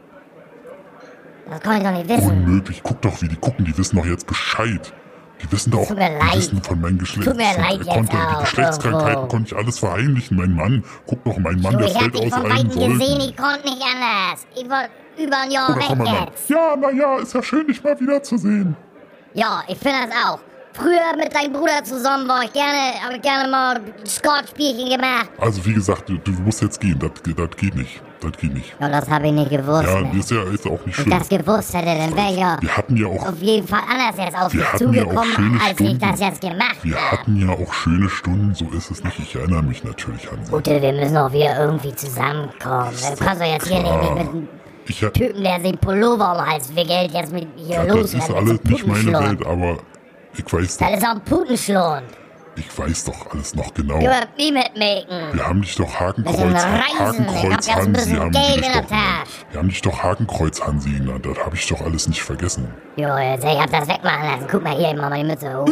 [1.49, 2.29] Das konnte ich doch nicht wissen.
[2.45, 2.81] Unmöglich.
[2.83, 3.65] Guck doch, wie die gucken.
[3.65, 4.93] Die wissen doch jetzt Bescheid.
[5.41, 6.35] Die wissen doch, Tut mir die leid.
[6.35, 7.27] wissen von meinem Geschlecht.
[7.27, 9.27] Tut mir leid er konnte, jetzt Die auch Geschlechtskrankheiten irgendwo.
[9.27, 10.37] konnte ich alles verheimlichen.
[10.37, 12.67] Mein Mann, guck doch, mein Mann, Du, der ich hab fällt dich aus von allen
[12.69, 12.99] Weitem gesehen.
[12.99, 13.29] Wolken.
[13.29, 14.47] Ich konnte nicht anders.
[14.55, 14.83] Ich war
[15.17, 16.25] über ein Jahr Oder komm weg mal.
[16.25, 16.49] jetzt.
[16.49, 18.75] Ja, na ja, ist ja schön, dich mal wiederzusehen.
[19.33, 20.39] Ja, ich finde das auch.
[20.73, 25.29] Früher mit deinem Bruder zusammen war ich gerne, habe ich gerne mal Squad-Spielchen gemacht.
[25.39, 26.99] Also wie gesagt, du, du musst jetzt gehen.
[26.99, 28.01] Das, das geht nicht.
[28.19, 28.73] Das geht nicht.
[28.79, 29.83] Ja, das habe ich nicht gewusst.
[29.87, 30.17] Ja, ne?
[30.19, 31.13] ist ja ist auch nicht Wenn schlimm.
[31.21, 33.79] ich das gewusst hätte, dann wäre ich ja Wir hatten ja auch, auf jeden Fall
[33.87, 35.99] anders jetzt auf Wir ja auch zugekommen, schöne als ich Stunden.
[35.99, 37.11] das jetzt gemacht wir habe.
[37.17, 38.55] hatten ja auch schöne Stunden.
[38.55, 39.19] So ist es nicht.
[39.19, 40.53] Ich erinnere mich natürlich an sie.
[40.53, 42.89] Ute, wir müssen auch wieder irgendwie zusammenkommen.
[43.17, 44.47] Du kannst doch jetzt hier nicht mit, einem
[44.87, 48.11] Ich hab, Typen, der sich Pullover um Hals wickelt, jetzt mit hier ja, los.
[48.13, 49.13] das ist alles nicht meine.
[49.13, 49.77] Welt, aber
[50.35, 52.03] ich weiß Das doch, ist auch ein Putenschlund.
[52.57, 53.99] Ich weiß doch alles noch genau.
[54.01, 55.33] Wirst nie mitmaken.
[55.33, 59.27] Wir haben dich doch Hakenkreuz, hab Hakenkreuz Hansi haben in dich doch genannt.
[59.51, 61.25] Wir haben dich doch Hakenkreuz Hansi genannt.
[61.25, 62.67] Das habe ich doch alles nicht vergessen.
[62.95, 64.47] Jo, jetzt, ich hab das wegmachen lassen.
[64.49, 65.67] Guck mal hier, ich mach mal die Mütze hoch.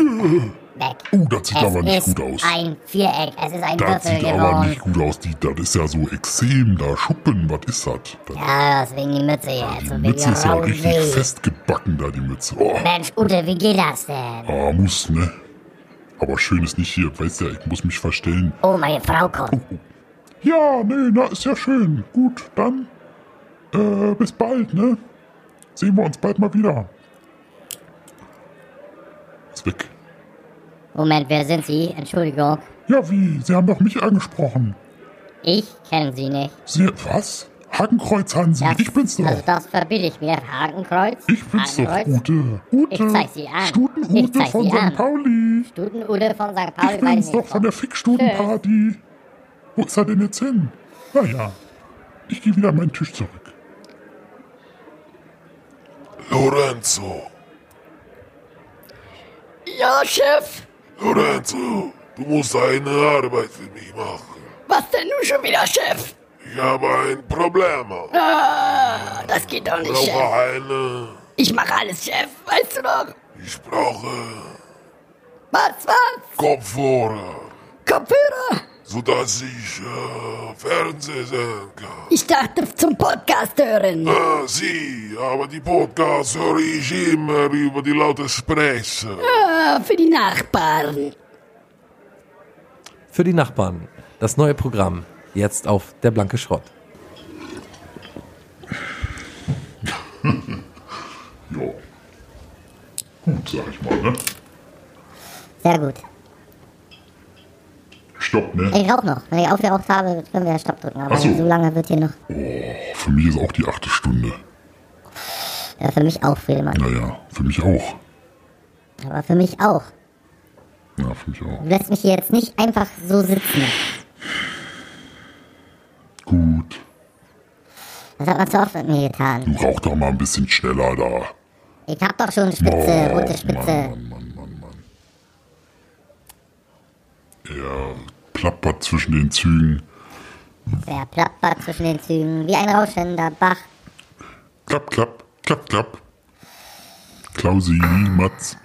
[0.77, 0.97] Weg.
[1.13, 2.41] Uh, das sieht es aber nicht gut aus.
[2.53, 3.31] ein Viereck.
[3.41, 4.69] Es ist ein Das Würfel sieht aber geworden.
[4.69, 5.19] nicht gut aus.
[5.19, 7.99] Die, das ist ja so Exem da, Schuppen, was ist das?
[8.27, 9.81] das Ja, deswegen die Mütze jetzt.
[9.83, 12.55] die und Mütze wegen ist ja richtig festgebacken da, die Mütze.
[12.59, 14.15] Oh, Mensch, Ute, wie geht das denn?
[14.15, 15.31] ah, muss, ne?
[16.19, 17.11] Aber schön ist nicht hier.
[17.19, 18.53] Weißt ja, ich muss mich verstellen.
[18.61, 19.61] Oh, meine Frau kommt.
[20.41, 22.03] Ja, nee, na, ist ja schön.
[22.13, 22.87] Gut, dann
[23.73, 24.97] äh, bis bald, ne?
[25.73, 26.87] Sehen wir uns bald mal wieder.
[29.53, 29.89] Ist weg.
[30.93, 31.93] Moment, wer sind Sie?
[31.97, 32.57] Entschuldigung.
[32.87, 33.41] Ja, wie?
[33.43, 34.75] Sie haben doch mich angesprochen.
[35.43, 36.51] Ich kenne Sie nicht.
[36.65, 37.49] Sie, was?
[37.79, 39.25] Hakenkreuz Hansi, Das, ich bin's doch.
[39.25, 40.37] Also das verbiete ich mir.
[40.37, 41.23] Hakenkreuz?
[41.27, 42.19] ich bin's doch, Hakenkreuz?
[42.29, 42.61] Ute.
[42.71, 42.93] Ute.
[42.93, 43.61] Ich zeig sie an.
[43.63, 44.75] Ich Stuten-Ute zeig von sie St.
[44.77, 44.95] an.
[44.95, 45.65] Pauli.
[45.69, 46.59] Stuten-Ude von St.
[46.67, 48.95] Ich Pauli, weiß bin's ich doch von der Fickstutenparty.
[49.75, 50.71] Wo ist er denn jetzt hin?
[51.13, 51.51] Naja,
[52.29, 53.29] ich gehe wieder an meinen Tisch zurück.
[56.29, 57.21] Lorenzo,
[59.77, 60.63] Ja, Chef.
[60.99, 64.41] Lorenzo, du musst eine Arbeit für mich machen.
[64.67, 66.15] Was denn nun schon wieder, Chef?
[66.51, 67.91] Ich habe ein Problem.
[68.13, 70.13] Ah, das geht doch Ich nicht, Chef.
[70.13, 71.07] brauche eine.
[71.35, 72.27] Ich mache alles, Chef.
[72.45, 73.07] Weißt du doch.
[73.43, 74.07] Ich brauche
[75.51, 76.37] Was, was?
[76.37, 77.35] Kopfhörer,
[77.85, 78.61] Kopfhörer?
[78.83, 81.87] sodass ich äh, Fernsehen sehen kann.
[82.09, 84.07] Ich dachte zum Podcast hören.
[84.07, 89.17] Ah, Sie, aber die Podcasts höre ich immer über die Lautsprecher.
[89.43, 91.13] Ah, für die Nachbarn.
[93.11, 93.87] Für die Nachbarn.
[94.19, 95.05] Das neue Programm.
[95.35, 96.63] Jetzt auf der blanke Schrott.
[101.51, 101.59] Ja.
[103.23, 104.13] Gut, sag ich mal, ne?
[105.61, 105.93] Sehr gut.
[108.17, 108.71] Stopp, ne?
[108.75, 109.21] Ich rauch noch.
[109.29, 110.99] Wenn ich aufgeraucht habe, können wir Stopp drücken.
[111.01, 111.31] Aber so.
[111.31, 112.09] so lange wird hier noch.
[112.95, 114.33] Für mich ist auch die achte Stunde.
[115.79, 116.75] Ja, für mich auch, Friedemann.
[116.79, 117.95] Naja, für mich auch.
[119.05, 119.83] Aber für mich auch.
[120.97, 121.61] Ja, für mich auch.
[121.61, 123.63] Du lässt mich hier jetzt nicht einfach so sitzen.
[126.25, 126.79] Gut.
[128.17, 129.43] Das hat man zu oft mit mir getan.
[129.45, 131.25] Du rauch doch mal ein bisschen schneller da.
[131.87, 133.55] Ich hab doch schon Spitze, Oh, rote Spitze.
[133.89, 134.75] Mann, Mann, Mann, Mann.
[137.57, 137.95] Er
[138.33, 139.83] plappert zwischen den Zügen.
[140.87, 143.57] Der plappert zwischen den Zügen wie ein rauschender Bach.
[144.65, 145.97] Klapp, klapp, klapp, klapp.
[147.35, 148.57] Klausi, Matz.